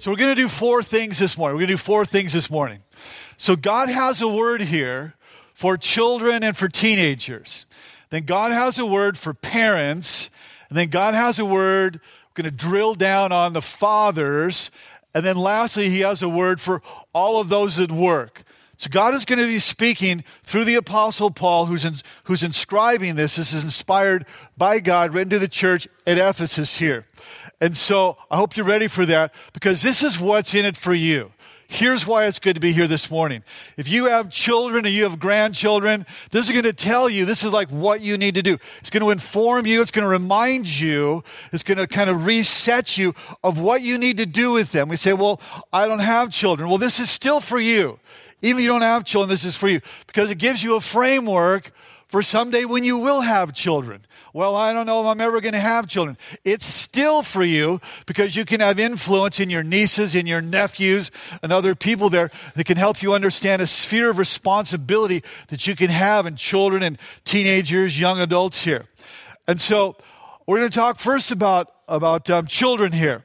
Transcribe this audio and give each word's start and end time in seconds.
So 0.00 0.12
we're 0.12 0.16
going 0.16 0.34
to 0.34 0.40
do 0.40 0.46
four 0.46 0.84
things 0.84 1.18
this 1.18 1.36
morning. 1.36 1.56
We're 1.56 1.62
going 1.62 1.68
to 1.68 1.72
do 1.72 1.78
four 1.78 2.04
things 2.04 2.32
this 2.32 2.48
morning. 2.48 2.84
So 3.36 3.56
God 3.56 3.88
has 3.88 4.22
a 4.22 4.28
word 4.28 4.60
here 4.60 5.14
for 5.54 5.76
children 5.76 6.44
and 6.44 6.56
for 6.56 6.68
teenagers. 6.68 7.66
Then 8.10 8.22
God 8.22 8.52
has 8.52 8.78
a 8.78 8.86
word 8.86 9.18
for 9.18 9.34
parents. 9.34 10.30
And 10.68 10.78
then 10.78 10.88
God 10.88 11.14
has 11.14 11.40
a 11.40 11.44
word, 11.44 12.00
we're 12.28 12.42
going 12.42 12.50
to 12.50 12.56
drill 12.56 12.94
down 12.94 13.32
on 13.32 13.54
the 13.54 13.60
fathers. 13.60 14.70
And 15.14 15.26
then 15.26 15.36
lastly, 15.36 15.90
he 15.90 16.00
has 16.00 16.22
a 16.22 16.28
word 16.28 16.60
for 16.60 16.80
all 17.12 17.40
of 17.40 17.48
those 17.48 17.74
that 17.76 17.90
work. 17.90 18.44
So 18.76 18.88
God 18.88 19.14
is 19.14 19.24
going 19.24 19.40
to 19.40 19.48
be 19.48 19.58
speaking 19.58 20.22
through 20.44 20.64
the 20.64 20.76
Apostle 20.76 21.32
Paul, 21.32 21.66
who's, 21.66 21.84
in, 21.84 21.94
who's 22.24 22.44
inscribing 22.44 23.16
this. 23.16 23.34
This 23.34 23.52
is 23.52 23.64
inspired 23.64 24.26
by 24.56 24.78
God, 24.78 25.12
written 25.12 25.30
to 25.30 25.40
the 25.40 25.48
church 25.48 25.88
at 26.06 26.18
Ephesus 26.18 26.78
here. 26.78 27.04
And 27.60 27.76
so 27.76 28.16
I 28.30 28.36
hope 28.36 28.56
you're 28.56 28.66
ready 28.66 28.86
for 28.86 29.04
that 29.06 29.34
because 29.52 29.82
this 29.82 30.02
is 30.02 30.20
what's 30.20 30.54
in 30.54 30.64
it 30.64 30.76
for 30.76 30.94
you. 30.94 31.32
Here's 31.70 32.06
why 32.06 32.24
it's 32.24 32.38
good 32.38 32.54
to 32.54 32.62
be 32.62 32.72
here 32.72 32.86
this 32.86 33.10
morning. 33.10 33.42
If 33.76 33.90
you 33.90 34.06
have 34.06 34.30
children 34.30 34.86
or 34.86 34.88
you 34.88 35.02
have 35.02 35.18
grandchildren, 35.18 36.06
this 36.30 36.46
is 36.46 36.52
going 36.52 36.64
to 36.64 36.72
tell 36.72 37.10
you, 37.10 37.26
this 37.26 37.44
is 37.44 37.52
like 37.52 37.68
what 37.68 38.00
you 38.00 38.16
need 38.16 38.36
to 38.36 38.42
do. 38.42 38.56
It's 38.78 38.88
going 38.88 39.02
to 39.02 39.10
inform 39.10 39.66
you, 39.66 39.82
it's 39.82 39.90
going 39.90 40.04
to 40.04 40.08
remind 40.08 40.66
you, 40.66 41.22
it's 41.52 41.62
going 41.62 41.76
to 41.76 41.86
kind 41.86 42.08
of 42.08 42.24
reset 42.24 42.96
you 42.96 43.14
of 43.44 43.60
what 43.60 43.82
you 43.82 43.98
need 43.98 44.16
to 44.16 44.24
do 44.24 44.52
with 44.52 44.72
them. 44.72 44.88
We 44.88 44.96
say, 44.96 45.12
well, 45.12 45.42
I 45.70 45.86
don't 45.86 45.98
have 45.98 46.30
children. 46.30 46.70
Well, 46.70 46.78
this 46.78 47.00
is 47.00 47.10
still 47.10 47.38
for 47.38 47.60
you. 47.60 47.98
Even 48.40 48.60
if 48.60 48.62
you 48.62 48.68
don't 48.68 48.80
have 48.80 49.04
children, 49.04 49.28
this 49.28 49.44
is 49.44 49.54
for 49.54 49.68
you 49.68 49.82
because 50.06 50.30
it 50.30 50.38
gives 50.38 50.62
you 50.62 50.74
a 50.74 50.80
framework 50.80 51.72
for 52.08 52.22
someday 52.22 52.64
when 52.64 52.84
you 52.84 52.98
will 52.98 53.20
have 53.20 53.52
children. 53.52 54.00
Well, 54.32 54.56
I 54.56 54.72
don't 54.72 54.86
know 54.86 55.00
if 55.00 55.06
I'm 55.06 55.20
ever 55.20 55.40
going 55.40 55.52
to 55.52 55.60
have 55.60 55.86
children. 55.86 56.16
It's 56.44 56.66
still 56.66 57.22
for 57.22 57.42
you 57.42 57.80
because 58.06 58.34
you 58.36 58.44
can 58.44 58.60
have 58.60 58.78
influence 58.78 59.40
in 59.40 59.50
your 59.50 59.62
nieces, 59.62 60.14
in 60.14 60.26
your 60.26 60.40
nephews, 60.40 61.10
and 61.42 61.52
other 61.52 61.74
people 61.74 62.08
there 62.08 62.30
that 62.54 62.64
can 62.64 62.76
help 62.76 63.02
you 63.02 63.14
understand 63.14 63.62
a 63.62 63.66
sphere 63.66 64.10
of 64.10 64.18
responsibility 64.18 65.22
that 65.48 65.66
you 65.66 65.76
can 65.76 65.90
have 65.90 66.26
in 66.26 66.36
children 66.36 66.82
and 66.82 66.98
teenagers, 67.24 68.00
young 68.00 68.20
adults 68.20 68.64
here. 68.64 68.86
And 69.46 69.60
so 69.60 69.96
we're 70.46 70.58
going 70.58 70.70
to 70.70 70.78
talk 70.78 70.98
first 70.98 71.30
about, 71.30 71.72
about 71.88 72.30
um, 72.30 72.46
children 72.46 72.92
here. 72.92 73.24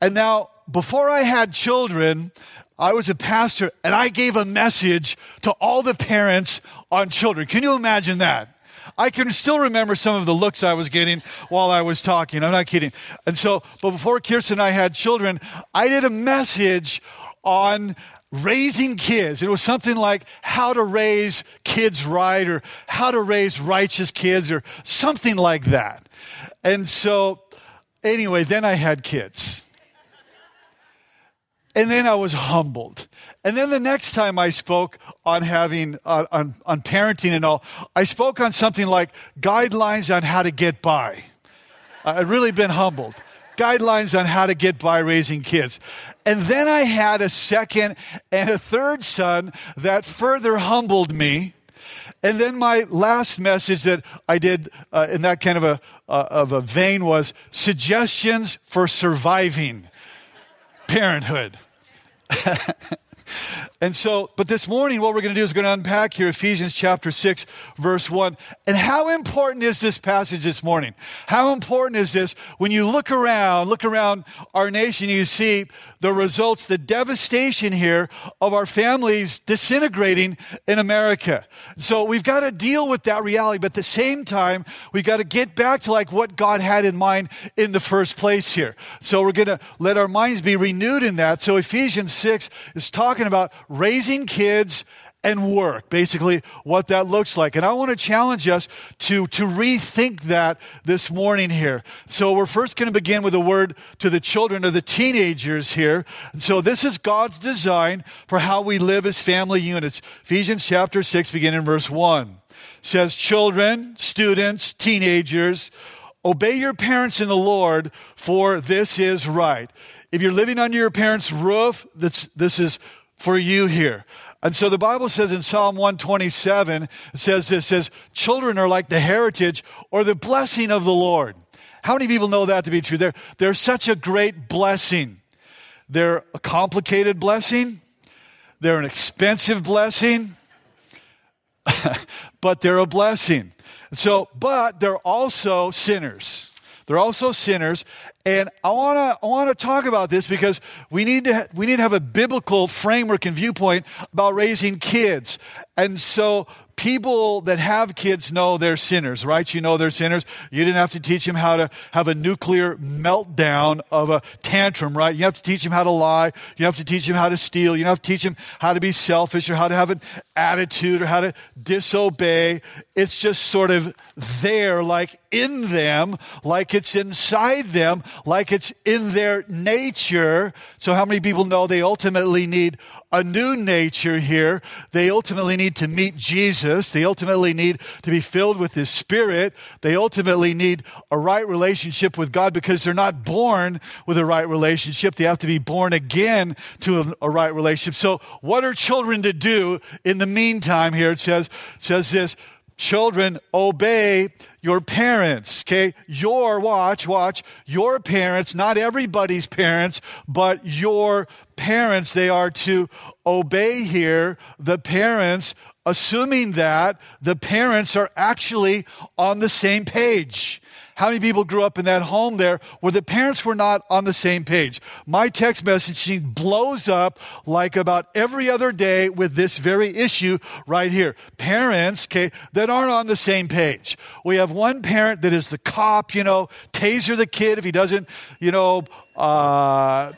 And 0.00 0.14
now, 0.14 0.50
before 0.70 1.10
I 1.10 1.20
had 1.20 1.52
children, 1.52 2.32
I 2.78 2.92
was 2.92 3.08
a 3.08 3.14
pastor 3.14 3.70
and 3.84 3.94
I 3.94 4.08
gave 4.08 4.36
a 4.36 4.44
message 4.44 5.16
to 5.42 5.52
all 5.52 5.82
the 5.82 5.94
parents 5.94 6.60
on 6.90 7.08
children. 7.08 7.46
Can 7.46 7.62
you 7.62 7.74
imagine 7.74 8.18
that? 8.18 8.50
I 8.98 9.10
can 9.10 9.30
still 9.30 9.58
remember 9.58 9.94
some 9.94 10.14
of 10.16 10.26
the 10.26 10.34
looks 10.34 10.62
I 10.62 10.74
was 10.74 10.88
getting 10.88 11.20
while 11.48 11.70
I 11.70 11.82
was 11.82 12.02
talking. 12.02 12.42
I'm 12.42 12.52
not 12.52 12.66
kidding. 12.66 12.92
And 13.26 13.36
so, 13.36 13.62
but 13.80 13.92
before 13.92 14.20
Kirsten 14.20 14.54
and 14.54 14.62
I 14.62 14.70
had 14.70 14.94
children, 14.94 15.40
I 15.72 15.88
did 15.88 16.04
a 16.04 16.10
message 16.10 17.00
on 17.42 17.96
raising 18.30 18.96
kids. 18.96 19.42
It 19.42 19.48
was 19.48 19.62
something 19.62 19.96
like 19.96 20.24
how 20.42 20.72
to 20.72 20.82
raise 20.82 21.44
kids 21.64 22.04
right 22.04 22.48
or 22.48 22.62
how 22.86 23.10
to 23.10 23.20
raise 23.20 23.60
righteous 23.60 24.10
kids 24.10 24.50
or 24.50 24.62
something 24.82 25.36
like 25.36 25.66
that. 25.66 26.08
And 26.62 26.88
so, 26.88 27.42
anyway, 28.02 28.44
then 28.44 28.64
I 28.64 28.74
had 28.74 29.02
kids. 29.02 29.63
And 31.74 31.90
then 31.90 32.06
I 32.06 32.14
was 32.14 32.32
humbled. 32.32 33.08
And 33.42 33.56
then 33.56 33.70
the 33.70 33.80
next 33.80 34.12
time 34.12 34.38
I 34.38 34.50
spoke 34.50 34.98
on 35.24 35.42
having, 35.42 35.98
uh, 36.04 36.26
on, 36.30 36.54
on 36.64 36.82
parenting 36.82 37.30
and 37.30 37.44
all, 37.44 37.64
I 37.96 38.04
spoke 38.04 38.40
on 38.40 38.52
something 38.52 38.86
like 38.86 39.10
guidelines 39.40 40.14
on 40.14 40.22
how 40.22 40.42
to 40.42 40.50
get 40.50 40.80
by. 40.80 41.24
I'd 42.04 42.28
really 42.28 42.52
been 42.52 42.70
humbled. 42.70 43.14
Guidelines 43.56 44.18
on 44.18 44.26
how 44.26 44.46
to 44.46 44.54
get 44.54 44.78
by 44.78 44.98
raising 44.98 45.42
kids. 45.42 45.80
And 46.24 46.42
then 46.42 46.68
I 46.68 46.80
had 46.82 47.20
a 47.20 47.28
second 47.28 47.96
and 48.30 48.50
a 48.50 48.58
third 48.58 49.04
son 49.04 49.52
that 49.76 50.04
further 50.04 50.58
humbled 50.58 51.12
me. 51.12 51.54
And 52.22 52.40
then 52.40 52.56
my 52.56 52.84
last 52.88 53.38
message 53.38 53.82
that 53.82 54.04
I 54.28 54.38
did 54.38 54.70
uh, 54.92 55.06
in 55.10 55.22
that 55.22 55.40
kind 55.40 55.58
of 55.58 55.64
a, 55.64 55.80
uh, 56.08 56.26
of 56.30 56.52
a 56.52 56.60
vein 56.60 57.04
was 57.04 57.34
suggestions 57.50 58.58
for 58.62 58.88
surviving 58.88 59.88
parenthood. 60.86 61.58
and 63.80 63.94
so, 63.94 64.30
but 64.36 64.48
this 64.48 64.68
morning, 64.68 65.00
what 65.00 65.14
we're 65.14 65.20
going 65.20 65.34
to 65.34 65.40
do 65.40 65.44
is 65.44 65.50
we're 65.52 65.62
going 65.62 65.64
to 65.64 65.72
unpack 65.72 66.14
here 66.14 66.28
Ephesians 66.28 66.74
chapter 66.74 67.10
6, 67.10 67.46
verse 67.76 68.10
1. 68.10 68.36
And 68.66 68.76
how 68.76 69.14
important 69.14 69.64
is 69.64 69.80
this 69.80 69.98
passage 69.98 70.44
this 70.44 70.62
morning? 70.62 70.94
How 71.26 71.52
important 71.52 71.96
is 71.96 72.12
this 72.12 72.32
when 72.58 72.70
you 72.70 72.88
look 72.88 73.10
around, 73.10 73.68
look 73.68 73.84
around 73.84 74.24
our 74.54 74.70
nation, 74.70 75.08
you 75.08 75.24
see 75.24 75.66
the 76.00 76.12
results, 76.12 76.64
the 76.64 76.78
devastation 76.78 77.72
here 77.72 78.08
of 78.40 78.52
our 78.52 78.66
families 78.66 79.38
disintegrating 79.38 80.36
in 80.66 80.78
America. 80.78 81.46
So 81.78 82.04
we've 82.04 82.22
got 82.22 82.40
to 82.40 82.52
deal 82.52 82.88
with 82.88 83.04
that 83.04 83.22
reality, 83.22 83.58
but 83.58 83.66
at 83.66 83.74
the 83.74 83.82
same 83.82 84.24
time, 84.24 84.64
we've 84.92 85.04
got 85.04 85.18
to 85.18 85.24
get 85.24 85.54
back 85.54 85.82
to 85.82 85.92
like 85.92 86.12
what 86.12 86.36
God 86.36 86.60
had 86.60 86.84
in 86.84 86.96
mind 86.96 87.28
in 87.56 87.72
the 87.72 87.80
first 87.80 88.16
place 88.16 88.54
here. 88.54 88.76
So 89.00 89.22
we're 89.22 89.32
going 89.32 89.46
to 89.46 89.60
let 89.78 89.96
our 89.96 90.08
minds 90.08 90.42
be 90.42 90.56
renewed 90.56 91.02
in 91.02 91.16
that. 91.16 91.40
So 91.40 91.56
Ephesians 91.56 92.12
6 92.12 92.50
is 92.74 92.90
talking 92.90 93.13
about 93.22 93.52
raising 93.68 94.26
kids 94.26 94.84
and 95.24 95.54
work, 95.56 95.88
basically 95.88 96.42
what 96.64 96.88
that 96.88 97.06
looks 97.06 97.36
like. 97.36 97.56
And 97.56 97.64
I 97.64 97.72
want 97.72 97.90
to 97.90 97.96
challenge 97.96 98.46
us 98.46 98.68
to, 98.98 99.26
to 99.28 99.46
rethink 99.46 100.22
that 100.22 100.60
this 100.84 101.10
morning 101.10 101.48
here. 101.48 101.82
So 102.06 102.34
we're 102.34 102.46
first 102.46 102.76
going 102.76 102.88
to 102.88 102.92
begin 102.92 103.22
with 103.22 103.34
a 103.34 103.40
word 103.40 103.74
to 104.00 104.10
the 104.10 104.20
children 104.20 104.64
or 104.64 104.70
the 104.70 104.82
teenagers 104.82 105.72
here. 105.72 106.04
And 106.32 106.42
so 106.42 106.60
this 106.60 106.84
is 106.84 106.98
God's 106.98 107.38
design 107.38 108.04
for 108.26 108.40
how 108.40 108.60
we 108.60 108.78
live 108.78 109.06
as 109.06 109.20
family 109.20 109.62
units. 109.62 110.00
Ephesians 110.22 110.66
chapter 110.66 111.02
6, 111.02 111.30
beginning 111.30 111.60
in 111.60 111.64
verse 111.64 111.88
1 111.88 112.38
says, 112.82 113.14
Children, 113.14 113.96
students, 113.96 114.74
teenagers, 114.74 115.70
obey 116.22 116.52
your 116.56 116.74
parents 116.74 117.20
in 117.20 117.28
the 117.28 117.36
Lord, 117.36 117.92
for 118.14 118.60
this 118.60 118.98
is 118.98 119.26
right. 119.26 119.70
If 120.12 120.20
you're 120.20 120.32
living 120.32 120.58
under 120.58 120.76
your 120.76 120.90
parents' 120.90 121.32
roof, 121.32 121.86
this, 121.94 122.28
this 122.36 122.60
is 122.60 122.78
for 123.16 123.36
you 123.38 123.66
here. 123.66 124.04
And 124.42 124.54
so 124.54 124.68
the 124.68 124.78
Bible 124.78 125.08
says 125.08 125.32
in 125.32 125.40
Psalm 125.40 125.76
127, 125.76 126.82
it 126.82 126.90
says 127.14 127.48
this, 127.48 127.66
says, 127.66 127.90
children 128.12 128.58
are 128.58 128.68
like 128.68 128.88
the 128.88 129.00
heritage 129.00 129.64
or 129.90 130.04
the 130.04 130.14
blessing 130.14 130.70
of 130.70 130.84
the 130.84 130.92
Lord. 130.92 131.34
How 131.82 131.94
many 131.94 132.06
people 132.08 132.28
know 132.28 132.46
that 132.46 132.64
to 132.66 132.70
be 132.70 132.80
true? 132.80 132.98
They're, 132.98 133.14
they're 133.38 133.54
such 133.54 133.88
a 133.88 133.96
great 133.96 134.48
blessing. 134.48 135.20
They're 135.88 136.24
a 136.34 136.38
complicated 136.38 137.18
blessing. 137.18 137.80
They're 138.60 138.78
an 138.78 138.84
expensive 138.84 139.62
blessing. 139.62 140.30
but 142.40 142.60
they're 142.60 142.78
a 142.78 142.86
blessing. 142.86 143.52
So, 143.92 144.28
but 144.38 144.80
they're 144.80 144.98
also 144.98 145.70
sinners. 145.70 146.50
They're 146.86 146.98
also 146.98 147.32
sinners. 147.32 147.84
And 148.26 148.50
I 148.62 148.70
want 148.70 148.96
to 148.96 149.26
I 149.26 149.28
want 149.28 149.48
to 149.50 149.54
talk 149.54 149.86
about 149.86 150.10
this 150.10 150.26
because 150.26 150.60
we 150.90 151.04
need 151.04 151.24
to 151.24 151.48
we 151.54 151.66
need 151.66 151.76
to 151.76 151.82
have 151.82 151.92
a 151.92 152.00
biblical 152.00 152.66
framework 152.66 153.26
and 153.26 153.34
viewpoint 153.34 153.86
about 154.12 154.34
raising 154.34 154.78
kids. 154.78 155.38
And 155.76 155.98
so 155.98 156.46
people 156.84 157.40
that 157.40 157.58
have 157.58 157.94
kids 157.94 158.30
know 158.30 158.58
they're 158.58 158.76
sinners, 158.76 159.24
right? 159.24 159.54
You 159.54 159.62
know 159.62 159.78
they're 159.78 159.88
sinners. 159.88 160.26
You 160.50 160.66
didn't 160.66 160.76
have 160.76 160.90
to 160.90 161.00
teach 161.00 161.24
them 161.24 161.34
how 161.34 161.56
to 161.56 161.70
have 161.92 162.08
a 162.08 162.14
nuclear 162.14 162.76
meltdown 162.76 163.80
of 163.90 164.10
a 164.10 164.20
tantrum, 164.42 164.94
right? 164.94 165.16
You 165.16 165.24
have 165.24 165.32
to 165.32 165.42
teach 165.42 165.62
them 165.62 165.72
how 165.72 165.84
to 165.84 165.90
lie. 165.90 166.32
You 166.58 166.66
have 166.66 166.76
to 166.76 166.84
teach 166.84 167.06
them 167.06 167.16
how 167.16 167.30
to 167.30 167.38
steal. 167.38 167.74
You 167.74 167.86
have 167.86 168.02
to 168.02 168.06
teach 168.06 168.22
them 168.22 168.36
how 168.58 168.74
to 168.74 168.80
be 168.80 168.92
selfish 168.92 169.48
or 169.48 169.54
how 169.54 169.66
to 169.66 169.74
have 169.74 169.88
an 169.88 170.02
attitude 170.36 171.00
or 171.00 171.06
how 171.06 171.22
to 171.22 171.32
disobey. 171.60 172.60
It's 172.94 173.18
just 173.18 173.44
sort 173.44 173.70
of 173.70 173.94
there, 174.42 174.82
like 174.82 175.18
in 175.30 175.68
them, 175.68 176.18
like 176.44 176.74
it's 176.74 176.94
inside 176.94 177.68
them, 177.68 178.02
like 178.26 178.52
it's 178.52 178.74
in 178.84 179.12
their 179.12 179.46
nature. 179.48 180.52
So 180.76 180.92
how 180.92 181.06
many 181.06 181.20
people 181.20 181.46
know 181.46 181.66
they 181.66 181.80
ultimately 181.80 182.46
need 182.46 182.76
a 183.14 183.22
new 183.22 183.56
nature 183.56 184.18
here? 184.18 184.60
They 184.90 185.08
ultimately 185.08 185.56
need 185.56 185.76
to 185.76 185.88
meet 185.88 186.16
Jesus. 186.16 186.88
They 186.90 187.04
ultimately 187.04 187.54
need 187.54 187.80
to 188.02 188.10
be 188.10 188.20
filled 188.20 188.58
with 188.58 188.74
His 188.74 188.90
Spirit. 188.90 189.54
They 189.80 189.94
ultimately 189.94 190.52
need 190.52 190.82
a 191.10 191.18
right 191.18 191.46
relationship 191.46 192.18
with 192.18 192.32
God 192.32 192.52
because 192.52 192.82
they're 192.82 192.92
not 192.92 193.24
born 193.24 193.80
with 194.06 194.18
a 194.18 194.24
right 194.24 194.48
relationship. 194.48 195.14
They 195.14 195.24
have 195.24 195.38
to 195.38 195.46
be 195.46 195.58
born 195.58 195.92
again 195.92 196.56
to 196.80 197.00
a, 197.00 197.14
a 197.22 197.30
right 197.30 197.54
relationship. 197.54 197.94
So, 197.94 198.18
what 198.40 198.64
are 198.64 198.74
children 198.74 199.22
to 199.22 199.32
do 199.32 199.78
in 200.04 200.18
the 200.18 200.26
meantime? 200.26 200.92
Here 200.92 201.12
it 201.12 201.20
says, 201.20 201.46
it 201.76 201.82
says 201.82 202.10
this 202.10 202.36
children 202.76 203.38
obey 203.52 204.28
your 204.60 204.80
parents 204.80 205.62
okay 205.62 205.94
your 206.06 206.58
watch 206.58 207.06
watch 207.06 207.42
your 207.66 208.00
parents 208.00 208.54
not 208.54 208.76
everybody's 208.76 209.46
parents 209.46 210.00
but 210.26 210.60
your 210.64 211.28
parents 211.56 212.12
they 212.12 212.28
are 212.28 212.50
to 212.50 212.88
obey 213.26 213.84
here 213.84 214.36
the 214.58 214.78
parents 214.78 215.54
assuming 215.86 216.52
that 216.52 217.00
the 217.20 217.36
parents 217.36 217.96
are 217.96 218.10
actually 218.16 218.86
on 219.18 219.40
the 219.40 219.48
same 219.48 219.84
page. 219.84 220.62
How 220.96 221.06
many 221.06 221.20
people 221.20 221.44
grew 221.44 221.64
up 221.64 221.78
in 221.78 221.84
that 221.86 222.02
home 222.02 222.36
there 222.36 222.60
where 222.80 222.92
the 222.92 223.02
parents 223.02 223.44
were 223.44 223.54
not 223.54 223.84
on 223.90 224.04
the 224.04 224.12
same 224.12 224.44
page? 224.44 224.80
My 225.06 225.28
text 225.28 225.64
messaging 225.64 226.34
blows 226.34 226.88
up 226.88 227.18
like 227.46 227.76
about 227.76 228.06
every 228.14 228.48
other 228.48 228.72
day 228.72 229.08
with 229.08 229.34
this 229.34 229.58
very 229.58 229.96
issue 229.96 230.38
right 230.66 230.90
here. 230.90 231.16
Parents, 231.36 232.06
okay, 232.06 232.30
that 232.52 232.70
aren't 232.70 232.90
on 232.90 233.06
the 233.06 233.16
same 233.16 233.48
page. 233.48 233.96
We 234.24 234.36
have 234.36 234.50
one 234.50 234.82
parent 234.82 235.22
that 235.22 235.32
is 235.32 235.48
the 235.48 235.58
cop, 235.58 236.14
you 236.14 236.24
know, 236.24 236.48
taser 236.72 237.16
the 237.16 237.26
kid 237.26 237.58
if 237.58 237.64
he 237.64 237.72
doesn't, 237.72 238.08
you 238.38 238.52
know, 238.52 238.84
uh, 239.16 240.12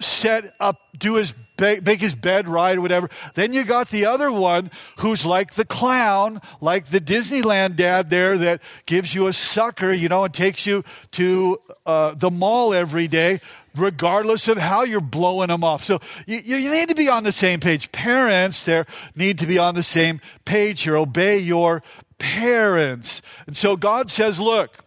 set 0.00 0.54
up, 0.60 0.80
do 0.98 1.14
his 1.14 1.34
make 1.58 2.00
his 2.00 2.14
bed 2.14 2.48
right 2.48 2.76
or 2.76 2.80
whatever. 2.80 3.08
Then 3.34 3.52
you 3.52 3.64
got 3.64 3.90
the 3.90 4.06
other 4.06 4.30
one 4.32 4.70
who's 4.98 5.24
like 5.24 5.54
the 5.54 5.64
clown, 5.64 6.40
like 6.60 6.86
the 6.86 7.00
Disneyland 7.00 7.76
dad 7.76 8.10
there 8.10 8.36
that 8.38 8.62
gives 8.86 9.14
you 9.14 9.26
a 9.26 9.32
sucker, 9.32 9.92
you 9.92 10.08
know, 10.08 10.24
and 10.24 10.34
takes 10.34 10.66
you 10.66 10.84
to 11.12 11.60
uh, 11.86 12.14
the 12.14 12.30
mall 12.30 12.74
every 12.74 13.08
day, 13.08 13.40
regardless 13.76 14.48
of 14.48 14.58
how 14.58 14.82
you're 14.82 15.00
blowing 15.00 15.48
them 15.48 15.64
off. 15.64 15.84
So 15.84 16.00
you, 16.26 16.38
you 16.38 16.70
need 16.70 16.88
to 16.88 16.94
be 16.94 17.08
on 17.08 17.24
the 17.24 17.32
same 17.32 17.60
page. 17.60 17.92
Parents 17.92 18.64
there 18.64 18.86
need 19.14 19.38
to 19.38 19.46
be 19.46 19.58
on 19.58 19.74
the 19.74 19.82
same 19.82 20.20
page 20.44 20.82
here. 20.82 20.96
Obey 20.96 21.38
your 21.38 21.82
parents. 22.18 23.22
And 23.46 23.56
so 23.56 23.76
God 23.76 24.10
says, 24.10 24.40
look, 24.40 24.83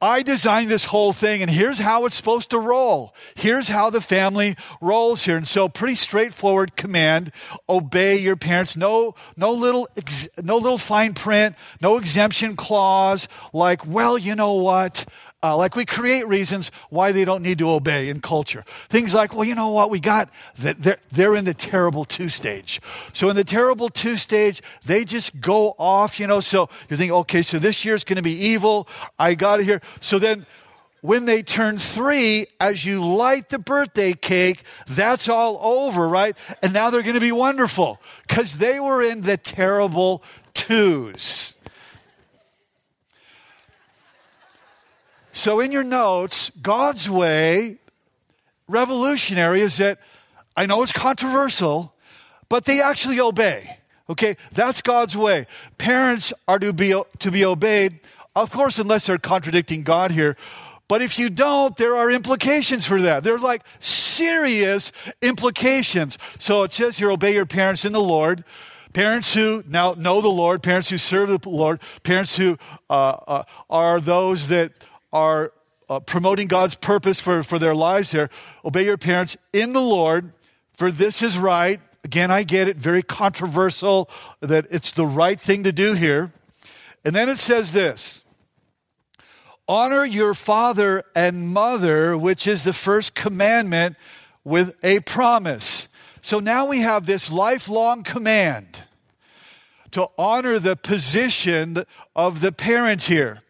I 0.00 0.22
designed 0.22 0.68
this 0.68 0.84
whole 0.84 1.14
thing, 1.14 1.40
and 1.40 1.50
here's 1.50 1.78
how 1.78 2.04
it's 2.04 2.14
supposed 2.14 2.50
to 2.50 2.58
roll. 2.58 3.14
Here's 3.34 3.68
how 3.68 3.88
the 3.88 4.02
family 4.02 4.54
rolls 4.78 5.24
here. 5.24 5.38
And 5.38 5.48
so, 5.48 5.70
pretty 5.70 5.94
straightforward 5.94 6.76
command: 6.76 7.32
obey 7.66 8.18
your 8.18 8.36
parents. 8.36 8.76
No, 8.76 9.14
no 9.38 9.52
little, 9.52 9.88
ex- 9.96 10.28
no 10.42 10.58
little 10.58 10.76
fine 10.76 11.14
print. 11.14 11.56
No 11.80 11.96
exemption 11.96 12.56
clause. 12.56 13.26
Like, 13.54 13.86
well, 13.86 14.18
you 14.18 14.34
know 14.34 14.52
what? 14.54 15.06
Uh, 15.42 15.54
like 15.54 15.76
we 15.76 15.84
create 15.84 16.26
reasons 16.26 16.70
why 16.88 17.12
they 17.12 17.24
don't 17.24 17.42
need 17.42 17.58
to 17.58 17.70
obey 17.70 18.08
in 18.08 18.20
culture. 18.20 18.64
Things 18.88 19.12
like, 19.12 19.34
well, 19.34 19.44
you 19.44 19.54
know 19.54 19.68
what? 19.68 19.90
We 19.90 20.00
got 20.00 20.30
that 20.58 20.98
they're, 21.12 21.34
in 21.34 21.44
the 21.44 21.54
terrible 21.54 22.06
two 22.06 22.30
stage. 22.30 22.80
So 23.12 23.28
in 23.28 23.36
the 23.36 23.44
terrible 23.44 23.90
two 23.90 24.16
stage, 24.16 24.62
they 24.84 25.04
just 25.04 25.40
go 25.40 25.74
off, 25.78 26.18
you 26.18 26.26
know. 26.26 26.40
So 26.40 26.70
you 26.88 26.96
think, 26.96 27.12
okay, 27.12 27.42
so 27.42 27.58
this 27.58 27.84
year's 27.84 28.02
going 28.02 28.16
to 28.16 28.22
be 28.22 28.32
evil. 28.32 28.88
I 29.18 29.34
got 29.34 29.60
it 29.60 29.64
here. 29.64 29.82
So 30.00 30.18
then 30.18 30.46
when 31.02 31.26
they 31.26 31.42
turn 31.42 31.78
three, 31.78 32.46
as 32.58 32.84
you 32.86 33.04
light 33.04 33.50
the 33.50 33.58
birthday 33.58 34.14
cake, 34.14 34.62
that's 34.88 35.28
all 35.28 35.58
over, 35.62 36.08
right? 36.08 36.34
And 36.62 36.72
now 36.72 36.90
they're 36.90 37.02
going 37.02 37.14
to 37.14 37.20
be 37.20 37.32
wonderful 37.32 38.00
because 38.26 38.54
they 38.54 38.80
were 38.80 39.02
in 39.02 39.20
the 39.20 39.36
terrible 39.36 40.22
twos. 40.54 41.55
So, 45.36 45.60
in 45.60 45.70
your 45.70 45.84
notes, 45.84 46.50
God's 46.62 47.10
way, 47.10 47.76
revolutionary, 48.68 49.60
is 49.60 49.76
that 49.76 49.98
I 50.56 50.64
know 50.64 50.82
it's 50.82 50.92
controversial, 50.92 51.92
but 52.48 52.64
they 52.64 52.80
actually 52.80 53.20
obey. 53.20 53.76
Okay, 54.08 54.38
that's 54.52 54.80
God's 54.80 55.14
way. 55.14 55.46
Parents 55.76 56.32
are 56.48 56.58
to 56.58 56.72
be, 56.72 56.98
to 57.18 57.30
be 57.30 57.44
obeyed, 57.44 58.00
of 58.34 58.50
course, 58.50 58.78
unless 58.78 59.08
they're 59.08 59.18
contradicting 59.18 59.82
God 59.82 60.10
here. 60.10 60.38
But 60.88 61.02
if 61.02 61.18
you 61.18 61.28
don't, 61.28 61.76
there 61.76 61.94
are 61.94 62.10
implications 62.10 62.86
for 62.86 63.02
that. 63.02 63.22
They're 63.22 63.38
like 63.38 63.62
serious 63.78 64.90
implications. 65.20 66.16
So 66.38 66.62
it 66.62 66.72
says 66.72 66.96
here, 66.96 67.10
obey 67.10 67.34
your 67.34 67.44
parents 67.44 67.84
in 67.84 67.92
the 67.92 68.00
Lord. 68.00 68.42
Parents 68.94 69.34
who 69.34 69.62
now 69.68 69.92
know 69.98 70.22
the 70.22 70.28
Lord, 70.28 70.62
parents 70.62 70.88
who 70.88 70.96
serve 70.96 71.28
the 71.28 71.46
Lord, 71.46 71.82
parents 72.04 72.36
who 72.36 72.56
uh, 72.88 73.16
uh, 73.28 73.42
are 73.68 74.00
those 74.00 74.48
that 74.48 74.72
are 75.12 75.52
uh, 75.88 76.00
promoting 76.00 76.48
God's 76.48 76.74
purpose 76.74 77.20
for, 77.20 77.42
for 77.42 77.58
their 77.58 77.74
lives 77.74 78.12
here, 78.12 78.28
obey 78.64 78.84
your 78.84 78.96
parents 78.96 79.36
in 79.52 79.72
the 79.72 79.80
Lord, 79.80 80.32
for 80.74 80.90
this 80.90 81.22
is 81.22 81.38
right. 81.38 81.80
Again, 82.04 82.30
I 82.30 82.42
get 82.42 82.68
it, 82.68 82.76
very 82.76 83.02
controversial 83.02 84.10
that 84.40 84.66
it's 84.70 84.90
the 84.90 85.06
right 85.06 85.40
thing 85.40 85.64
to 85.64 85.72
do 85.72 85.94
here. 85.94 86.32
And 87.04 87.14
then 87.14 87.28
it 87.28 87.38
says 87.38 87.72
this 87.72 88.24
honor 89.68 90.04
your 90.04 90.34
father 90.34 91.02
and 91.14 91.48
mother, 91.48 92.16
which 92.16 92.46
is 92.46 92.64
the 92.64 92.72
first 92.72 93.14
commandment 93.14 93.96
with 94.44 94.76
a 94.82 95.00
promise. 95.00 95.88
So 96.22 96.40
now 96.40 96.66
we 96.66 96.80
have 96.80 97.06
this 97.06 97.30
lifelong 97.30 98.02
command 98.02 98.82
to 99.92 100.08
honor 100.18 100.58
the 100.58 100.76
position 100.76 101.84
of 102.14 102.40
the 102.40 102.52
parent 102.52 103.04
here. 103.04 103.42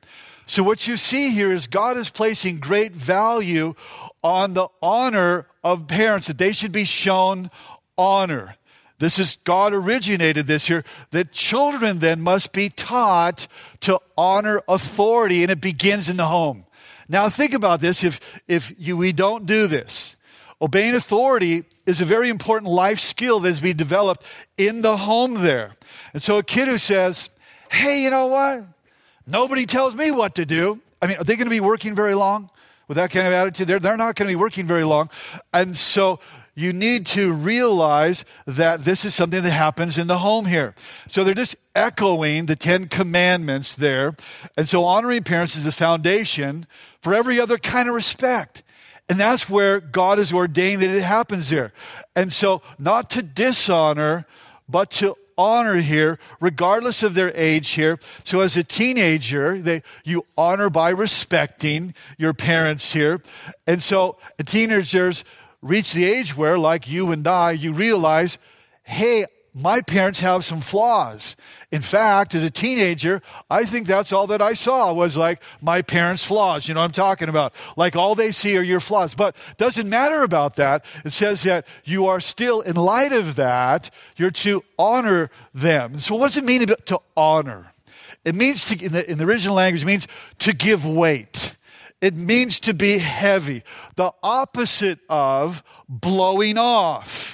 So, 0.46 0.62
what 0.62 0.87
you 0.87 0.96
see 0.96 1.31
here 1.31 1.50
is 1.50 1.66
God 1.66 1.96
is 1.96 2.08
placing 2.08 2.60
great 2.60 2.93
value 2.93 3.75
on 4.22 4.54
the 4.54 4.69
honor 4.81 5.46
of 5.64 5.88
parents, 5.88 6.28
that 6.28 6.38
they 6.38 6.52
should 6.52 6.70
be 6.70 6.84
shown 6.84 7.50
honor. 7.98 8.54
This 8.98 9.19
is 9.19 9.38
God 9.43 9.75
originated 9.75 10.46
this 10.46 10.69
here, 10.69 10.84
that 11.10 11.32
children 11.32 11.98
then 11.98 12.20
must 12.20 12.52
be 12.52 12.69
taught 12.69 13.48
to 13.81 14.00
honor 14.16 14.62
authority, 14.69 15.43
and 15.43 15.50
it 15.50 15.60
begins 15.60 16.08
in 16.08 16.16
the 16.16 16.26
home. 16.26 16.64
Now, 17.08 17.28
think 17.28 17.52
about 17.52 17.81
this 17.81 18.02
if, 18.04 18.40
if 18.49 18.72
you, 18.78 18.96
we 18.96 19.12
don't 19.12 19.46
do 19.46 19.66
this. 19.66 20.16
Obeying 20.62 20.94
authority 20.94 21.64
is 21.84 22.00
a 22.00 22.04
very 22.04 22.31
important 22.31 22.72
life 22.72 22.99
skill 22.99 23.40
that 23.40 23.49
is 23.49 23.60
being 23.60 23.76
developed 23.76 24.25
in 24.56 24.81
the 24.81 24.96
home 24.96 25.34
there. 25.42 25.75
And 26.14 26.22
so, 26.22 26.38
a 26.38 26.42
kid 26.42 26.69
who 26.69 26.78
says, 26.78 27.31
Hey, 27.70 28.04
you 28.04 28.10
know 28.10 28.28
what? 28.28 28.64
Nobody 29.26 29.67
tells 29.67 29.96
me 29.96 30.11
what 30.11 30.34
to 30.37 30.46
do. 30.46 30.81
I 31.02 31.06
mean, 31.06 31.19
are 31.19 31.25
they 31.25 31.37
going 31.37 31.46
to 31.46 31.50
be 31.50 31.61
working 31.61 31.94
very 31.94 32.14
long 32.14 32.49
with 32.88 32.96
that 32.96 33.11
kind 33.11 33.26
of 33.26 33.32
attitude? 33.32 33.67
They're, 33.67 33.81
they're 33.81 33.96
not 33.96 34.14
going 34.14 34.28
to 34.28 34.32
be 34.32 34.37
working 34.37 34.67
very 34.67 34.84
long. 34.84 35.11
And 35.52 35.76
so 35.76 36.20
you 36.55 36.73
need 36.73 37.06
to 37.06 37.32
realize 37.32 38.25
that 38.46 38.84
this 38.84 39.05
is 39.05 39.14
something 39.14 39.43
that 39.43 39.50
happens 39.50 39.99
in 39.99 40.06
the 40.06 40.19
home 40.19 40.46
here. 40.46 40.75
So 41.08 41.23
they're 41.23 41.34
just 41.34 41.56
echoing 41.75 42.46
the 42.46 42.56
Ten 42.56 42.87
Commandments 42.87 43.75
there. 43.75 44.17
And 44.56 44.69
so 44.69 44.84
honoring 44.84 45.25
parents 45.25 45.56
is 45.56 45.64
the 45.64 45.73
foundation 45.73 46.67
for 47.00 47.12
every 47.14 47.38
other 47.38 47.58
kind 47.58 47.88
of 47.88 47.94
respect. 47.94 48.62
And 49.08 49.20
that's 49.20 49.50
where 49.50 49.81
God 49.81 50.19
has 50.19 50.32
ordained 50.32 50.82
that 50.82 50.90
it 50.90 51.02
happens 51.02 51.50
there. 51.50 51.73
And 52.17 52.32
so, 52.32 52.62
not 52.78 53.11
to 53.11 53.23
dishonor, 53.23 54.26
but 54.69 54.90
to 54.93 55.17
honor 55.38 55.76
here, 55.76 56.18
regardless 56.40 57.02
of 57.02 57.14
their 57.14 57.32
age 57.36 57.70
here. 57.70 57.98
So 58.24 58.40
as 58.40 58.56
a 58.56 58.64
teenager, 58.64 59.58
they, 59.58 59.82
you 60.04 60.26
honor 60.36 60.70
by 60.70 60.90
respecting 60.90 61.94
your 62.18 62.34
parents 62.34 62.92
here. 62.92 63.22
And 63.66 63.82
so 63.82 64.18
teenagers 64.44 65.25
reach 65.62 65.92
the 65.92 66.04
age 66.04 66.37
where, 66.37 66.58
like 66.58 66.88
you 66.88 67.11
and 67.12 67.26
I, 67.26 67.52
you 67.52 67.72
realize, 67.72 68.38
hey, 68.84 69.26
my 69.54 69.80
parents 69.80 70.20
have 70.20 70.44
some 70.44 70.61
flaws. 70.61 71.34
In 71.73 71.82
fact, 71.82 72.35
as 72.37 72.44
a 72.44 72.50
teenager, 72.50 73.20
I 73.50 73.64
think 73.64 73.88
that's 73.88 74.12
all 74.12 74.28
that 74.28 74.40
I 74.40 74.52
saw 74.52 74.92
was 74.92 75.16
like 75.16 75.42
my 75.61 75.82
parents' 75.82 76.25
flaws. 76.25 76.68
You 76.68 76.75
know 76.75 76.80
what 76.80 76.87
I'm 76.87 76.92
talking 76.92 77.28
about? 77.28 77.54
Like 77.76 77.96
all 77.96 78.14
they 78.14 78.30
see 78.30 78.56
are 78.56 78.62
your 78.62 78.78
flaws. 78.78 79.16
But 79.16 79.35
doesn't 79.56 79.88
matter 79.88 80.23
about 80.23 80.56
that. 80.56 80.85
It 81.04 81.11
says 81.11 81.42
that 81.42 81.66
you 81.85 82.06
are 82.06 82.20
still, 82.20 82.61
in 82.61 82.76
light 82.76 83.12
of 83.12 83.35
that, 83.35 83.90
you're 84.16 84.30
to 84.30 84.62
honor 84.78 85.28
them. 85.52 85.99
So 85.99 86.14
what 86.14 86.28
does 86.28 86.37
it 86.37 86.44
mean 86.44 86.66
to 86.66 87.00
honor? 87.16 87.73
It 88.25 88.37
means 88.37 88.64
to, 88.66 88.85
in 88.85 88.92
the, 88.92 89.11
in 89.11 89.18
the 89.18 89.25
original 89.25 89.56
language, 89.56 89.82
it 89.82 89.87
means 89.87 90.06
to 90.40 90.52
give 90.52 90.87
weight. 90.87 91.56
It 92.00 92.16
means 92.16 92.61
to 92.61 92.75
be 92.75 92.99
heavy. 92.99 93.64
The 93.96 94.12
opposite 94.23 95.00
of 95.08 95.64
blowing 95.88 96.58
off 96.58 97.25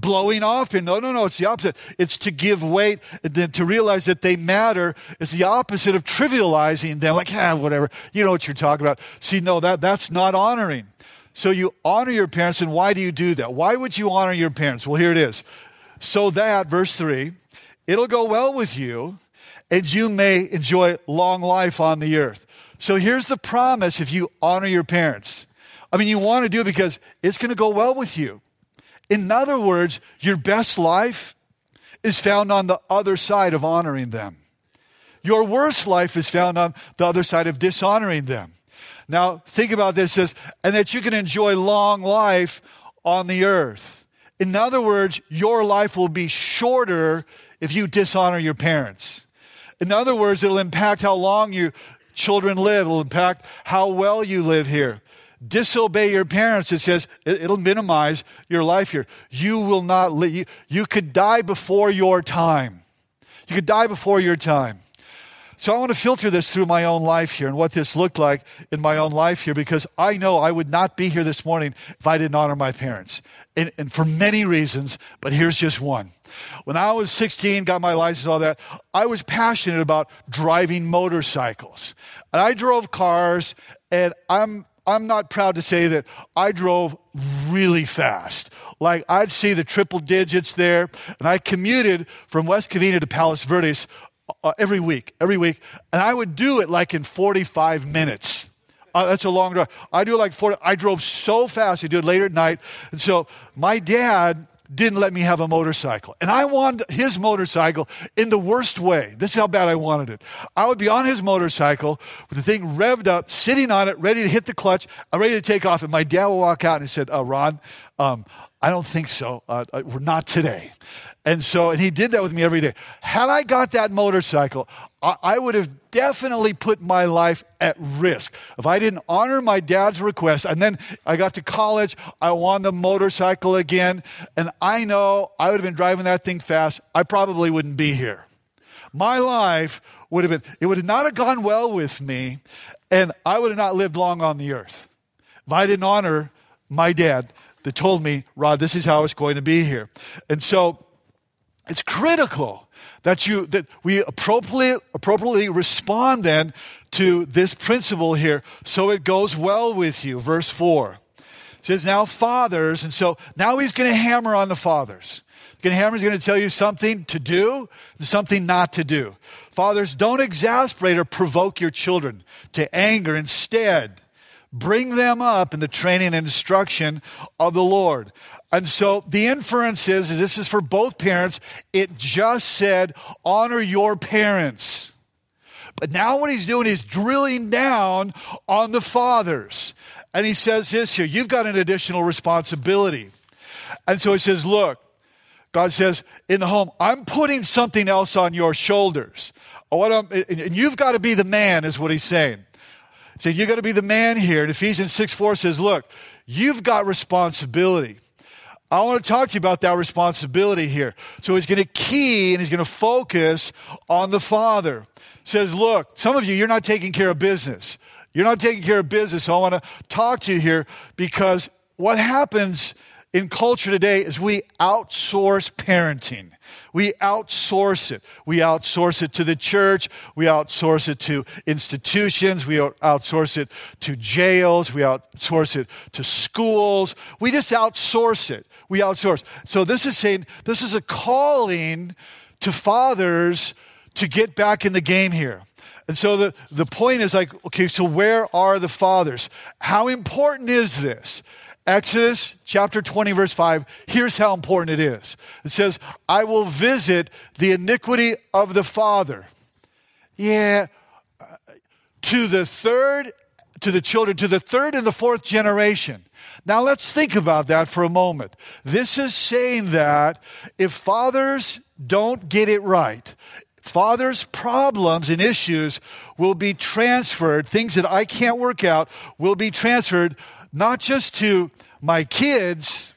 blowing 0.00 0.42
off 0.42 0.74
and 0.74 0.86
no 0.86 1.00
no 1.00 1.12
no 1.12 1.24
it's 1.24 1.38
the 1.38 1.46
opposite. 1.46 1.76
It's 1.98 2.16
to 2.18 2.30
give 2.30 2.62
weight 2.62 3.00
and 3.22 3.52
to 3.54 3.64
realize 3.64 4.04
that 4.04 4.22
they 4.22 4.36
matter 4.36 4.94
is 5.20 5.30
the 5.30 5.44
opposite 5.44 5.94
of 5.94 6.04
trivializing 6.04 7.00
them. 7.00 7.16
Like 7.16 7.32
ah 7.34 7.56
whatever. 7.56 7.90
You 8.12 8.24
know 8.24 8.30
what 8.30 8.46
you're 8.46 8.54
talking 8.54 8.86
about. 8.86 9.00
See 9.20 9.40
no 9.40 9.60
that 9.60 9.80
that's 9.80 10.10
not 10.10 10.34
honoring. 10.34 10.86
So 11.32 11.50
you 11.50 11.74
honor 11.84 12.10
your 12.10 12.28
parents 12.28 12.60
and 12.60 12.72
why 12.72 12.92
do 12.94 13.00
you 13.00 13.12
do 13.12 13.34
that? 13.36 13.52
Why 13.52 13.76
would 13.76 13.96
you 13.96 14.10
honor 14.10 14.32
your 14.32 14.50
parents? 14.50 14.86
Well 14.86 15.00
here 15.00 15.12
it 15.12 15.18
is. 15.18 15.42
So 16.00 16.30
that 16.30 16.68
verse 16.68 16.96
3 16.96 17.32
it'll 17.86 18.06
go 18.06 18.24
well 18.24 18.52
with 18.52 18.78
you 18.78 19.18
and 19.70 19.92
you 19.92 20.08
may 20.08 20.50
enjoy 20.50 20.96
long 21.06 21.42
life 21.42 21.80
on 21.80 21.98
the 21.98 22.16
earth. 22.16 22.46
So 22.78 22.96
here's 22.96 23.26
the 23.26 23.36
promise 23.36 24.00
if 24.00 24.12
you 24.12 24.30
honor 24.40 24.66
your 24.66 24.84
parents. 24.84 25.46
I 25.92 25.96
mean 25.96 26.08
you 26.08 26.18
want 26.18 26.44
to 26.44 26.48
do 26.48 26.60
it 26.60 26.64
because 26.64 26.98
it's 27.22 27.38
going 27.38 27.50
to 27.50 27.56
go 27.56 27.70
well 27.70 27.94
with 27.94 28.16
you 28.16 28.40
in 29.08 29.30
other 29.30 29.58
words, 29.58 30.00
your 30.20 30.36
best 30.36 30.78
life 30.78 31.34
is 32.02 32.18
found 32.18 32.52
on 32.52 32.66
the 32.66 32.80
other 32.88 33.16
side 33.16 33.54
of 33.54 33.64
honoring 33.64 34.10
them. 34.10 34.36
Your 35.22 35.44
worst 35.44 35.86
life 35.86 36.16
is 36.16 36.30
found 36.30 36.56
on 36.56 36.74
the 36.96 37.06
other 37.06 37.22
side 37.22 37.46
of 37.46 37.58
dishonoring 37.58 38.26
them. 38.26 38.52
Now, 39.08 39.38
think 39.46 39.72
about 39.72 39.94
this 39.94 40.12
says, 40.12 40.34
and 40.62 40.74
that 40.74 40.94
you 40.94 41.00
can 41.00 41.14
enjoy 41.14 41.56
long 41.56 42.02
life 42.02 42.60
on 43.04 43.26
the 43.26 43.44
earth. 43.44 44.06
In 44.38 44.54
other 44.54 44.80
words, 44.80 45.20
your 45.28 45.64
life 45.64 45.96
will 45.96 46.08
be 46.08 46.28
shorter 46.28 47.24
if 47.60 47.74
you 47.74 47.86
dishonor 47.86 48.38
your 48.38 48.54
parents. 48.54 49.26
In 49.80 49.90
other 49.90 50.14
words, 50.14 50.44
it'll 50.44 50.58
impact 50.58 51.02
how 51.02 51.14
long 51.14 51.52
you 51.52 51.72
children 52.14 52.58
live, 52.58 52.86
it'll 52.86 53.00
impact 53.00 53.44
how 53.64 53.88
well 53.88 54.22
you 54.22 54.42
live 54.42 54.66
here. 54.66 55.00
Disobey 55.46 56.10
your 56.10 56.24
parents, 56.24 56.72
it 56.72 56.80
says 56.80 57.06
it'll 57.24 57.58
minimize 57.58 58.24
your 58.48 58.64
life 58.64 58.90
here. 58.90 59.06
You 59.30 59.60
will 59.60 59.82
not 59.82 60.12
you, 60.28 60.44
you 60.68 60.86
could 60.86 61.12
die 61.12 61.42
before 61.42 61.90
your 61.90 62.22
time. 62.22 62.80
You 63.48 63.54
could 63.54 63.66
die 63.66 63.86
before 63.86 64.20
your 64.20 64.36
time. 64.36 64.80
So 65.60 65.74
I 65.74 65.78
want 65.78 65.90
to 65.90 65.98
filter 65.98 66.30
this 66.30 66.52
through 66.52 66.66
my 66.66 66.84
own 66.84 67.02
life 67.02 67.32
here 67.32 67.48
and 67.48 67.56
what 67.56 67.72
this 67.72 67.96
looked 67.96 68.16
like 68.16 68.42
in 68.70 68.80
my 68.80 68.96
own 68.96 69.10
life 69.10 69.42
here 69.42 69.54
because 69.54 69.88
I 69.98 70.16
know 70.16 70.38
I 70.38 70.52
would 70.52 70.70
not 70.70 70.96
be 70.96 71.08
here 71.08 71.24
this 71.24 71.44
morning 71.44 71.74
if 71.98 72.06
I 72.06 72.16
didn't 72.16 72.36
honor 72.36 72.54
my 72.54 72.70
parents. 72.70 73.22
And, 73.56 73.72
and 73.76 73.92
for 73.92 74.04
many 74.04 74.44
reasons, 74.44 74.98
but 75.20 75.32
here's 75.32 75.58
just 75.58 75.80
one. 75.80 76.10
When 76.62 76.76
I 76.76 76.92
was 76.92 77.10
16, 77.10 77.64
got 77.64 77.80
my 77.80 77.94
license, 77.94 78.28
all 78.28 78.38
that, 78.38 78.60
I 78.94 79.06
was 79.06 79.24
passionate 79.24 79.80
about 79.80 80.08
driving 80.28 80.86
motorcycles. 80.86 81.96
And 82.32 82.40
I 82.40 82.54
drove 82.54 82.92
cars, 82.92 83.56
and 83.90 84.14
I'm 84.28 84.64
I'm 84.88 85.06
not 85.06 85.28
proud 85.28 85.54
to 85.56 85.62
say 85.62 85.86
that 85.88 86.06
I 86.34 86.50
drove 86.50 86.96
really 87.48 87.84
fast. 87.84 88.50
Like 88.80 89.04
I'd 89.06 89.30
see 89.30 89.52
the 89.52 89.62
triple 89.62 89.98
digits 89.98 90.54
there, 90.54 90.88
and 91.20 91.28
I 91.28 91.36
commuted 91.36 92.06
from 92.26 92.46
West 92.46 92.70
Covina 92.70 92.98
to 92.98 93.06
Palos 93.06 93.44
Verdes 93.44 93.86
uh, 94.42 94.52
every 94.58 94.80
week, 94.80 95.14
every 95.20 95.36
week, 95.36 95.60
and 95.92 96.00
I 96.00 96.14
would 96.14 96.34
do 96.34 96.60
it 96.60 96.70
like 96.70 96.94
in 96.94 97.02
45 97.02 97.86
minutes. 97.92 98.50
Uh, 98.94 99.04
that's 99.04 99.24
a 99.24 99.30
long 99.30 99.52
drive. 99.52 99.68
I 99.92 100.04
do 100.04 100.16
like 100.16 100.32
40. 100.32 100.56
I 100.62 100.74
drove 100.74 101.02
so 101.02 101.46
fast. 101.46 101.84
I 101.84 101.88
do 101.88 101.98
it 101.98 102.04
later 102.06 102.24
at 102.24 102.32
night. 102.32 102.58
And 102.90 103.00
so 103.00 103.26
my 103.54 103.78
dad 103.80 104.46
didn't 104.72 104.98
let 104.98 105.12
me 105.12 105.22
have 105.22 105.40
a 105.40 105.48
motorcycle. 105.48 106.16
And 106.20 106.30
I 106.30 106.44
wanted 106.44 106.90
his 106.90 107.18
motorcycle 107.18 107.88
in 108.16 108.28
the 108.28 108.38
worst 108.38 108.78
way. 108.78 109.14
This 109.16 109.30
is 109.30 109.36
how 109.36 109.46
bad 109.46 109.68
I 109.68 109.74
wanted 109.74 110.10
it. 110.10 110.22
I 110.56 110.66
would 110.66 110.78
be 110.78 110.88
on 110.88 111.04
his 111.04 111.22
motorcycle 111.22 112.00
with 112.28 112.38
the 112.38 112.42
thing 112.42 112.62
revved 112.76 113.06
up, 113.06 113.30
sitting 113.30 113.70
on 113.70 113.88
it, 113.88 113.98
ready 113.98 114.22
to 114.22 114.28
hit 114.28 114.44
the 114.44 114.54
clutch, 114.54 114.86
I'm 115.12 115.20
ready 115.20 115.34
to 115.34 115.40
take 115.40 115.64
off. 115.64 115.82
And 115.82 115.90
my 115.90 116.04
dad 116.04 116.26
would 116.26 116.36
walk 116.36 116.64
out 116.64 116.76
and 116.76 116.82
he 116.82 116.88
said, 116.88 117.10
uh, 117.10 117.24
Rod, 117.24 117.58
um, 117.98 118.24
I 118.60 118.70
don't 118.70 118.86
think 118.86 119.08
so. 119.08 119.42
Uh, 119.48 119.64
uh 119.72 119.82
we're 119.84 120.00
not 120.00 120.26
today. 120.26 120.72
And 121.24 121.42
so, 121.42 121.70
and 121.70 121.80
he 121.80 121.90
did 121.90 122.12
that 122.12 122.22
with 122.22 122.32
me 122.32 122.42
every 122.42 122.60
day. 122.60 122.74
Had 123.00 123.28
I 123.28 123.42
got 123.42 123.72
that 123.72 123.90
motorcycle, 123.90 124.68
I, 125.02 125.16
I, 125.22 125.38
would 125.38 125.54
have 125.54 125.90
definitely 125.90 126.54
put 126.54 126.80
my 126.80 127.04
life 127.04 127.44
at 127.60 127.76
risk. 127.78 128.34
If 128.56 128.66
I 128.66 128.78
didn't 128.78 129.02
honor 129.08 129.42
my 129.42 129.60
dad's 129.60 130.00
request, 130.00 130.46
and 130.46 130.62
then 130.62 130.78
I 131.04 131.16
got 131.16 131.34
to 131.34 131.42
college, 131.42 131.96
I 132.22 132.30
won 132.30 132.62
the 132.62 132.72
motorcycle 132.72 133.56
again, 133.56 134.02
and 134.36 134.50
I 134.62 134.84
know 134.84 135.32
I 135.38 135.50
would 135.50 135.60
have 135.60 135.64
been 135.64 135.74
driving 135.74 136.04
that 136.04 136.24
thing 136.24 136.40
fast, 136.40 136.80
I 136.94 137.02
probably 137.02 137.50
wouldn't 137.50 137.76
be 137.76 137.92
here. 137.92 138.24
My 138.94 139.18
life 139.18 139.82
would 140.08 140.24
have 140.24 140.30
been, 140.30 140.54
it 140.60 140.66
would 140.66 140.82
not 140.84 141.04
have 141.04 141.14
gone 141.14 141.42
well 141.42 141.70
with 141.70 142.00
me, 142.00 142.38
and 142.90 143.12
I 143.26 143.38
would 143.38 143.50
have 143.50 143.58
not 143.58 143.76
lived 143.76 143.96
long 143.96 144.22
on 144.22 144.38
the 144.38 144.52
earth. 144.52 144.88
If 145.46 145.52
I 145.52 145.66
didn't 145.66 145.84
honor 145.84 146.30
my 146.70 146.92
dad 146.92 147.32
that 147.64 147.74
told 147.74 148.02
me, 148.02 148.24
Rod, 148.36 148.60
this 148.60 148.74
is 148.74 148.84
how 148.84 149.04
it's 149.04 149.14
going 149.14 149.34
to 149.34 149.42
be 149.42 149.64
here. 149.64 149.88
And 150.30 150.42
so, 150.42 150.86
it's 151.68 151.82
critical 151.82 152.68
that 153.02 153.26
you 153.26 153.46
that 153.46 153.66
we 153.82 153.98
appropriately 154.00 154.76
appropriately 154.94 155.48
respond 155.48 156.24
then 156.24 156.52
to 156.92 157.26
this 157.26 157.54
principle 157.54 158.14
here 158.14 158.42
so 158.64 158.90
it 158.90 159.04
goes 159.04 159.36
well 159.36 159.72
with 159.74 160.04
you. 160.04 160.20
Verse 160.20 160.50
4 160.50 160.98
it 161.58 161.66
says, 161.66 161.84
Now 161.84 162.04
fathers, 162.04 162.82
and 162.82 162.92
so 162.92 163.16
now 163.36 163.58
he's 163.58 163.72
going 163.72 163.90
to 163.90 163.96
hammer 163.96 164.34
on 164.34 164.48
the 164.48 164.56
fathers. 164.56 165.22
Going 165.60 165.74
hammer, 165.74 165.96
is 165.96 166.04
going 166.04 166.16
to 166.16 166.24
tell 166.24 166.38
you 166.38 166.48
something 166.48 167.04
to 167.06 167.18
do 167.18 167.68
and 167.98 168.06
something 168.06 168.46
not 168.46 168.72
to 168.74 168.84
do. 168.84 169.16
Fathers, 169.22 169.96
don't 169.96 170.20
exasperate 170.20 170.96
or 170.96 171.04
provoke 171.04 171.60
your 171.60 171.70
children 171.70 172.22
to 172.52 172.72
anger. 172.72 173.16
Instead, 173.16 174.00
bring 174.52 174.94
them 174.94 175.20
up 175.20 175.52
in 175.52 175.58
the 175.58 175.66
training 175.66 176.14
and 176.14 176.26
instruction 176.26 177.02
of 177.40 177.54
the 177.54 177.62
Lord. 177.62 178.12
And 178.50 178.66
so 178.66 179.04
the 179.06 179.26
inference 179.26 179.88
is, 179.88 180.10
is 180.10 180.18
this 180.18 180.38
is 180.38 180.48
for 180.48 180.60
both 180.60 180.96
parents. 180.96 181.38
It 181.72 181.96
just 181.98 182.48
said, 182.48 182.94
honor 183.24 183.60
your 183.60 183.96
parents. 183.96 184.94
But 185.76 185.92
now 185.92 186.18
what 186.18 186.30
he's 186.30 186.46
doing 186.46 186.66
is 186.66 186.82
drilling 186.82 187.50
down 187.50 188.12
on 188.48 188.72
the 188.72 188.80
fathers. 188.80 189.74
And 190.14 190.26
he 190.26 190.34
says 190.34 190.70
this 190.70 190.94
here 190.94 191.06
you've 191.06 191.28
got 191.28 191.46
an 191.46 191.56
additional 191.56 192.02
responsibility. 192.02 193.10
And 193.86 194.00
so 194.00 194.12
he 194.12 194.18
says, 194.18 194.46
look, 194.46 194.78
God 195.52 195.72
says, 195.72 196.02
in 196.28 196.40
the 196.40 196.46
home, 196.46 196.70
I'm 196.80 197.04
putting 197.04 197.42
something 197.42 197.88
else 197.88 198.16
on 198.16 198.34
your 198.34 198.54
shoulders. 198.54 199.32
and 199.70 200.56
you've 200.56 200.76
got 200.76 200.92
to 200.92 200.98
be 200.98 201.14
the 201.14 201.24
man, 201.24 201.64
is 201.64 201.78
what 201.78 201.90
he's 201.90 202.04
saying. 202.04 202.44
He 203.14 203.22
said, 203.22 203.36
you've 203.36 203.48
got 203.48 203.56
to 203.56 203.62
be 203.62 203.72
the 203.72 203.82
man 203.82 204.16
here. 204.16 204.42
And 204.42 204.50
Ephesians 204.50 204.92
6 204.92 205.12
4 205.12 205.36
says, 205.36 205.60
look, 205.60 205.90
you've 206.26 206.62
got 206.62 206.86
responsibility. 206.86 207.98
I 208.70 208.82
want 208.82 209.02
to 209.02 209.08
talk 209.08 209.30
to 209.30 209.34
you 209.34 209.38
about 209.38 209.62
that 209.62 209.76
responsibility 209.76 210.68
here. 210.68 210.94
So 211.22 211.34
he's 211.34 211.46
going 211.46 211.60
to 211.62 211.68
key 211.68 212.34
and 212.34 212.40
he's 212.40 212.50
going 212.50 212.58
to 212.58 212.70
focus 212.70 213.52
on 213.88 214.10
the 214.10 214.20
Father. 214.20 214.84
Says, 215.24 215.54
look, 215.54 215.90
some 215.94 216.16
of 216.16 216.24
you, 216.24 216.34
you're 216.34 216.48
not 216.48 216.64
taking 216.64 216.92
care 216.92 217.10
of 217.10 217.18
business. 217.18 217.78
You're 218.12 218.24
not 218.24 218.40
taking 218.40 218.62
care 218.62 218.80
of 218.80 218.88
business. 218.88 219.24
So 219.24 219.34
I 219.34 219.38
want 219.38 219.54
to 219.54 219.62
talk 219.88 220.20
to 220.20 220.34
you 220.34 220.40
here 220.40 220.66
because 220.96 221.48
what 221.76 221.98
happens 221.98 222.74
in 223.12 223.28
culture 223.28 223.70
today 223.70 224.04
is 224.04 224.20
we 224.20 224.42
outsource 224.60 225.50
parenting. 225.50 226.30
We 226.72 226.92
outsource 227.00 227.92
it. 227.92 228.02
We 228.26 228.38
outsource 228.38 229.02
it 229.02 229.12
to 229.14 229.24
the 229.24 229.36
church. 229.36 229.88
We 230.14 230.26
outsource 230.26 230.88
it 230.88 230.98
to 231.00 231.24
institutions. 231.46 232.46
We 232.46 232.56
outsource 232.56 233.36
it 233.36 233.50
to 233.80 233.96
jails. 233.96 234.72
We 234.72 234.82
outsource 234.82 235.56
it 235.56 235.68
to 235.92 236.04
schools. 236.04 236.94
We 237.20 237.30
just 237.30 237.50
outsource 237.52 238.30
it. 238.30 238.46
We 238.68 238.80
outsource. 238.80 239.24
So 239.44 239.64
this 239.64 239.86
is 239.86 239.96
saying 239.96 240.26
this 240.44 240.62
is 240.62 240.74
a 240.74 240.80
calling 240.80 241.94
to 242.40 242.52
fathers 242.52 243.54
to 243.94 244.08
get 244.08 244.34
back 244.34 244.64
in 244.64 244.72
the 244.72 244.80
game 244.80 245.12
here. 245.12 245.42
And 245.88 245.96
so 245.96 246.18
the, 246.18 246.34
the 246.50 246.66
point 246.66 247.00
is 247.00 247.14
like, 247.14 247.32
okay, 247.46 247.66
so 247.66 247.82
where 247.82 248.34
are 248.36 248.58
the 248.58 248.68
fathers? 248.68 249.30
How 249.60 249.88
important 249.88 250.50
is 250.50 250.82
this? 250.82 251.22
Exodus 251.68 252.34
chapter 252.46 252.80
20, 252.80 253.12
verse 253.12 253.32
5, 253.34 253.66
here's 253.86 254.16
how 254.16 254.32
important 254.32 254.70
it 254.70 254.80
is. 254.80 255.18
It 255.44 255.50
says, 255.50 255.78
I 256.08 256.24
will 256.24 256.46
visit 256.46 257.10
the 257.36 257.52
iniquity 257.52 258.16
of 258.32 258.54
the 258.54 258.64
father. 258.64 259.26
Yeah, 260.16 260.68
uh, 261.20 261.36
to 262.02 262.26
the 262.26 262.46
third, 262.46 263.12
to 263.60 263.70
the 263.70 263.82
children, 263.82 264.16
to 264.16 264.26
the 264.26 264.40
third 264.40 264.74
and 264.74 264.86
the 264.86 264.92
fourth 264.92 265.22
generation. 265.22 266.06
Now 266.46 266.62
let's 266.62 266.90
think 266.90 267.14
about 267.14 267.48
that 267.48 267.68
for 267.68 267.82
a 267.82 267.90
moment. 267.90 268.34
This 268.64 268.96
is 268.96 269.14
saying 269.14 269.66
that 269.66 270.22
if 270.56 270.72
fathers 270.72 271.60
don't 271.86 272.30
get 272.30 272.48
it 272.48 272.62
right, 272.62 273.14
Father's 273.60 274.24
problems 274.24 275.10
and 275.10 275.20
issues 275.20 275.80
will 276.16 276.34
be 276.34 276.54
transferred, 276.54 277.46
things 277.46 277.74
that 277.74 277.84
I 277.90 278.06
can't 278.06 278.38
work 278.38 278.64
out 278.64 278.88
will 279.18 279.36
be 279.36 279.50
transferred 279.50 280.16
not 280.52 280.80
just 280.80 281.14
to 281.16 281.50
my 281.80 282.04
kids, 282.04 282.94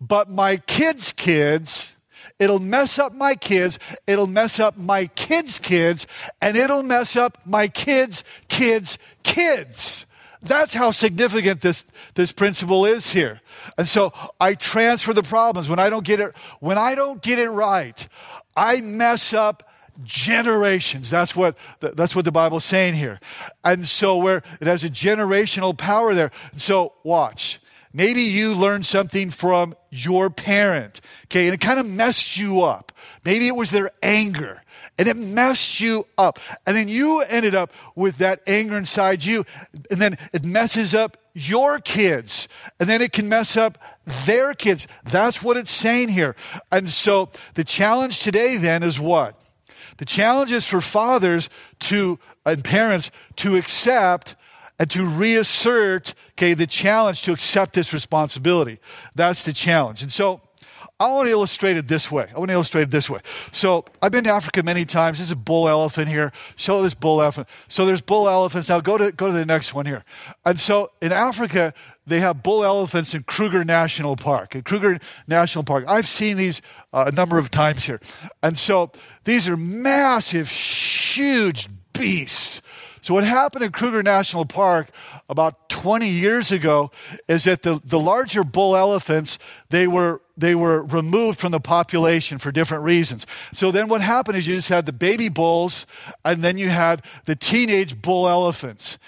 but 0.00 0.30
my 0.30 0.56
kids' 0.56 1.12
kids. 1.12 1.94
It'll 2.38 2.60
mess 2.60 3.00
up 3.00 3.12
my 3.14 3.34
kids, 3.34 3.80
it'll 4.06 4.28
mess 4.28 4.60
up 4.60 4.76
my 4.76 5.06
kids' 5.06 5.58
kids, 5.58 6.06
and 6.40 6.56
it'll 6.56 6.84
mess 6.84 7.16
up 7.16 7.38
my 7.44 7.66
kids' 7.66 8.22
kids' 8.48 8.96
kids. 9.24 10.06
That's 10.40 10.72
how 10.72 10.92
significant 10.92 11.62
this, 11.62 11.84
this 12.14 12.30
principle 12.30 12.86
is 12.86 13.12
here. 13.12 13.40
And 13.76 13.88
so 13.88 14.12
I 14.40 14.54
transfer 14.54 15.12
the 15.12 15.24
problems. 15.24 15.68
When 15.68 15.80
I 15.80 15.90
don't 15.90 16.04
get 16.04 16.20
it, 16.20 16.36
when 16.60 16.78
I 16.78 16.94
don't 16.94 17.20
get 17.20 17.40
it 17.40 17.50
right, 17.50 18.06
I 18.56 18.80
mess 18.80 19.32
up 19.32 19.67
generations. 20.02 21.10
That's 21.10 21.34
what, 21.34 21.56
that's 21.80 22.14
what 22.14 22.24
the 22.24 22.32
Bible's 22.32 22.64
saying 22.64 22.94
here. 22.94 23.18
And 23.64 23.86
so 23.86 24.16
where 24.16 24.42
it 24.60 24.66
has 24.66 24.84
a 24.84 24.90
generational 24.90 25.76
power 25.76 26.14
there. 26.14 26.30
So 26.54 26.94
watch. 27.02 27.60
Maybe 27.92 28.22
you 28.22 28.54
learned 28.54 28.84
something 28.84 29.30
from 29.30 29.74
your 29.90 30.28
parent, 30.28 31.00
okay, 31.24 31.46
and 31.46 31.54
it 31.54 31.60
kind 31.60 31.80
of 31.80 31.88
messed 31.88 32.36
you 32.36 32.62
up. 32.62 32.92
Maybe 33.24 33.48
it 33.48 33.56
was 33.56 33.70
their 33.70 33.90
anger, 34.02 34.62
and 34.98 35.08
it 35.08 35.16
messed 35.16 35.80
you 35.80 36.06
up. 36.18 36.38
And 36.66 36.76
then 36.76 36.88
you 36.88 37.22
ended 37.22 37.54
up 37.54 37.72
with 37.94 38.18
that 38.18 38.42
anger 38.46 38.76
inside 38.76 39.24
you, 39.24 39.46
and 39.90 40.00
then 40.00 40.18
it 40.34 40.44
messes 40.44 40.94
up 40.94 41.16
your 41.32 41.78
kids, 41.78 42.46
and 42.78 42.88
then 42.88 43.00
it 43.00 43.12
can 43.12 43.26
mess 43.28 43.56
up 43.56 43.78
their 44.26 44.52
kids. 44.52 44.86
That's 45.04 45.42
what 45.42 45.56
it's 45.56 45.70
saying 45.70 46.10
here. 46.10 46.36
And 46.70 46.90
so 46.90 47.30
the 47.54 47.64
challenge 47.64 48.20
today 48.20 48.58
then 48.58 48.82
is 48.82 49.00
what? 49.00 49.40
The 49.98 50.04
challenge 50.04 50.50
is 50.50 50.66
for 50.66 50.80
fathers 50.80 51.50
to 51.80 52.18
and 52.46 52.64
parents 52.64 53.10
to 53.36 53.56
accept 53.56 54.34
and 54.78 54.90
to 54.90 55.04
reassert 55.04 56.14
okay 56.32 56.54
the 56.54 56.66
challenge 56.66 57.22
to 57.22 57.32
accept 57.32 57.74
this 57.74 57.92
responsibility. 57.92 58.78
That's 59.14 59.42
the 59.42 59.52
challenge. 59.52 60.02
And 60.02 60.10
so 60.10 60.40
I 61.00 61.12
want 61.12 61.28
to 61.28 61.30
illustrate 61.30 61.76
it 61.76 61.86
this 61.86 62.10
way. 62.10 62.28
I 62.34 62.38
want 62.38 62.48
to 62.48 62.54
illustrate 62.54 62.82
it 62.82 62.90
this 62.90 63.08
way. 63.08 63.20
So 63.52 63.84
I've 64.02 64.10
been 64.10 64.24
to 64.24 64.30
Africa 64.30 64.64
many 64.64 64.84
times. 64.84 65.18
There's 65.18 65.30
a 65.30 65.36
bull 65.36 65.68
elephant 65.68 66.08
here. 66.08 66.32
Show 66.56 66.82
this 66.82 66.94
bull 66.94 67.22
elephant. 67.22 67.48
So 67.68 67.86
there's 67.86 68.00
bull 68.00 68.28
elephants. 68.28 68.68
Now 68.68 68.80
go 68.80 68.98
to 68.98 69.12
go 69.12 69.28
to 69.28 69.32
the 69.32 69.46
next 69.46 69.74
one 69.74 69.86
here. 69.86 70.04
And 70.44 70.58
so 70.58 70.90
in 71.00 71.12
Africa, 71.12 71.72
they 72.08 72.20
have 72.20 72.42
bull 72.42 72.64
elephants 72.64 73.14
in 73.14 73.22
Kruger 73.24 73.64
National 73.64 74.16
Park. 74.16 74.54
In 74.54 74.62
Kruger 74.62 74.98
National 75.26 75.64
Park, 75.64 75.84
I've 75.86 76.08
seen 76.08 76.36
these 76.36 76.60
uh, 76.92 77.04
a 77.06 77.14
number 77.14 77.38
of 77.38 77.50
times 77.50 77.84
here. 77.84 78.00
And 78.42 78.56
so 78.56 78.90
these 79.24 79.48
are 79.48 79.56
massive, 79.56 80.50
huge 80.50 81.68
beasts. 81.92 82.62
So 83.08 83.14
what 83.14 83.24
happened 83.24 83.64
in 83.64 83.72
Kruger 83.72 84.02
National 84.02 84.44
Park 84.44 84.90
about 85.28 85.68
20 85.68 86.08
years 86.08 86.52
ago 86.52 86.90
is 87.26 87.44
that 87.44 87.62
the, 87.62 87.80
the 87.84 87.98
larger 87.98 88.44
bull 88.44 88.76
elephants, 88.76 89.38
they 89.70 89.86
were, 89.86 90.20
they 90.36 90.54
were 90.54 90.82
removed 90.82 91.38
from 91.38 91.52
the 91.52 91.60
population 91.60 92.38
for 92.38 92.52
different 92.52 92.84
reasons. 92.84 93.26
So 93.52 93.70
then 93.70 93.88
what 93.88 94.02
happened 94.02 94.36
is 94.36 94.46
you 94.46 94.56
just 94.56 94.68
had 94.68 94.84
the 94.84 94.92
baby 94.92 95.28
bulls 95.28 95.86
and 96.24 96.42
then 96.42 96.58
you 96.58 96.68
had 96.68 97.02
the 97.24 97.36
teenage 97.36 98.02
bull 98.02 98.28
elephants. 98.28 98.98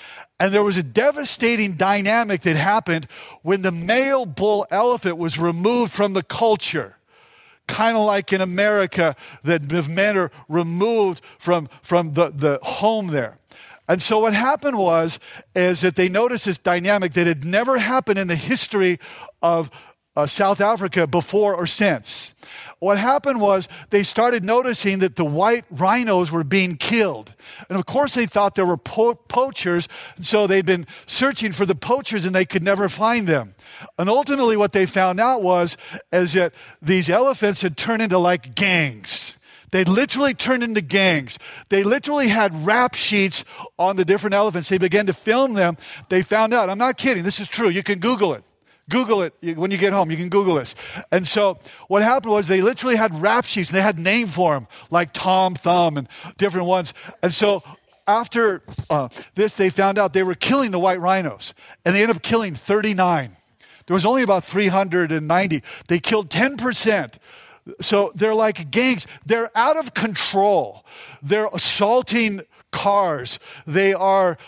And 0.40 0.52
there 0.52 0.64
was 0.64 0.78
a 0.78 0.82
devastating 0.82 1.75
dynamic 1.75 2.40
that 2.42 2.56
happened 2.56 3.06
when 3.42 3.62
the 3.62 3.70
male 3.70 4.26
bull 4.26 4.66
elephant 4.70 5.18
was 5.18 5.38
removed 5.38 5.92
from 5.92 6.14
the 6.14 6.23
culture 6.23 6.97
kind 7.70 7.97
of 7.97 8.04
like 8.04 8.32
in 8.32 8.40
America 8.40 9.14
that 9.44 9.70
men 9.88 10.16
are 10.16 10.30
removed 10.49 11.25
from, 11.38 11.68
from 11.82 12.14
the, 12.14 12.30
the 12.30 12.59
home 12.62 13.09
there. 13.09 13.38
And 13.88 14.00
so 14.00 14.20
what 14.20 14.35
happened 14.35 14.78
was 14.78 15.18
is 15.54 15.80
that 15.80 15.97
they 15.97 16.09
noticed 16.09 16.44
this 16.44 16.59
dynamic 16.59 17.12
that 17.14 17.26
had 17.26 17.44
never 17.44 17.78
happened 17.78 18.18
in 18.18 18.28
the 18.28 18.37
history 18.37 18.99
of 19.42 19.70
uh, 20.20 20.26
South 20.26 20.60
Africa 20.60 21.06
before 21.06 21.54
or 21.54 21.66
since. 21.66 22.34
What 22.78 22.96
happened 22.96 23.40
was 23.40 23.68
they 23.90 24.02
started 24.02 24.42
noticing 24.42 25.00
that 25.00 25.16
the 25.16 25.24
white 25.24 25.64
rhinos 25.70 26.30
were 26.30 26.44
being 26.44 26.76
killed. 26.76 27.34
And 27.68 27.78
of 27.78 27.84
course, 27.84 28.14
they 28.14 28.24
thought 28.24 28.54
there 28.54 28.64
were 28.64 28.78
po- 28.78 29.16
poachers, 29.16 29.86
so 30.20 30.46
they'd 30.46 30.64
been 30.64 30.86
searching 31.06 31.52
for 31.52 31.66
the 31.66 31.74
poachers 31.74 32.24
and 32.24 32.34
they 32.34 32.46
could 32.46 32.62
never 32.62 32.88
find 32.88 33.26
them. 33.26 33.54
And 33.98 34.08
ultimately, 34.08 34.56
what 34.56 34.72
they 34.72 34.86
found 34.86 35.20
out 35.20 35.42
was 35.42 35.76
is 36.10 36.32
that 36.32 36.54
these 36.80 37.10
elephants 37.10 37.60
had 37.60 37.76
turned 37.76 38.00
into 38.00 38.18
like 38.18 38.54
gangs. 38.54 39.36
They 39.72 39.84
literally 39.84 40.34
turned 40.34 40.62
into 40.62 40.80
gangs. 40.80 41.38
They 41.68 41.84
literally 41.84 42.28
had 42.28 42.66
rap 42.66 42.94
sheets 42.94 43.44
on 43.78 43.96
the 43.96 44.04
different 44.04 44.34
elephants. 44.34 44.68
They 44.68 44.78
began 44.78 45.06
to 45.06 45.12
film 45.12 45.54
them. 45.54 45.76
They 46.08 46.22
found 46.22 46.52
out, 46.52 46.68
I'm 46.68 46.78
not 46.78 46.96
kidding, 46.96 47.22
this 47.22 47.40
is 47.40 47.46
true. 47.46 47.68
You 47.68 47.82
can 47.82 47.98
Google 47.98 48.34
it. 48.34 48.42
Google 48.90 49.23
it 49.23 49.35
when 49.56 49.70
you 49.70 49.78
get 49.78 49.92
home. 49.92 50.11
You 50.11 50.16
can 50.16 50.28
Google 50.28 50.56
this. 50.56 50.75
And 51.11 51.26
so 51.26 51.59
what 51.88 52.02
happened 52.02 52.32
was 52.32 52.49
they 52.49 52.61
literally 52.61 52.97
had 52.97 53.14
rap 53.14 53.47
sheets 53.47 53.70
and 53.70 53.76
they 53.76 53.82
had 53.82 53.99
name 53.99 54.26
for 54.26 54.54
them, 54.54 54.66
like 54.90 55.12
Tom 55.14 55.54
Thumb 55.54 55.97
and 55.97 56.09
different 56.37 56.66
ones. 56.66 56.92
And 57.23 57.32
so 57.32 57.62
after 58.06 58.62
uh, 58.90 59.09
this, 59.35 59.52
they 59.54 59.70
found 59.70 59.99
out 59.99 60.12
they 60.12 60.23
were 60.23 60.35
killing 60.35 60.73
the 60.73 60.78
white 60.78 61.00
rhinos, 61.00 61.54
and 61.85 61.94
they 61.94 62.02
ended 62.02 62.16
up 62.16 62.23
killing 62.23 62.54
39. 62.54 63.30
There 63.87 63.94
was 63.94 64.04
only 64.04 64.23
about 64.23 64.44
390. 64.44 65.62
They 65.88 65.99
killed 65.99 66.30
10%. 66.30 67.18
So 67.80 68.12
they're 68.14 68.35
like 68.35 68.70
gangs. 68.70 69.06
They're 69.26 69.50
out 69.56 69.76
of 69.76 69.94
control. 69.94 70.85
They're 71.23 71.49
assaulting 71.52 72.42
cars. 72.73 73.38
They 73.66 73.92
are 73.92 74.38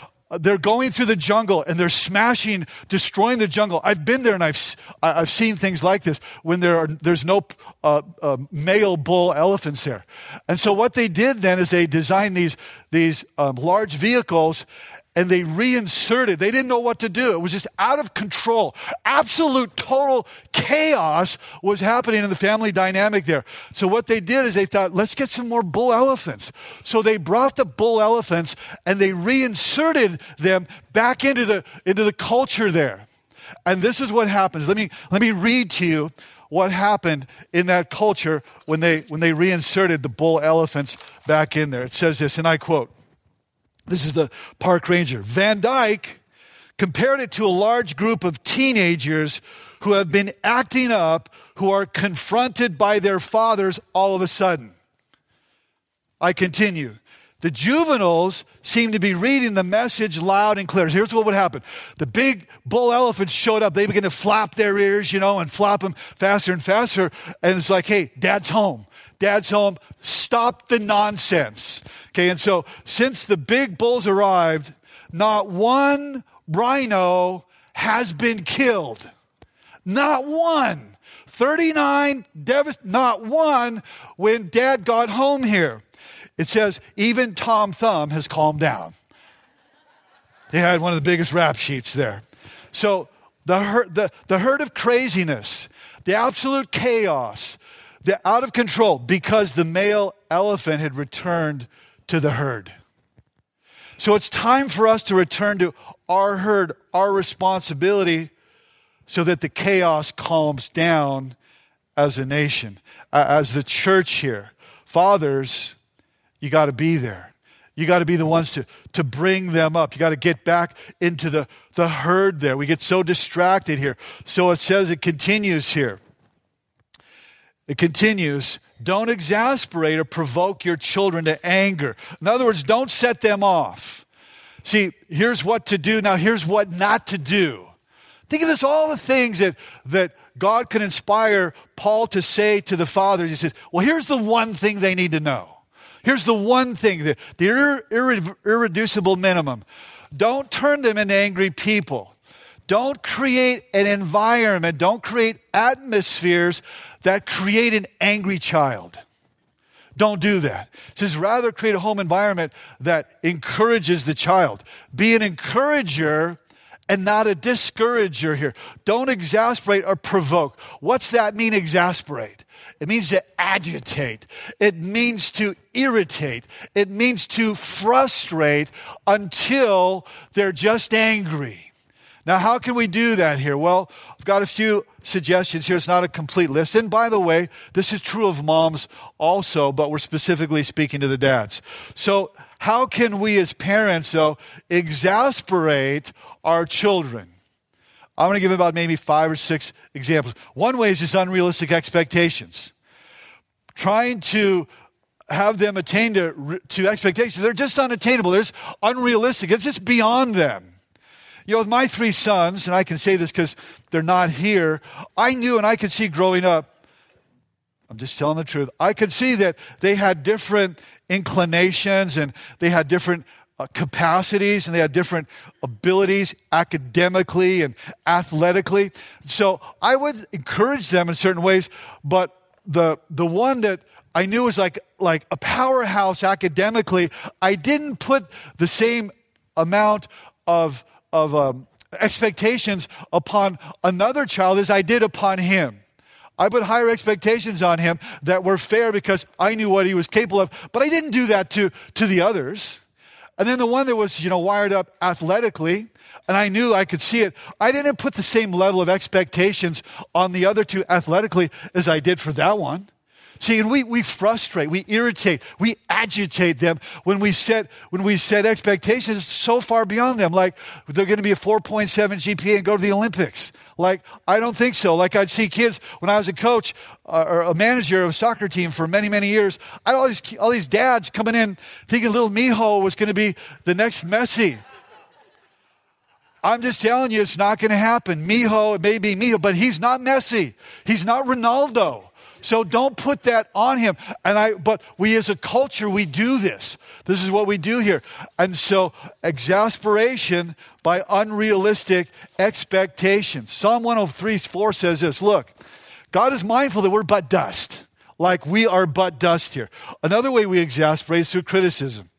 they're 0.41 0.59
going 0.59 0.91
through 0.91 1.07
the 1.07 1.17
jungle 1.17 1.65
and 1.67 1.79
they're 1.79 1.89
smashing, 1.89 2.67
destroying 2.89 3.39
the 3.39 3.49
jungle. 3.49 3.81
I've 3.85 4.05
been 4.05 4.23
there 4.23 4.35
and 4.35 4.45
I've, 4.45 4.77
I've 5.03 5.31
seen 5.31 5.57
things 5.57 5.83
like 5.83 6.05
this 6.05 6.21
when 6.43 6.61
there 6.61 6.79
are, 6.79 6.87
there's 6.87 7.25
no 7.25 7.47
uh, 7.85 8.03
uh, 8.23 8.37
male 8.51 8.97
bull 8.97 9.33
elephants 9.35 9.85
there. 9.85 10.05
And 10.49 10.59
so 10.59 10.73
what 10.73 10.95
they 10.95 11.09
did 11.09 11.39
then 11.39 11.59
is 11.59 11.71
they 11.71 11.87
designed 11.87 12.37
these, 12.37 12.57
these 12.91 13.25
um, 13.39 13.57
large 13.57 13.95
vehicles 13.95 14.67
and 15.15 15.29
they 15.29 15.43
reinserted. 15.43 16.39
They 16.39 16.51
didn't 16.51 16.69
know 16.69 16.79
what 16.79 16.99
to 17.01 17.09
do. 17.09 17.33
It 17.33 17.41
was 17.41 17.53
just 17.53 17.67
out 17.79 17.99
of 17.99 18.15
control. 18.15 18.75
Absolute 19.05 19.77
total 19.77 20.27
chaos 20.53 21.37
was 21.63 21.81
happening 21.81 22.25
in 22.25 22.31
the 22.31 22.37
family 22.37 22.73
dynamic 22.73 23.27
there. 23.27 23.45
So 23.73 23.87
what 23.87 24.07
they 24.07 24.21
did 24.21 24.47
is 24.47 24.55
they 24.55 24.67
thought, 24.67 24.95
let's 24.95 25.15
get 25.15 25.29
some 25.29 25.49
more 25.49 25.63
bull 25.63 25.93
elephants. 25.93 26.51
So 26.83 27.03
they 27.03 27.19
brought 27.19 27.57
the 27.57 27.67
bull 27.67 28.01
elephants 28.01 28.57
and 28.87 28.99
they 28.99 29.13
reinserted 29.13 30.21
them 30.39 30.67
back 30.93 31.25
into 31.25 31.45
the, 31.45 31.65
into 31.85 32.05
the 32.05 32.13
culture 32.13 32.71
there. 32.71 33.05
And 33.67 33.83
this 33.83 34.01
is 34.01 34.11
what 34.11 34.29
happens. 34.29 34.67
Let 34.67 34.77
me, 34.77 34.89
let 35.11 35.21
me 35.21 35.31
read 35.31 35.71
to 35.73 35.87
you 35.87 36.11
what 36.49 36.73
happened 36.73 37.27
in 37.53 37.67
that 37.67 37.91
culture 37.91 38.43
when 38.67 38.81
they, 38.81 39.01
when 39.09 39.21
they 39.21 39.33
reinserted 39.33 40.03
the 40.03 40.09
bull 40.09 40.41
elephants 40.41 40.97
back 41.27 41.57
in 41.57 41.71
there. 41.71 41.83
It 41.83 41.93
says 41.93 42.19
this, 42.19 42.39
and 42.39 42.47
I 42.47 42.57
quote, 42.57 42.91
this 43.87 44.05
is 44.05 44.13
the 44.13 44.31
park 44.59 44.89
ranger. 44.89 45.21
Van 45.21 45.61
Dyke 45.61 46.21
compared 46.79 47.21
it 47.21 47.31
to 47.33 47.45
a 47.45 47.49
large 47.49 47.97
group 47.97 48.25
of 48.25 48.43
teenagers 48.45 49.41
who 49.83 49.93
have 49.93 50.11
been 50.11 50.33
acting 50.43 50.93
up, 50.93 51.29
who 51.57 51.71
are 51.71 51.87
confronted 51.87 52.79
by 52.79 52.99
their 52.99 53.21
fathers 53.21 53.81
all 53.93 54.15
of 54.15 54.23
a 54.23 54.27
sudden. 54.27 54.73
I 56.21 56.33
continue. 56.33 56.97
The 57.41 57.51
juveniles 57.51 58.45
seem 58.63 58.93
to 58.93 59.01
be 59.01 59.15
reading 59.15 59.55
the 59.55 59.65
message 59.65 60.23
loud 60.23 60.59
and 60.59 60.69
clear. 60.69 60.87
Here's 60.87 61.13
what 61.13 61.27
would 61.27 61.35
happen. 61.35 61.63
The 61.99 62.07
big 62.07 62.47
bull 62.65 62.93
elephants 62.93 63.33
showed 63.33 63.65
up. 63.65 63.75
They 63.75 63.87
begin 63.87 64.05
to 64.05 64.11
flap 64.11 64.55
their 64.55 64.79
ears, 64.79 65.13
you 65.13 65.19
know, 65.19 65.41
and 65.41 65.51
flap 65.51 65.81
them 65.81 65.95
faster 66.15 66.53
and 66.53 66.63
faster. 66.63 67.11
And 67.43 67.57
it's 67.57 67.69
like, 67.69 67.87
hey, 67.87 68.13
dad's 68.17 68.51
home. 68.51 68.87
Dad's 69.23 69.51
home. 69.51 69.77
Stop 70.01 70.67
the 70.67 70.81
nonsense. 70.81 71.81
Okay, 72.09 72.29
and 72.29 72.41
so 72.41 72.65
since 72.85 73.25
the 73.25 73.37
big 73.37 73.79
bulls 73.79 74.05
arrived, 74.05 74.75
not 75.13 75.49
one 75.49 76.25
rhino 76.49 77.45
has 77.75 78.13
been 78.13 78.43
killed. 78.43 79.09
Not 79.85 80.27
one. 80.27 80.97
39 81.29 82.25
devast- 82.37 82.85
not 82.85 83.25
one 83.25 83.85
when 84.17 84.49
dad 84.49 84.85
got 84.85 85.09
home 85.09 85.45
here. 85.45 85.85
It 86.37 86.49
says, 86.49 86.81
even 86.97 87.37
Tom 87.37 87.73
Thumb 87.73 88.11
has 88.11 88.27
calmed 88.27 88.59
down. 88.59 88.93
He 90.51 90.59
had 90.59 90.81
one 90.81 90.93
of 90.93 90.97
the 90.97 91.09
biggest 91.09 91.33
rap 91.33 91.55
sheets 91.55 91.95
there. 91.95 92.23
So 92.73 93.09
the 93.47 93.63
herd, 93.63 93.95
the, 93.95 94.11
the 94.27 94.41
herd 94.41 94.61
of 94.61 94.75
craziness, 94.75 95.69
the 96.03 96.17
absolute 96.17 96.73
chaos, 96.73 97.57
the 98.05 98.21
out 98.27 98.45
of 98.45 98.53
control, 98.53 98.99
because 98.99 99.53
the 99.53 99.65
male 99.65 100.15
elephant 100.31 100.81
had 100.81 100.97
returned 100.97 101.69
to 102.09 102.21
the 102.21 102.33
herd. 102.33 102.73
So 103.99 104.15
it's 104.15 104.29
time 104.29 104.69
for 104.69 104.89
us 104.89 105.03
to 105.05 105.15
return 105.15 105.59
to 105.59 105.73
our 106.09 106.39
herd, 106.39 106.73
our 106.93 107.13
responsibility, 107.13 108.31
so 109.07 109.23
that 109.25 109.41
the 109.41 109.49
chaos 109.49 110.11
calms 110.11 110.69
down 110.69 111.35
as 111.97 112.19
a 112.19 112.27
nation, 112.27 112.79
as 113.13 113.53
the 113.53 113.63
church 113.63 114.15
here. 114.15 114.51
Fathers, 114.85 115.77
you 116.41 116.51
got 116.51 116.67
to 116.67 116.73
be 116.73 116.97
there. 116.97 117.33
You 117.75 117.87
got 117.87 118.01
to 118.01 118.05
be 118.05 118.17
the 118.17 118.27
ones 118.27 118.53
to, 118.53 118.67
to 118.93 119.05
bring 119.05 119.53
them 119.53 119.77
up. 119.77 119.95
You 119.95 119.99
got 119.99 120.11
to 120.11 120.17
get 120.17 120.45
back 120.45 120.77
into 121.01 121.31
the, 121.31 121.49
the 121.75 121.89
herd 121.89 122.41
there. 122.41 122.57
We 122.57 122.67
get 122.67 122.83
so 122.83 123.03
distracted 123.03 123.79
here. 123.79 123.97
So 124.25 124.51
it 124.51 124.59
says, 124.59 124.91
it 124.91 125.01
continues 125.01 125.71
here. 125.71 125.99
It 127.69 127.79
continues, 127.79 128.59
don't 128.83 129.09
exasperate 129.09 129.99
or 129.99 130.05
provoke 130.05 130.65
your 130.65 130.77
children 130.77 131.25
to 131.27 131.45
anger. 131.47 131.97
In 132.21 132.27
other 132.27 132.45
words, 132.45 132.63
don't 132.63 132.91
set 132.91 133.21
them 133.21 133.45
off. 133.45 134.05
See, 134.65 134.93
here's 135.09 135.45
what 135.45 135.67
to 135.67 135.79
do. 135.79 136.01
Now, 136.01 136.17
here's 136.17 136.47
what 136.47 136.73
not 136.73 137.07
to 137.09 137.19
do. 137.19 137.67
Think 138.29 138.43
of 138.43 138.49
this 138.49 138.63
all 138.63 138.89
the 138.89 138.97
things 138.97 139.41
that, 139.41 139.57
that 139.87 140.13
God 140.39 140.71
can 140.71 140.83
inspire 140.83 141.53
Paul 141.77 142.07
to 142.09 142.23
say 142.23 142.61
to 142.63 142.77
the 142.77 142.87
fathers. 142.87 143.31
He 143.31 143.37
says, 143.37 143.55
Well, 143.71 143.85
here's 143.85 144.07
the 144.07 144.17
one 144.17 144.55
thing 144.55 144.81
they 144.81 144.95
need 144.95 145.13
to 145.13 145.21
know. 145.21 145.49
Here's 146.03 146.25
the 146.25 146.35
one 146.35 146.75
thing, 146.75 147.05
the, 147.05 147.17
the 147.37 147.49
ir- 147.49 147.85
ir- 147.91 148.37
irreducible 148.45 149.17
minimum. 149.17 149.65
Don't 150.17 150.51
turn 150.51 150.83
them 150.83 150.99
into 150.99 151.15
angry 151.15 151.51
people. 151.51 152.12
Don't 152.67 153.03
create 153.03 153.65
an 153.75 153.87
environment, 153.87 154.79
don't 154.79 155.03
create 155.03 155.39
atmospheres 155.53 156.63
that 157.03 157.27
create 157.27 157.75
an 157.75 157.87
angry 158.01 158.39
child. 158.39 158.99
Don't 159.97 160.21
do 160.21 160.41
that. 160.41 160.69
Says 160.95 161.17
rather 161.17 161.53
create 161.53 161.75
a 161.75 161.81
home 161.81 161.99
environment 161.99 162.53
that 162.81 163.19
encourages 163.23 164.05
the 164.05 164.15
child. 164.15 164.65
Be 164.95 165.15
an 165.15 165.23
encourager 165.23 166.39
and 166.89 167.05
not 167.05 167.27
a 167.27 167.35
discourager 167.35 168.37
here. 168.37 168.55
Don't 168.85 169.09
exasperate 169.09 169.85
or 169.85 169.97
provoke. 169.97 170.59
What's 170.81 171.11
that 171.11 171.35
mean, 171.35 171.55
exasperate? 171.55 172.45
It 172.81 172.89
means 172.89 173.11
to 173.11 173.23
agitate. 173.39 174.27
It 174.59 174.77
means 174.77 175.31
to 175.33 175.55
irritate. 175.75 176.47
It 176.75 176.89
means 176.91 177.27
to 177.29 177.55
frustrate 177.55 178.71
until 179.07 180.07
they're 180.33 180.53
just 180.53 180.95
angry. 180.95 181.72
Now, 182.25 182.39
how 182.39 182.59
can 182.61 182.77
we 182.77 182.87
do 182.87 183.17
that 183.17 183.41
here? 183.41 183.59
Well, 183.59 183.91
I've 184.11 184.25
got 184.25 184.43
a 184.43 184.47
few 184.47 184.87
suggestions 185.03 185.67
here. 185.67 185.77
It's 185.77 185.89
not 185.89 186.05
a 186.05 186.09
complete 186.09 186.51
list. 186.51 186.77
And 186.77 186.89
by 186.89 187.09
the 187.09 187.19
way, 187.19 187.49
this 187.73 187.93
is 187.93 188.01
true 188.01 188.29
of 188.29 188.45
moms 188.45 188.87
also, 189.19 189.73
but 189.73 189.91
we're 189.91 189.99
specifically 189.99 190.63
speaking 190.63 191.01
to 191.01 191.09
the 191.09 191.19
dads. 191.19 191.61
So, 191.97 192.31
how 192.61 192.87
can 192.87 193.19
we 193.19 193.39
as 193.39 193.53
parents, 193.53 194.13
though, 194.13 194.39
exasperate 194.71 196.13
our 196.45 196.65
children? 196.65 197.29
I'm 198.17 198.29
going 198.29 198.37
to 198.37 198.41
give 198.41 198.53
about 198.53 198.75
maybe 198.75 198.95
five 198.95 199.29
or 199.29 199.35
six 199.35 199.73
examples. 199.95 200.35
One 200.55 200.79
way 200.79 200.91
is 200.91 201.01
just 201.01 201.17
unrealistic 201.17 201.73
expectations. 201.73 202.73
Trying 203.75 204.21
to 204.21 204.69
have 205.29 205.59
them 205.59 205.77
attain 205.77 206.15
to, 206.15 206.61
to 206.69 206.87
expectations. 206.87 207.43
They're 207.43 207.53
just 207.53 207.81
unattainable. 207.81 208.31
They're 208.31 208.43
just 208.43 208.55
unrealistic. 208.81 209.51
It's 209.51 209.65
just 209.65 209.85
beyond 209.85 210.37
them. 210.37 210.72
You 211.47 211.55
know, 211.55 211.59
with 211.59 211.69
my 211.69 211.87
three 211.87 212.13
sons, 212.13 212.67
and 212.67 212.75
I 212.75 212.85
can 212.85 212.99
say 212.99 213.17
this 213.17 213.33
because 213.33 213.57
they're 213.91 214.03
not 214.03 214.31
here, 214.31 214.81
I 215.17 215.35
knew 215.35 215.59
and 215.59 215.67
I 215.67 215.77
could 215.77 215.93
see 215.93 216.09
growing 216.09 216.45
up, 216.45 216.69
I'm 217.91 217.99
just 217.99 218.19
telling 218.19 218.37
the 218.37 218.45
truth, 218.45 218.71
I 218.81 218.93
could 218.93 219.13
see 219.13 219.35
that 219.37 219.59
they 219.81 219.97
had 219.97 220.23
different 220.23 220.81
inclinations 221.11 222.17
and 222.17 222.33
they 222.59 222.71
had 222.71 222.89
different 222.89 223.27
uh, 223.59 223.67
capacities 223.75 224.67
and 224.67 224.75
they 224.75 224.79
had 224.81 224.93
different 224.93 225.29
abilities 225.63 226.35
academically 226.53 227.63
and 227.63 227.75
athletically. 228.07 228.93
So 229.27 229.61
I 229.83 229.97
would 229.97 230.27
encourage 230.33 230.89
them 230.89 231.09
in 231.09 231.15
certain 231.15 231.43
ways, 231.43 231.69
but 232.03 232.35
the, 232.65 232.99
the 233.11 233.27
one 233.27 233.61
that 233.61 233.81
I 234.15 234.27
knew 234.27 234.45
was 234.45 234.59
like, 234.59 234.79
like 234.99 235.27
a 235.31 235.37
powerhouse 235.37 236.23
academically, 236.23 237.11
I 237.41 237.55
didn't 237.55 237.97
put 237.97 238.27
the 238.57 238.67
same 238.67 239.11
amount 239.57 240.09
of 240.47 240.85
of 241.13 241.35
um, 241.35 241.67
expectations 242.01 242.89
upon 243.13 243.59
another 243.85 244.27
child 244.27 244.59
as 244.59 244.71
I 244.71 244.83
did 244.83 245.03
upon 245.03 245.39
him. 245.39 245.81
I 246.39 246.49
put 246.49 246.63
higher 246.65 246.89
expectations 246.89 247.63
on 247.63 247.79
him 247.79 247.99
that 248.23 248.43
were 248.43 248.59
fair 248.59 248.91
because 248.91 249.27
I 249.39 249.55
knew 249.55 249.69
what 249.69 249.87
he 249.87 249.95
was 249.95 250.07
capable 250.07 250.41
of, 250.41 250.51
but 250.73 250.83
I 250.83 250.89
didn't 250.89 251.11
do 251.11 251.27
that 251.27 251.51
to, 251.51 251.71
to 251.95 252.07
the 252.07 252.21
others. 252.21 252.81
And 253.39 253.49
then 253.49 253.59
the 253.59 253.67
one 253.67 253.87
that 253.87 253.97
was, 253.97 254.23
you 254.23 254.31
know, 254.31 254.39
wired 254.39 254.73
up 254.73 254.95
athletically, 255.01 255.89
and 256.29 256.37
I 256.37 256.49
knew 256.49 256.75
I 256.75 256.85
could 256.85 257.01
see 257.01 257.23
it, 257.23 257.35
I 257.61 257.73
didn't 257.73 257.97
put 257.97 258.15
the 258.15 258.23
same 258.23 258.53
level 258.53 258.81
of 258.81 258.89
expectations 258.89 259.83
on 260.15 260.33
the 260.33 260.47
other 260.47 260.65
two 260.65 260.85
athletically 260.89 261.51
as 261.75 261.89
I 261.89 262.01
did 262.01 262.21
for 262.21 262.33
that 262.33 262.59
one. 262.59 262.87
See, 263.43 263.59
and 263.59 263.69
we, 263.69 263.83
we 263.83 264.05
frustrate, 264.05 264.71
we 264.71 264.85
irritate, 264.87 265.43
we 265.59 265.75
agitate 265.91 266.61
them 266.61 266.79
when 267.03 267.19
we 267.19 267.33
set 267.33 267.69
when 267.91 268.05
we 268.05 268.17
set 268.17 268.47
expectations 268.47 269.27
so 269.27 269.61
far 269.61 269.85
beyond 269.85 270.21
them. 270.21 270.31
Like 270.31 270.57
they're 270.87 271.07
going 271.07 271.17
to 271.17 271.25
be 271.25 271.33
a 271.33 271.37
4.7 271.37 271.89
GPA 271.91 272.59
and 272.59 272.65
go 272.65 272.77
to 272.77 272.81
the 272.81 272.93
Olympics. 272.93 273.51
Like 273.77 274.03
I 274.29 274.39
don't 274.39 274.57
think 274.57 274.77
so. 274.77 274.95
Like 274.95 275.17
I'd 275.17 275.29
see 275.29 275.49
kids 275.49 275.81
when 275.99 276.09
I 276.09 276.19
was 276.19 276.29
a 276.29 276.33
coach 276.33 276.73
uh, 277.05 277.25
or 277.27 277.41
a 277.41 277.53
manager 277.53 278.05
of 278.05 278.11
a 278.11 278.13
soccer 278.13 278.47
team 278.47 278.71
for 278.71 278.87
many 278.87 279.09
many 279.09 279.27
years. 279.27 279.59
I 279.85 279.91
had 279.91 279.97
all 279.97 280.07
these 280.07 280.37
all 280.37 280.51
these 280.51 280.69
dads 280.69 281.11
coming 281.11 281.35
in 281.35 281.57
thinking 281.89 282.13
little 282.13 282.31
Mijo 282.31 282.81
was 282.81 282.95
going 282.95 283.09
to 283.09 283.13
be 283.15 283.35
the 283.65 283.75
next 283.75 284.07
Messi. 284.07 284.59
I'm 286.45 286.63
just 286.63 286.81
telling 286.81 287.11
you, 287.11 287.23
it's 287.23 287.37
not 287.37 287.59
going 287.59 287.73
to 287.73 287.77
happen. 287.77 288.25
Mijo, 288.25 288.77
it 288.77 288.83
may 288.83 288.99
be 288.99 289.17
Mijo, 289.17 289.43
but 289.43 289.57
he's 289.57 289.81
not 289.81 290.01
Messi. 290.01 290.55
He's 290.85 291.05
not 291.05 291.27
Ronaldo. 291.27 292.05
So 292.43 292.65
don't 292.65 292.97
put 292.97 293.23
that 293.23 293.51
on 293.55 293.79
him. 293.79 293.97
And 294.25 294.39
I, 294.39 294.55
but 294.55 294.83
we 294.99 295.17
as 295.17 295.29
a 295.29 295.37
culture, 295.37 295.89
we 295.89 296.05
do 296.05 296.39
this. 296.39 296.77
This 297.07 297.23
is 297.23 297.31
what 297.31 297.47
we 297.47 297.57
do 297.57 297.79
here. 297.79 298.03
And 298.39 298.57
so 298.57 298.93
exasperation 299.23 300.57
by 300.83 301.05
unrealistic 301.09 302.09
expectations. 302.39 303.53
Psalm 303.53 303.83
103 303.83 304.39
4 304.39 304.73
says 304.73 305.01
this 305.01 305.23
Look, 305.23 305.53
God 306.11 306.33
is 306.33 306.45
mindful 306.45 306.83
that 306.83 306.91
we're 306.91 307.05
but 307.05 307.31
dust, 307.31 307.87
like 308.19 308.45
we 308.45 308.67
are 308.67 308.87
but 308.87 309.19
dust 309.19 309.55
here. 309.55 309.71
Another 310.03 310.31
way 310.31 310.45
we 310.45 310.59
exasperate 310.59 311.21
is 311.21 311.31
through 311.31 311.43
criticism 311.43 312.11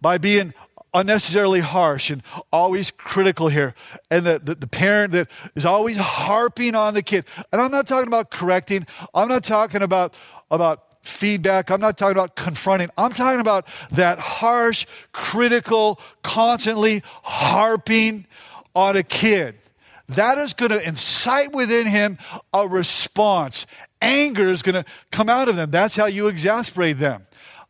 by 0.00 0.18
being 0.18 0.52
unnecessarily 0.92 1.60
harsh 1.60 2.10
and 2.10 2.22
always 2.52 2.90
critical 2.90 3.48
here. 3.48 3.74
And 4.10 4.24
the, 4.24 4.40
the, 4.42 4.54
the, 4.54 4.66
parent 4.66 5.12
that 5.12 5.28
is 5.54 5.64
always 5.64 5.96
harping 5.96 6.74
on 6.74 6.94
the 6.94 7.02
kid. 7.02 7.24
And 7.52 7.60
I'm 7.60 7.70
not 7.70 7.86
talking 7.86 8.08
about 8.08 8.30
correcting, 8.30 8.86
I'm 9.14 9.28
not 9.28 9.44
talking 9.44 9.82
about, 9.82 10.16
about 10.50 10.90
feedback, 11.02 11.70
I'm 11.70 11.80
not 11.80 11.96
talking 11.96 12.16
about 12.16 12.36
confronting. 12.36 12.90
I'm 12.96 13.12
talking 13.12 13.40
about 13.40 13.66
that 13.90 14.18
harsh, 14.18 14.86
critical, 15.12 16.00
constantly 16.22 17.02
harping 17.04 18.26
on 18.74 18.96
a 18.96 19.02
kid. 19.02 19.56
That 20.08 20.38
is 20.38 20.54
going 20.54 20.72
to 20.72 20.86
incite 20.86 21.52
within 21.52 21.86
him 21.86 22.18
a 22.52 22.66
response. 22.66 23.64
Anger 24.02 24.48
is 24.48 24.62
going 24.62 24.74
to 24.74 24.84
come 25.12 25.28
out 25.28 25.48
of 25.48 25.54
them. 25.54 25.70
That's 25.70 25.94
how 25.94 26.06
you 26.06 26.26
exasperate 26.26 26.98
them. 26.98 27.22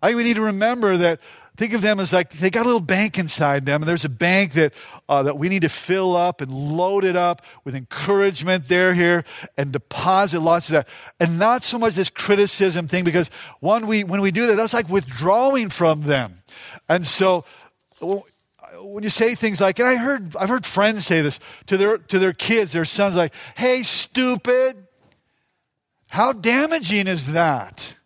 I 0.02 0.08
think 0.08 0.16
we 0.16 0.24
need 0.24 0.36
to 0.36 0.42
remember 0.42 0.96
that 0.96 1.20
Think 1.56 1.74
of 1.74 1.82
them 1.82 2.00
as 2.00 2.12
like 2.12 2.30
they 2.30 2.48
got 2.48 2.62
a 2.62 2.68
little 2.68 2.80
bank 2.80 3.18
inside 3.18 3.66
them, 3.66 3.82
and 3.82 3.88
there's 3.88 4.04
a 4.04 4.08
bank 4.08 4.52
that, 4.54 4.72
uh, 5.08 5.22
that 5.24 5.36
we 5.36 5.48
need 5.48 5.62
to 5.62 5.68
fill 5.68 6.16
up 6.16 6.40
and 6.40 6.50
load 6.52 7.04
it 7.04 7.16
up 7.16 7.42
with 7.64 7.74
encouragement 7.74 8.68
there, 8.68 8.94
here, 8.94 9.24
and 9.58 9.72
deposit 9.72 10.40
lots 10.40 10.68
of 10.68 10.72
that. 10.72 10.88
And 11.18 11.38
not 11.38 11.62
so 11.62 11.78
much 11.78 11.94
this 11.94 12.08
criticism 12.08 12.86
thing, 12.86 13.04
because 13.04 13.30
one, 13.60 13.86
we, 13.86 14.04
when 14.04 14.20
we 14.20 14.30
do 14.30 14.46
that, 14.46 14.56
that's 14.56 14.72
like 14.72 14.88
withdrawing 14.88 15.68
from 15.68 16.02
them. 16.02 16.36
And 16.88 17.06
so 17.06 17.44
when 18.00 19.02
you 19.02 19.10
say 19.10 19.34
things 19.34 19.60
like, 19.60 19.78
and 19.78 19.88
I 19.88 19.96
heard, 19.96 20.34
I've 20.36 20.48
heard 20.48 20.64
friends 20.64 21.06
say 21.06 21.20
this 21.20 21.38
to 21.66 21.76
their, 21.76 21.98
to 21.98 22.18
their 22.18 22.32
kids, 22.32 22.72
their 22.72 22.84
sons, 22.84 23.16
like, 23.16 23.34
hey, 23.56 23.82
stupid. 23.82 24.86
How 26.08 26.32
damaging 26.32 27.06
is 27.06 27.32
that? 27.32 27.96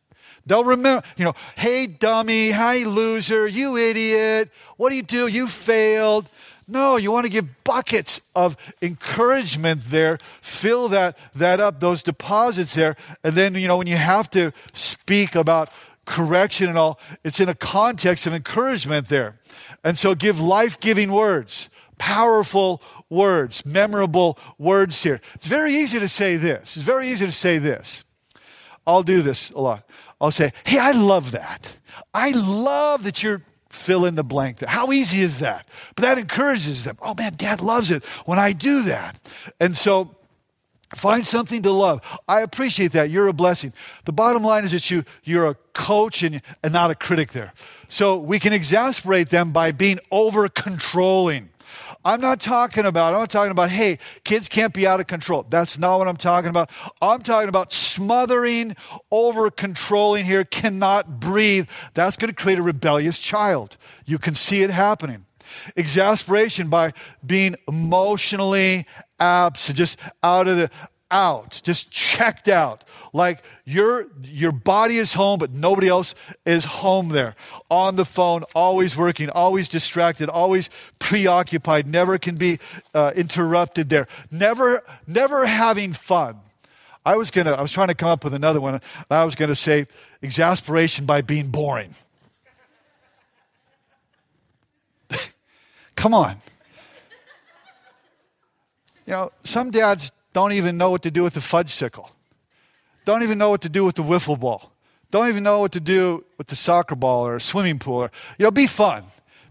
They'll 0.46 0.64
remember, 0.64 1.07
you 1.16 1.24
know, 1.24 1.35
hey, 1.57 1.87
dummy, 1.87 2.50
hi, 2.50 2.85
loser, 2.85 3.46
you 3.46 3.76
idiot, 3.76 4.50
what 4.76 4.90
do 4.90 4.96
you 4.96 5.02
do? 5.02 5.26
You 5.26 5.46
failed. 5.46 6.28
No, 6.66 6.96
you 6.96 7.12
want 7.12 7.24
to 7.26 7.30
give 7.30 7.62
buckets 7.64 8.20
of 8.35 8.57
encouragement 8.80 9.83
there, 9.87 10.18
fill 10.40 10.88
that, 10.88 11.18
that 11.35 11.61
up, 11.61 11.80
those 11.80 12.02
deposits 12.02 12.74
there. 12.74 12.96
And 13.22 13.35
then, 13.35 13.54
you 13.54 13.68
know, 13.68 13.76
when 13.76 13.87
you 13.87 13.96
have 13.96 14.30
to 14.30 14.52
speak 14.72 15.35
about 15.35 15.70
correction 16.07 16.68
and 16.68 16.78
all, 16.78 16.98
it's 17.22 17.40
in 17.40 17.48
a 17.48 17.54
context 17.54 18.26
of 18.26 18.33
encouragement 18.33 19.09
there. 19.09 19.38
And 19.83 19.98
so 19.98 20.14
give 20.14 20.40
life 20.40 20.80
giving 20.80 21.12
words, 21.12 21.68
powerful 21.98 22.83
words, 23.11 23.66
memorable 23.66 24.38
words 24.59 25.02
here. 25.02 25.20
It's 25.35 25.46
very 25.46 25.74
easy 25.74 25.98
to 25.98 26.09
say 26.09 26.37
this. 26.37 26.76
It's 26.76 26.85
very 26.85 27.09
easy 27.09 27.26
to 27.26 27.33
say 27.33 27.59
this. 27.59 28.04
I'll 28.87 29.02
do 29.02 29.22
this 29.22 29.50
a 29.50 29.61
lot. 29.61 29.85
I'll 30.24 30.30
say, 30.30 30.52
Hey, 30.64 30.78
I 30.78 30.92
love 30.92 31.32
that. 31.32 31.76
I 32.12 32.30
love 32.30 33.04
that 33.04 33.22
you're 33.22 33.42
fill 33.74 34.04
in 34.04 34.14
the 34.14 34.24
blank. 34.24 34.60
How 34.64 34.92
easy 34.92 35.20
is 35.20 35.40
that? 35.40 35.68
But 35.96 36.02
that 36.02 36.18
encourages 36.18 36.84
them. 36.84 36.96
Oh 37.02 37.14
man, 37.14 37.34
dad 37.37 37.60
loves 37.60 37.90
it 37.90 38.04
when 38.24 38.38
I 38.38 38.52
do 38.52 38.82
that. 38.84 39.16
And 39.60 39.76
so 39.76 40.14
find 40.94 41.26
something 41.26 41.62
to 41.62 41.72
love. 41.72 42.00
I 42.28 42.40
appreciate 42.40 42.92
that. 42.92 43.10
You're 43.10 43.26
a 43.26 43.32
blessing. 43.32 43.72
The 44.04 44.12
bottom 44.12 44.44
line 44.44 44.64
is 44.64 44.72
that 44.72 44.90
you, 44.90 45.04
you're 45.24 45.46
a 45.46 45.54
coach 45.72 46.22
and, 46.22 46.40
and 46.62 46.72
not 46.72 46.90
a 46.90 46.94
critic 46.94 47.32
there. 47.32 47.52
So 47.88 48.16
we 48.16 48.38
can 48.38 48.52
exasperate 48.52 49.30
them 49.30 49.50
by 49.50 49.72
being 49.72 49.98
over 50.10 50.48
controlling. 50.48 51.50
I'm 52.04 52.20
not 52.20 52.40
talking 52.40 52.84
about, 52.84 53.14
I'm 53.14 53.20
not 53.20 53.30
talking 53.30 53.50
about, 53.50 53.70
hey, 53.70 53.98
kids 54.24 54.48
can't 54.48 54.74
be 54.74 54.86
out 54.86 55.00
of 55.00 55.06
control. 55.06 55.46
That's 55.48 55.78
not 55.78 55.98
what 55.98 56.08
I'm 56.08 56.16
talking 56.16 56.50
about. 56.50 56.70
I'm 57.00 57.22
talking 57.22 57.48
about 57.48 57.72
smothering, 57.72 58.76
over 59.10 59.50
controlling 59.50 60.24
here, 60.24 60.44
cannot 60.44 61.18
breathe. 61.20 61.68
That's 61.94 62.16
going 62.16 62.28
to 62.28 62.34
create 62.34 62.58
a 62.58 62.62
rebellious 62.62 63.18
child. 63.18 63.76
You 64.04 64.18
can 64.18 64.34
see 64.34 64.62
it 64.62 64.70
happening. 64.70 65.26
Exasperation 65.76 66.68
by 66.68 66.92
being 67.24 67.56
emotionally 67.68 68.86
absent, 69.20 69.78
just 69.78 69.98
out 70.22 70.48
of 70.48 70.56
the 70.56 70.70
out, 71.14 71.61
just 71.62 71.90
checked 71.90 72.48
out. 72.48 72.85
Like 73.12 73.42
your, 73.64 74.09
your 74.24 74.50
body 74.50 74.98
is 74.98 75.14
home, 75.14 75.38
but 75.38 75.53
nobody 75.53 75.88
else 75.88 76.14
is 76.44 76.64
home 76.64 77.11
there. 77.11 77.37
On 77.70 77.94
the 77.94 78.05
phone, 78.05 78.42
always 78.55 78.96
working, 78.96 79.31
always 79.31 79.68
distracted, 79.68 80.29
always 80.29 80.68
preoccupied, 80.98 81.87
never 81.87 82.18
can 82.18 82.35
be 82.35 82.59
uh, 82.92 83.12
interrupted 83.14 83.88
there. 83.88 84.09
Never, 84.31 84.83
never 85.07 85.46
having 85.46 85.92
fun. 85.92 86.40
I 87.07 87.16
was 87.16 87.31
gonna, 87.31 87.53
I 87.53 87.62
was 87.62 87.70
trying 87.70 87.88
to 87.88 87.94
come 87.94 88.09
up 88.09 88.24
with 88.24 88.35
another 88.35 88.61
one. 88.61 88.81
I 89.09 89.24
was 89.24 89.37
gonna 89.37 89.55
say 89.55 89.87
exasperation 90.20 91.07
by 91.07 91.20
being 91.20 91.48
boring. 91.48 91.94
come 95.94 96.14
on. 96.14 96.38
You 99.07 99.12
know, 99.12 99.33
some 99.44 99.70
dads 99.70 100.11
don't 100.35 100.53
even 100.53 100.77
know 100.77 100.90
what 100.90 101.01
to 101.03 101.11
do 101.11 101.23
with 101.23 101.33
the 101.33 101.40
Fudgsicle, 101.40 102.11
don't 103.07 103.23
even 103.23 103.38
know 103.38 103.49
what 103.49 103.62
to 103.62 103.70
do 103.70 103.87
with 103.87 103.94
the 103.94 104.03
wiffle 104.03 104.38
ball, 104.38 104.73
don't 105.11 105.29
even 105.29 105.42
know 105.42 105.61
what 105.61 105.73
to 105.73 105.81
do 105.81 106.25
with 106.37 106.49
the 106.49 106.57
soccer 106.57 106.97
ball 106.97 107.27
or 107.27 107.37
a 107.37 107.40
swimming 107.40 107.79
pool. 107.79 108.03
Or, 108.03 108.11
you 108.37 108.42
know, 108.42 108.51
be 108.51 108.66
fun. 108.66 109.05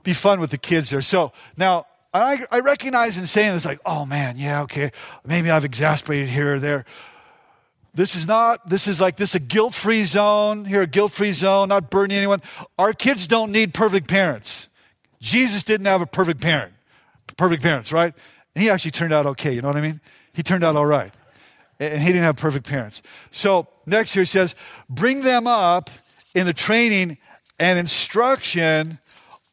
Be 0.04 0.12
fun 0.12 0.41
with 0.41 0.52
the 0.52 0.58
kids 0.58 0.89
there. 0.89 1.00
So 1.02 1.32
now, 1.58 1.86
I, 2.13 2.46
I 2.52 2.60
recognize 2.60 3.17
in 3.17 3.26
saying 3.26 3.54
this, 3.54 3.65
like, 3.65 3.80
oh 3.86 4.06
man, 4.06 4.36
yeah, 4.38 4.62
okay, 4.63 4.91
maybe 5.26 5.50
I've 5.50 5.65
exasperated 5.65 6.30
here 6.30 6.56
or 6.56 6.60
there. 6.60 6.86
This 7.96 8.15
is 8.15 8.28
not, 8.28 8.67
this 8.69 8.88
is 8.88 9.00
like, 9.00 9.15
this 9.15 9.32
is 9.32 9.36
a 9.36 9.39
guilt 9.39 9.74
free 9.74 10.04
zone, 10.04 10.65
here, 10.65 10.82
a 10.82 10.88
guilt 10.88 11.12
free 11.12 11.32
zone, 11.32 11.69
not 11.69 11.89
burning 11.89 12.17
anyone. 12.17 12.41
Our 12.78 12.91
kids 12.91 13.28
don't 13.28 13.52
need 13.52 13.74
perfect 13.74 14.08
parents. 14.08 14.67
Jesus 15.22 15.63
didn't 15.63 15.86
have 15.86 16.02
a 16.02 16.06
perfect 16.06 16.41
parent, 16.41 16.74
perfect 17.38 17.63
parents, 17.63 17.91
right? 17.91 18.13
And 18.54 18.63
he 18.63 18.69
actually 18.69 18.91
turned 18.91 19.13
out 19.13 19.26
okay, 19.26 19.54
you 19.54 19.62
know 19.62 19.69
what 19.69 19.78
I 19.78 19.82
mean? 19.82 20.02
He 20.34 20.43
turned 20.43 20.63
out 20.63 20.76
all 20.76 20.86
right. 20.86 21.13
And 21.80 22.02
he 22.02 22.08
didn't 22.08 22.24
have 22.24 22.38
perfect 22.38 22.67
parents. 22.67 23.02
So, 23.32 23.67
next 23.86 24.13
here 24.13 24.22
he 24.22 24.26
says, 24.26 24.56
bring 24.89 25.22
them 25.22 25.48
up 25.48 25.89
in 26.34 26.46
the 26.46 26.54
training 26.54 27.17
and 27.60 27.78
instruction 27.78 29.00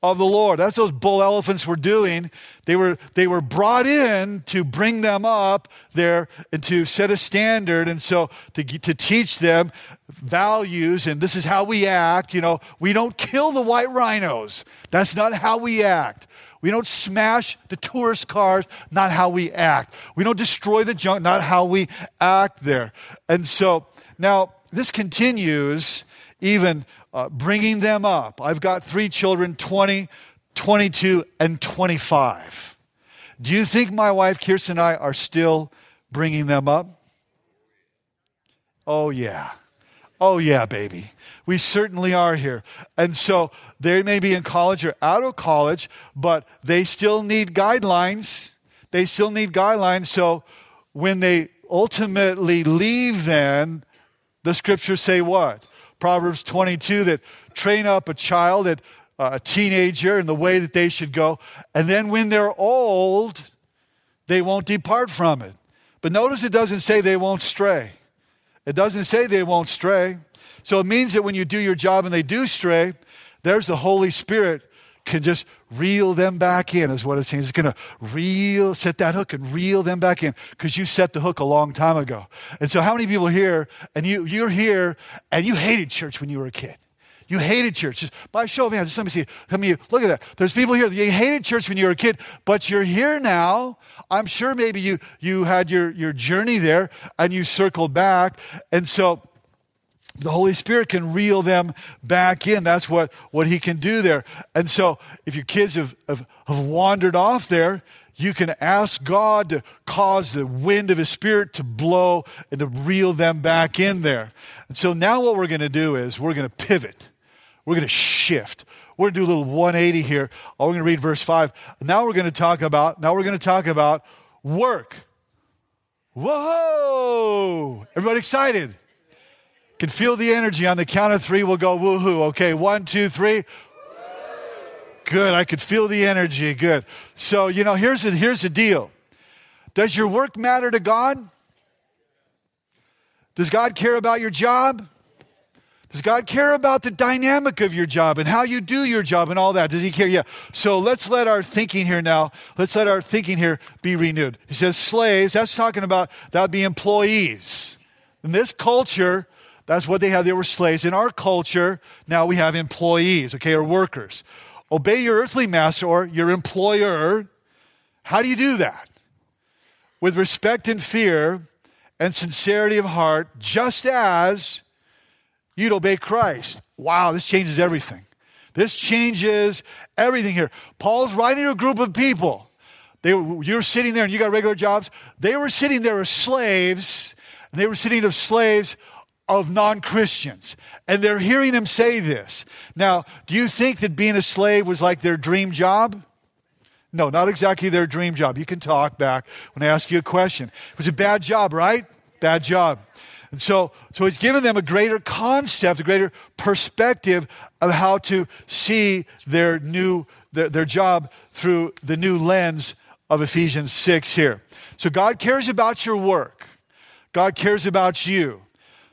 of 0.03 0.17
the 0.17 0.25
Lord. 0.25 0.59
That's 0.59 0.79
what 0.79 0.85
those 0.85 0.93
bull 0.93 1.23
elephants 1.23 1.67
were 1.67 1.77
doing. 1.77 2.31
They 2.65 2.75
were, 2.75 2.97
they 3.15 3.27
were 3.27 3.43
brought 3.43 3.87
in 3.87 4.43
to 4.47 4.65
bring 4.65 5.03
them 5.03 5.27
up 5.27 5.69
there 5.93 6.29
and 6.53 6.63
to 6.65 6.85
set 6.85 7.11
a 7.11 7.17
standard 7.17 7.87
and 7.87 8.01
so 8.01 8.31
to, 8.55 8.65
to 8.65 8.95
teach 8.95 9.39
them 9.39 9.71
values 10.09 11.07
and 11.07 11.21
this 11.21 11.37
is 11.37 11.45
how 11.45 11.65
we 11.65 11.87
act. 11.87 12.33
You 12.33 12.41
know, 12.41 12.61
we 12.79 12.93
don't 12.93 13.17
kill 13.19 13.53
the 13.53 13.61
white 13.61 13.91
rhinos. 13.91 14.65
That's 14.91 15.15
not 15.15 15.35
how 15.35 15.59
we 15.59 15.83
act. 15.83 16.27
We 16.63 16.71
don't 16.71 16.87
smash 16.87 17.57
the 17.69 17.77
tourist 17.77 18.29
cars, 18.29 18.67
not 18.91 19.13
how 19.13 19.29
we 19.29 19.51
act. 19.51 19.95
We 20.15 20.25
don't 20.25 20.37
destroy 20.37 20.85
the 20.85 20.95
junk, 20.95 21.23
not 21.23 21.43
how 21.43 21.65
we 21.65 21.89
act 22.21 22.61
there. 22.61 22.93
And 23.29 23.47
so 23.47 23.87
now 24.19 24.53
this 24.71 24.91
continues 24.91 26.05
even 26.41 26.85
uh, 27.13 27.29
bringing 27.29 27.81
them 27.81 28.05
up. 28.05 28.41
I've 28.43 28.61
got 28.61 28.85
three 28.85 29.09
children 29.09 29.55
20, 29.55 30.09
22, 30.55 31.25
and 31.39 31.61
25. 31.61 32.77
Do 33.41 33.53
you 33.53 33.65
think 33.65 33.91
my 33.91 34.11
wife, 34.11 34.39
Kirsten, 34.39 34.73
and 34.73 34.81
I 34.81 34.97
are 34.97 35.15
still 35.15 35.73
bringing 36.13 36.47
them 36.47 36.69
up? 36.69 36.89
Oh, 38.87 39.11
yeah. 39.11 39.53
Oh, 40.21 40.39
yeah, 40.39 40.67
baby. 40.67 41.07
We 41.51 41.59
certainly 41.59 42.15
are 42.15 42.37
here. 42.37 42.63
And 42.97 43.17
so 43.17 43.51
they 43.81 44.05
may 44.05 44.21
be 44.21 44.35
in 44.35 44.45
college 44.45 44.85
or 44.85 44.95
out 45.03 45.25
of 45.25 45.35
college, 45.35 45.91
but 46.15 46.47
they 46.63 46.85
still 46.85 47.25
need 47.25 47.55
guidelines. 47.55 48.55
They 48.93 49.05
still 49.05 49.33
need 49.33 49.53
guidelines. 49.53 50.07
So 50.07 50.45
when 50.93 51.19
they 51.19 51.49
ultimately 51.69 52.63
leave, 52.63 53.25
then 53.25 53.83
the 54.45 54.55
scriptures 54.55 55.01
say 55.01 55.23
what? 55.23 55.67
Proverbs 55.99 56.45
22 56.45 57.03
that 57.03 57.21
train 57.53 57.85
up 57.85 58.09
a 58.09 58.15
child, 58.15 58.69
uh, 58.69 58.75
a 59.19 59.41
teenager, 59.41 60.21
in 60.21 60.27
the 60.27 60.37
way 60.37 60.61
that 60.61 60.73
they 60.73 60.89
should 60.89 61.13
go. 61.13 61.41
And 61.75 61.89
then 61.89 62.11
when 62.11 62.29
they're 62.29 62.57
old, 62.61 63.43
they 64.29 64.41
won't 64.41 64.67
depart 64.67 65.11
from 65.11 65.43
it. 65.43 65.55
But 66.01 66.13
notice 66.13 66.45
it 66.45 66.53
doesn't 66.53 66.83
say 66.83 67.01
they 67.01 67.17
won't 67.17 67.43
stray. 67.43 67.91
It 68.65 68.77
doesn't 68.77 69.07
say 69.07 69.27
they 69.27 69.43
won't 69.43 69.67
stray. 69.67 70.19
So 70.63 70.81
it 70.81 70.87
means 70.87 71.13
that 71.13 71.23
when 71.23 71.35
you 71.35 71.45
do 71.45 71.59
your 71.59 71.75
job 71.75 72.05
and 72.05 72.13
they 72.13 72.23
do 72.23 72.47
stray, 72.47 72.95
there's 73.43 73.67
the 73.67 73.77
Holy 73.77 74.11
Spirit 74.11 74.63
can 75.05 75.23
just 75.23 75.47
reel 75.71 76.15
them 76.15 76.39
back 76.39 76.75
in, 76.75 76.91
is 76.91 77.05
what 77.05 77.19
it 77.19 77.25
seems. 77.25 77.49
It's 77.49 77.53
going 77.53 77.73
to 77.73 77.75
reel, 78.01 78.75
set 78.75 78.99
that 78.99 79.15
hook 79.15 79.33
and 79.33 79.53
reel 79.53 79.83
them 79.83 79.99
back 79.99 80.23
in 80.23 80.35
because 80.51 80.77
you 80.77 80.85
set 80.85 81.13
the 81.13 81.21
hook 81.21 81.41
a 81.41 81.45
long 81.45 81.73
time 81.73 81.97
ago. 81.97 82.27
And 82.61 82.71
so, 82.71 82.81
how 82.81 82.95
many 82.95 83.07
people 83.07 83.29
are 83.29 83.33
here 83.33 83.69
and 83.95 84.07
you, 84.07 84.25
you're 84.25 84.51
here 84.51 84.97
and 85.33 85.45
you 85.45 85.55
hated 85.55 85.91
church 85.91 86.21
when 86.21 86.31
you 86.31 86.39
were 86.39 86.47
a 86.47 86.53
kid? 86.53 86.77
You 87.29 87.39
hated 87.39 87.77
church. 87.77 88.01
Just 88.01 88.13
by 88.33 88.47
show 88.47 88.67
of 88.67 88.73
hands, 88.73 88.89
just 88.89 88.99
let 88.99 89.05
me 89.05 89.11
see. 89.11 89.25
Let 89.53 89.61
me 89.61 89.77
look 89.91 90.03
at 90.03 90.09
that. 90.09 90.25
There's 90.37 90.53
people 90.53 90.75
here. 90.75 90.89
You 90.89 91.13
hated 91.13 91.45
church 91.45 91.69
when 91.69 91.79
you 91.79 91.85
were 91.85 91.93
a 91.93 91.97
kid, 91.97 92.19
but 92.45 92.69
you're 92.69 92.83
here 92.83 93.21
now. 93.21 93.79
I'm 94.11 94.27
sure 94.27 94.57
maybe 94.57 94.81
you 94.81 94.99
you 95.21 95.45
had 95.45 95.71
your 95.71 95.93
your 95.93 96.13
journey 96.13 96.59
there 96.59 96.91
and 97.21 97.33
you 97.33 97.45
circled 97.45 97.95
back. 97.95 98.41
And 98.73 98.87
so 98.87 99.23
the 100.19 100.31
Holy 100.31 100.53
Spirit 100.53 100.89
can 100.89 101.13
reel 101.13 101.43
them 101.43 101.73
back 102.03 102.47
in. 102.47 102.65
That's 102.65 102.89
what, 102.89 103.13
what 103.31 103.47
He 103.47 103.59
can 103.59 103.77
do 103.77 104.03
there. 104.03 104.25
And 104.55 104.69
so, 104.69 104.99
if 105.27 105.35
your 105.35 105.45
kids 105.45 105.77
have, 105.77 105.95
have, 106.09 106.27
have, 106.47 106.61
wandered 106.61 107.17
off 107.17 107.49
there, 107.49 107.83
you 108.17 108.35
can 108.35 108.55
ask 108.61 109.03
God 109.03 109.49
to 109.51 109.63
cause 109.87 110.33
the 110.33 110.47
wind 110.47 110.91
of 110.91 110.99
His 110.99 111.09
Spirit 111.09 111.53
to 111.55 111.65
blow 111.65 112.25
and 112.51 112.61
to 112.61 112.67
reel 112.67 113.13
them 113.13 113.41
back 113.41 113.79
in 113.79 114.03
there. 114.03 114.31
And 114.69 114.77
so, 114.77 114.93
now 114.93 115.23
what 115.23 115.37
we're 115.37 115.47
going 115.47 115.61
to 115.61 115.69
do 115.69 115.97
is 115.97 116.19
we're 116.19 116.35
going 116.35 116.49
to 116.49 116.67
pivot, 116.67 117.09
we're 117.65 117.75
going 117.75 117.83
to 117.83 117.89
shift. 117.89 118.65
We're 118.97 119.11
going 119.11 119.15
to 119.15 119.21
do 119.21 119.25
a 119.25 119.33
little 119.39 119.45
180 119.45 120.03
here. 120.03 120.29
Oh, 120.59 120.67
we're 120.67 120.73
going 120.73 120.81
to 120.81 120.85
read 120.85 121.01
verse 121.01 121.23
5. 121.23 121.55
Now 121.81 122.05
we're 122.05 122.13
going 122.13 122.27
to 122.27 122.31
talk 122.31 122.61
about, 122.61 123.01
now 123.01 123.15
we're 123.15 123.23
going 123.23 123.39
to 123.39 123.43
talk 123.43 123.67
about 123.67 124.05
work. 124.43 124.95
Whoa! 126.13 127.87
Everybody 127.97 128.19
excited? 128.19 128.75
Can 129.81 129.89
feel 129.89 130.15
the 130.15 130.35
energy 130.35 130.67
on 130.67 130.77
the 130.77 130.85
count 130.85 131.15
of 131.15 131.23
three. 131.23 131.43
We'll 131.43 131.57
go 131.57 131.79
woohoo. 131.79 132.29
Okay, 132.29 132.53
one, 132.53 132.85
two, 132.85 133.09
three. 133.09 133.45
Good. 135.05 135.33
I 135.33 135.45
could 135.45 135.59
feel 135.59 135.89
the 135.89 136.05
energy. 136.05 136.53
Good. 136.53 136.85
So, 137.15 137.47
you 137.47 137.65
know, 137.65 137.77
here's 137.77 138.03
the, 138.03 138.11
here's 138.11 138.43
the 138.43 138.51
deal 138.51 138.91
Does 139.73 139.97
your 139.97 140.07
work 140.07 140.37
matter 140.37 140.71
to 140.71 140.81
God? 140.81 141.19
Does 143.37 143.49
God 143.49 143.75
care 143.75 143.97
about 143.97 144.21
your 144.21 144.29
job? 144.29 144.87
Does 145.91 146.03
God 146.03 146.27
care 146.27 146.53
about 146.53 146.83
the 146.83 146.91
dynamic 146.91 147.63
of 147.63 147.73
your 147.73 147.87
job 147.87 148.19
and 148.19 148.29
how 148.29 148.43
you 148.43 148.61
do 148.61 148.85
your 148.85 149.03
job 149.03 149.31
and 149.31 149.39
all 149.39 149.55
that? 149.55 149.71
Does 149.71 149.81
He 149.81 149.91
care? 149.91 150.07
Yeah. 150.07 150.25
So 150.53 150.79
let's 150.79 151.09
let 151.09 151.27
our 151.27 151.43
thinking 151.43 151.87
here 151.87 152.03
now, 152.03 152.33
let's 152.59 152.77
let 152.77 152.87
our 152.87 153.01
thinking 153.01 153.39
here 153.39 153.59
be 153.81 153.97
renewed. 153.97 154.37
He 154.47 154.53
says 154.53 154.77
slaves, 154.77 155.33
that's 155.33 155.57
talking 155.57 155.85
about, 155.85 156.11
that 156.33 156.43
would 156.43 156.51
be 156.51 156.65
employees. 156.65 157.79
In 158.23 158.33
this 158.33 158.53
culture, 158.53 159.27
that's 159.71 159.87
what 159.87 160.01
they 160.01 160.11
had. 160.11 160.25
They 160.25 160.33
were 160.33 160.43
slaves. 160.43 160.85
In 160.85 160.93
our 160.93 161.11
culture, 161.11 161.81
now 162.09 162.27
we 162.27 162.35
have 162.35 162.57
employees, 162.57 163.37
okay, 163.37 163.53
or 163.53 163.63
workers. 163.63 164.25
Obey 164.73 165.01
your 165.01 165.19
earthly 165.23 165.47
master 165.47 165.87
or 165.87 166.07
your 166.07 166.31
employer. 166.31 167.29
How 168.03 168.21
do 168.21 168.29
you 168.29 168.35
do 168.35 168.57
that? 168.57 168.89
With 170.01 170.17
respect 170.17 170.67
and 170.67 170.83
fear 170.83 171.43
and 172.01 172.13
sincerity 172.13 172.79
of 172.79 172.85
heart, 172.85 173.39
just 173.39 173.87
as 173.87 174.63
you'd 175.55 175.71
obey 175.71 175.97
Christ. 175.97 176.61
Wow, 176.77 177.13
this 177.13 177.29
changes 177.29 177.61
everything. 177.61 178.03
This 178.55 178.77
changes 178.77 179.63
everything 179.97 180.35
here. 180.35 180.51
Paul's 180.81 181.15
writing 181.15 181.45
to 181.45 181.53
a 181.53 181.55
group 181.55 181.79
of 181.79 181.95
people. 181.95 182.51
They, 183.03 183.11
you're 183.11 183.63
sitting 183.63 183.95
there 183.95 184.03
and 184.03 184.13
you 184.13 184.19
got 184.19 184.33
regular 184.33 184.57
jobs. 184.57 184.91
They 185.21 185.37
were 185.37 185.49
sitting 185.49 185.83
there 185.83 186.01
as 186.01 186.09
slaves, 186.11 187.15
and 187.53 187.61
they 187.61 187.69
were 187.69 187.77
sitting 187.77 188.05
as 188.05 188.17
slaves 188.17 188.77
of 189.31 189.49
non 189.49 189.81
Christians. 189.81 190.57
And 190.89 191.01
they're 191.01 191.21
hearing 191.21 191.55
him 191.55 191.65
say 191.65 192.01
this. 192.01 192.45
Now, 192.75 193.05
do 193.27 193.35
you 193.37 193.47
think 193.47 193.79
that 193.79 193.95
being 193.95 194.17
a 194.17 194.23
slave 194.23 194.67
was 194.67 194.83
like 194.83 195.01
their 195.01 195.17
dream 195.17 195.53
job? 195.53 196.03
No, 196.93 197.09
not 197.09 197.29
exactly 197.29 197.69
their 197.69 197.87
dream 197.87 198.17
job. 198.17 198.37
You 198.37 198.45
can 198.45 198.59
talk 198.59 198.99
back 198.99 199.27
when 199.55 199.67
I 199.67 199.73
ask 199.73 199.93
you 199.93 199.99
a 199.99 200.03
question. 200.03 200.51
It 200.73 200.77
was 200.77 200.89
a 200.89 200.93
bad 200.93 201.23
job, 201.23 201.53
right? 201.53 201.87
Bad 202.19 202.43
job. 202.43 202.81
And 203.31 203.41
so, 203.41 203.71
so 203.93 204.05
he's 204.05 204.19
given 204.19 204.43
them 204.43 204.57
a 204.57 204.63
greater 204.63 204.99
concept, 204.99 205.79
a 205.79 205.85
greater 205.85 206.11
perspective 206.37 207.29
of 207.61 207.71
how 207.71 207.99
to 207.99 208.27
see 208.49 209.07
their 209.25 209.61
new 209.61 210.07
their, 210.33 210.49
their 210.49 210.65
job 210.65 211.13
through 211.31 211.75
the 211.85 211.97
new 211.97 212.19
lens 212.19 212.75
of 213.09 213.23
Ephesians 213.23 213.71
6 213.73 214.17
here. 214.17 214.43
So 214.77 214.91
God 214.91 215.21
cares 215.21 215.49
about 215.49 215.87
your 215.87 215.97
work. 215.97 216.47
God 217.13 217.37
cares 217.37 217.67
about 217.67 218.07
you. 218.07 218.43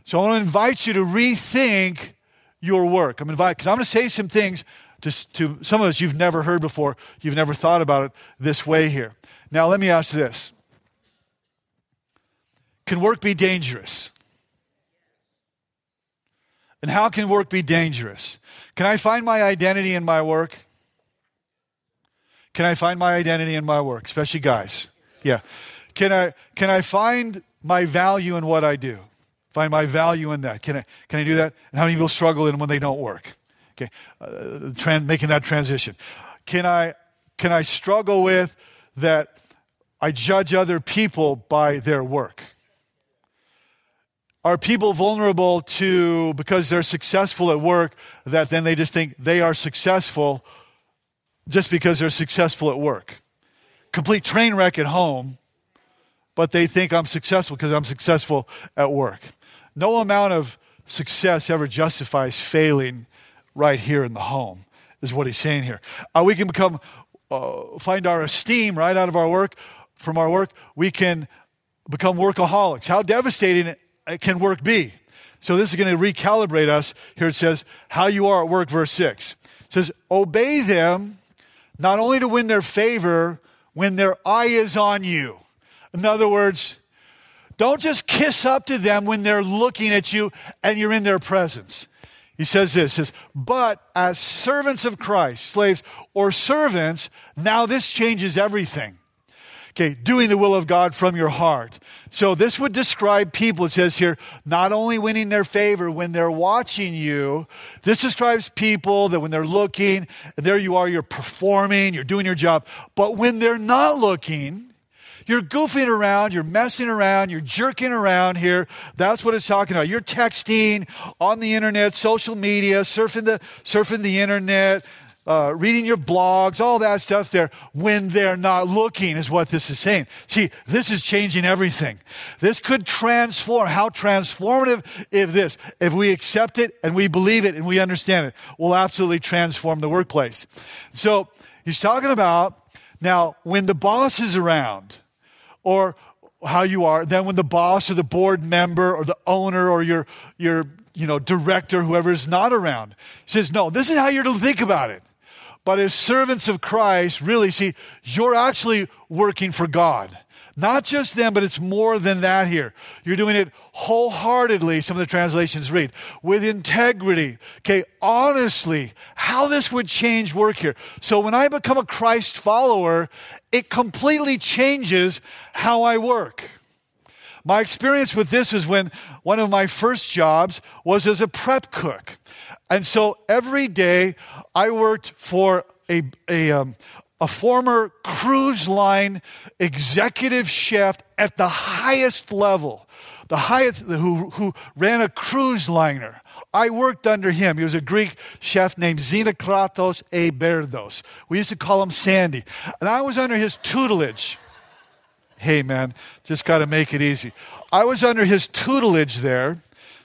So 0.08 0.22
I 0.22 0.26
want 0.26 0.40
to 0.40 0.46
invite 0.46 0.88
you 0.88 0.94
to 0.94 1.04
rethink 1.04 2.14
your 2.62 2.86
work. 2.86 3.20
I'm 3.20 3.30
invite 3.30 3.58
because 3.58 3.68
I'm 3.68 3.76
going 3.76 3.84
to 3.84 3.90
say 3.90 4.08
some 4.08 4.30
things 4.30 4.64
to, 5.02 5.12
to 5.34 5.58
some 5.62 5.82
of 5.82 5.88
us 5.88 6.00
you've 6.00 6.18
never 6.18 6.44
heard 6.44 6.62
before. 6.62 6.96
You've 7.20 7.36
never 7.36 7.54
thought 7.54 7.82
about 7.82 8.06
it 8.06 8.12
this 8.40 8.66
way 8.66 8.88
here. 8.88 9.16
Now 9.52 9.68
let 9.68 9.82
me 9.82 9.90
ask 9.90 10.14
this: 10.14 10.54
Can 12.86 13.02
work 13.02 13.20
be 13.20 13.34
dangerous? 13.34 14.14
And 16.82 16.90
how 16.90 17.10
can 17.10 17.28
work 17.28 17.50
be 17.50 17.62
dangerous? 17.62 18.38
Can 18.76 18.86
I 18.86 18.96
find 18.96 19.26
my 19.26 19.44
identity 19.44 19.94
in 19.94 20.06
my 20.06 20.22
work? 20.22 20.58
Can 22.54 22.64
I 22.64 22.76
find 22.76 22.98
my 22.98 23.14
identity 23.16 23.56
in 23.56 23.66
my 23.66 23.82
work, 23.82 24.06
especially 24.06 24.40
guys? 24.40 24.88
Yeah. 25.22 25.42
Can 25.96 26.14
I 26.14 26.34
can 26.56 26.70
I 26.70 26.80
find 26.80 27.44
my 27.62 27.84
value 27.84 28.38
in 28.38 28.46
what 28.46 28.64
I 28.64 28.78
do? 28.78 29.00
Find 29.58 29.72
my 29.72 29.88
value 29.88 30.34
in 30.34 30.42
that. 30.42 30.62
Can 30.62 30.78
I, 30.78 30.86
can 31.08 31.20
I 31.20 31.24
do 31.24 31.36
that? 31.38 31.52
And 31.72 31.80
how 31.80 31.86
many 31.86 31.96
people 31.96 32.10
struggle 32.10 32.46
in 32.46 32.60
when 32.60 32.70
they 32.70 32.78
don't 32.78 33.00
work? 33.00 33.32
Okay, 33.74 33.90
uh, 34.22 34.72
trans, 34.76 35.08
making 35.08 35.30
that 35.30 35.44
transition. 35.44 35.96
Can 36.46 36.64
I, 36.68 36.94
can 37.40 37.52
I 37.52 37.64
struggle 37.64 38.22
with 38.22 38.56
that 38.98 39.40
I 40.00 40.12
judge 40.12 40.54
other 40.54 40.80
people 40.80 41.36
by 41.36 41.80
their 41.80 42.04
work? 42.04 42.44
Are 44.44 44.60
people 44.60 44.94
vulnerable 44.94 45.62
to, 45.62 46.36
because 46.36 46.70
they're 46.70 46.84
successful 46.84 47.50
at 47.50 47.60
work, 47.60 47.96
that 48.28 48.52
then 48.52 48.64
they 48.64 48.76
just 48.76 48.94
think 48.94 49.16
they 49.18 49.42
are 49.42 49.56
successful 49.56 50.46
just 51.50 51.72
because 51.72 51.98
they're 51.98 52.12
successful 52.12 52.70
at 52.70 52.78
work? 52.78 53.16
complete 53.92 54.24
train 54.24 54.54
wreck 54.54 54.78
at 54.78 54.86
home, 54.86 55.40
but 56.38 56.52
they 56.52 56.68
think 56.68 56.94
I'm 56.94 57.08
successful 57.08 57.58
because 57.58 57.72
I'm 57.72 57.84
successful 57.84 58.48
at 58.78 58.92
work. 58.92 59.22
No 59.76 59.98
amount 59.98 60.34
of 60.34 60.60
success 60.86 61.50
ever 61.50 61.66
justifies 61.66 62.40
failing 62.40 63.08
right 63.56 63.80
here 63.80 64.04
in 64.04 64.14
the 64.14 64.20
home, 64.20 64.60
is 65.02 65.12
what 65.12 65.26
he's 65.26 65.36
saying 65.36 65.64
here. 65.64 65.82
Uh, 66.14 66.22
we 66.24 66.36
can 66.36 66.46
become, 66.46 66.80
uh, 67.32 67.80
find 67.80 68.06
our 68.06 68.22
esteem 68.22 68.78
right 68.78 68.96
out 68.96 69.10
of 69.10 69.16
our 69.16 69.28
work, 69.28 69.56
from 69.96 70.16
our 70.16 70.30
work. 70.30 70.52
We 70.76 70.92
can 70.92 71.28
become 71.90 72.18
workaholics. 72.18 72.86
How 72.86 73.02
devastating 73.02 73.74
can 74.22 74.38
work 74.38 74.62
be? 74.62 74.94
So 75.40 75.58
this 75.58 75.74
is 75.74 75.76
going 75.76 75.90
to 75.90 76.00
recalibrate 76.00 76.70
us. 76.70 76.94
Here 77.16 77.30
it 77.30 77.36
says, 77.36 77.66
how 77.90 78.06
you 78.06 78.28
are 78.28 78.44
at 78.44 78.50
work, 78.50 78.70
verse 78.70 78.92
6. 78.92 79.36
It 79.66 79.74
says, 79.74 79.92
obey 80.12 80.62
them 80.62 81.16
not 81.80 81.98
only 81.98 82.20
to 82.20 82.28
win 82.28 82.46
their 82.46 82.62
favor 82.62 83.42
when 83.74 83.96
their 83.96 84.18
eye 84.24 84.46
is 84.46 84.78
on 84.78 85.04
you. 85.04 85.40
In 85.98 86.06
other 86.06 86.28
words, 86.28 86.80
don't 87.58 87.82
just 87.82 88.06
kiss 88.06 88.46
up 88.46 88.68
to 88.68 88.78
them 88.78 89.06
when 89.06 89.24
they're 89.24 89.44
looking 89.44 89.92
at 89.92 90.14
you 90.14 90.32
and 90.62 90.78
you're 90.78 90.94
in 90.94 91.04
their 91.04 91.18
presence. 91.18 91.88
He 92.38 92.44
says 92.44 92.76
this, 92.76 92.94
says, 92.94 93.12
but 93.34 93.82
as 93.96 94.20
servants 94.20 94.86
of 94.86 95.00
Christ, 95.00 95.48
slaves 95.48 95.82
or 96.14 96.32
servants, 96.32 97.10
now 97.36 97.66
this 97.66 97.92
changes 97.92 98.38
everything. 98.38 99.00
Okay, 99.72 99.96
doing 99.96 100.30
the 100.30 100.38
will 100.38 100.54
of 100.54 100.68
God 100.68 100.94
from 100.94 101.16
your 101.16 101.30
heart. 101.30 101.80
So 102.12 102.36
this 102.36 102.60
would 102.60 102.74
describe 102.74 103.34
people, 103.34 103.66
it 103.66 103.72
says 103.72 103.98
here, 103.98 104.18
not 104.46 104.72
only 104.72 105.00
winning 105.00 105.30
their 105.30 105.44
favor 105.44 105.90
when 105.90 106.12
they're 106.12 106.32
watching 106.32 106.94
you, 106.94 107.48
this 107.84 108.02
describes 108.02 108.50
people 108.50 109.10
that 109.10 109.20
when 109.20 109.32
they're 109.32 109.46
looking, 109.46 110.08
there 110.36 110.58
you 110.58 110.76
are, 110.76 110.88
you're 110.88 111.04
performing, 111.04 111.96
you're 111.96 112.04
doing 112.04 112.26
your 112.26 112.36
job, 112.36 112.68
but 112.94 113.18
when 113.18 113.40
they're 113.40 113.60
not 113.60 113.98
looking, 113.98 114.67
you're 115.28 115.42
goofing 115.42 115.88
around, 115.88 116.34
you're 116.34 116.44
messing 116.44 116.90
around, 116.90 117.30
you're 117.30 117.40
jerking 117.40 117.92
around 117.92 118.38
here. 118.38 118.68
That's 118.96 119.24
what 119.24 119.34
it's 119.34 119.48
talking 119.48 119.76
about. 119.76 119.88
You're 119.88 120.02
texting 120.02 120.90
on 121.20 121.40
the 121.40 121.54
internet, 121.54 121.96
social 121.96 122.36
media, 122.36 122.82
surfing 122.82 123.26
the 123.26 123.40
surfing 123.64 124.02
the 124.02 124.20
internet, 124.20 124.84
uh, 125.28 125.54
reading 125.56 125.86
your 125.86 125.98
blogs, 125.98 126.62
all 126.62 126.80
that 126.80 127.02
stuff 127.02 127.30
there, 127.32 127.52
when 127.74 128.08
they're 128.10 128.38
not 128.38 128.68
looking, 128.68 129.18
is 129.18 129.30
what 129.30 129.50
this 129.50 129.70
is 129.70 129.78
saying. 129.78 130.08
See, 130.26 130.50
this 130.66 130.90
is 130.90 131.02
changing 131.02 131.44
everything. 131.44 132.00
This 132.40 132.60
could 132.60 132.86
transform. 132.86 133.68
How 133.68 133.90
transformative 133.90 134.86
if 135.12 135.34
this, 135.34 135.58
if 135.82 135.94
we 135.94 136.12
accept 136.12 136.58
it 136.58 136.76
and 136.82 136.96
we 136.96 137.08
believe 137.08 137.44
it 137.44 137.56
and 137.56 137.66
we 137.66 137.80
understand 137.80 138.28
it, 138.28 138.34
will 138.58 138.76
absolutely 138.76 139.20
transform 139.20 139.82
the 139.82 139.90
workplace. 139.90 140.48
So 140.94 141.28
he's 141.66 141.82
talking 141.82 142.10
about 142.10 142.58
now 143.02 143.36
when 143.44 143.66
the 143.66 143.76
boss 143.76 144.22
is 144.22 144.36
around, 144.36 144.98
or 145.68 145.98
how 146.46 146.62
you 146.62 146.86
are, 146.86 147.06
then 147.06 147.26
when 147.26 147.36
the 147.36 147.44
boss 147.44 147.90
or 147.90 147.94
the 147.94 148.02
board 148.02 148.42
member 148.42 148.96
or 148.96 149.04
the 149.04 149.18
owner 149.28 149.70
or 149.70 149.84
your, 149.84 150.08
your 150.38 150.66
you 150.94 151.06
know, 151.06 151.20
director, 151.20 151.82
whoever 151.82 152.10
is 152.10 152.26
not 152.26 152.54
around, 152.54 152.96
says, 153.26 153.52
no, 153.52 153.70
this 153.70 153.90
is 153.90 153.98
how 153.98 154.08
you're 154.08 154.24
to 154.24 154.34
think 154.36 154.62
about 154.62 154.92
it. 154.92 155.04
But 155.66 155.78
as 155.78 155.94
servants 155.94 156.48
of 156.48 156.62
Christ, 156.62 157.20
really, 157.20 157.52
see, 157.52 157.74
you're 158.02 158.34
actually 158.34 158.88
working 159.10 159.52
for 159.52 159.68
God. 159.68 160.18
Not 160.60 160.84
just 160.84 161.16
them, 161.16 161.36
but 161.36 161.44
it's 161.44 161.60
more 161.60 162.00
than 162.00 162.22
that 162.22 162.48
here. 162.48 162.74
You're 163.04 163.16
doing 163.16 163.36
it 163.36 163.52
wholeheartedly, 163.74 164.82
some 164.82 164.98
of 164.98 165.00
the 165.00 165.06
translations 165.06 165.72
read, 165.72 165.92
with 166.24 166.44
integrity. 166.44 167.38
Okay, 167.60 167.84
honestly, 168.02 168.94
how 169.14 169.48
this 169.48 169.72
would 169.72 169.88
change 169.88 170.34
work 170.34 170.58
here. 170.58 170.76
So 171.00 171.20
when 171.20 171.36
I 171.36 171.48
become 171.48 171.78
a 171.78 171.86
Christ 171.86 172.38
follower, 172.38 173.08
it 173.52 173.70
completely 173.70 174.40
changes 174.40 175.22
how 175.54 175.84
I 175.84 176.00
work. 176.00 176.50
My 177.46 177.62
experience 177.62 178.16
with 178.16 178.32
this 178.32 178.52
is 178.52 178.66
when 178.66 178.92
one 179.22 179.40
of 179.40 179.52
my 179.52 179.68
first 179.68 180.12
jobs 180.12 180.60
was 180.84 181.06
as 181.06 181.22
a 181.22 181.28
prep 181.28 181.72
cook. 181.72 182.18
And 182.68 182.84
so 182.84 183.20
every 183.30 183.68
day 183.68 184.16
I 184.56 184.72
worked 184.72 185.12
for 185.18 185.66
a, 185.88 186.02
a, 186.28 186.52
um, 186.52 186.76
a 187.20 187.28
former 187.28 187.92
cruise 188.04 188.68
line 188.68 189.22
executive 189.60 190.50
chef 190.50 190.98
at 191.18 191.38
the 191.38 191.48
highest 191.48 192.32
level, 192.32 192.88
the 193.28 193.38
highest, 193.38 193.82
who, 193.82 194.30
who 194.32 194.54
ran 194.76 195.02
a 195.02 195.10
cruise 195.10 195.68
liner. 195.68 196.22
I 196.54 196.70
worked 196.70 197.08
under 197.08 197.32
him. 197.32 197.58
He 197.58 197.64
was 197.64 197.74
a 197.74 197.82
Greek 197.82 198.16
chef 198.40 198.78
named 198.78 199.00
Xenokratos 199.00 200.04
Eberdos. 200.12 201.02
We 201.28 201.38
used 201.38 201.50
to 201.50 201.56
call 201.56 201.82
him 201.82 201.92
Sandy. 201.92 202.44
And 202.80 202.90
I 202.90 203.02
was 203.02 203.18
under 203.18 203.36
his 203.36 203.58
tutelage. 203.58 204.38
Hey, 205.38 205.62
man, 205.62 205.94
just 206.24 206.46
got 206.46 206.60
to 206.60 206.68
make 206.68 206.94
it 206.94 207.02
easy. 207.02 207.32
I 207.72 207.84
was 207.84 208.04
under 208.04 208.26
his 208.26 208.48
tutelage 208.48 209.18
there 209.18 209.58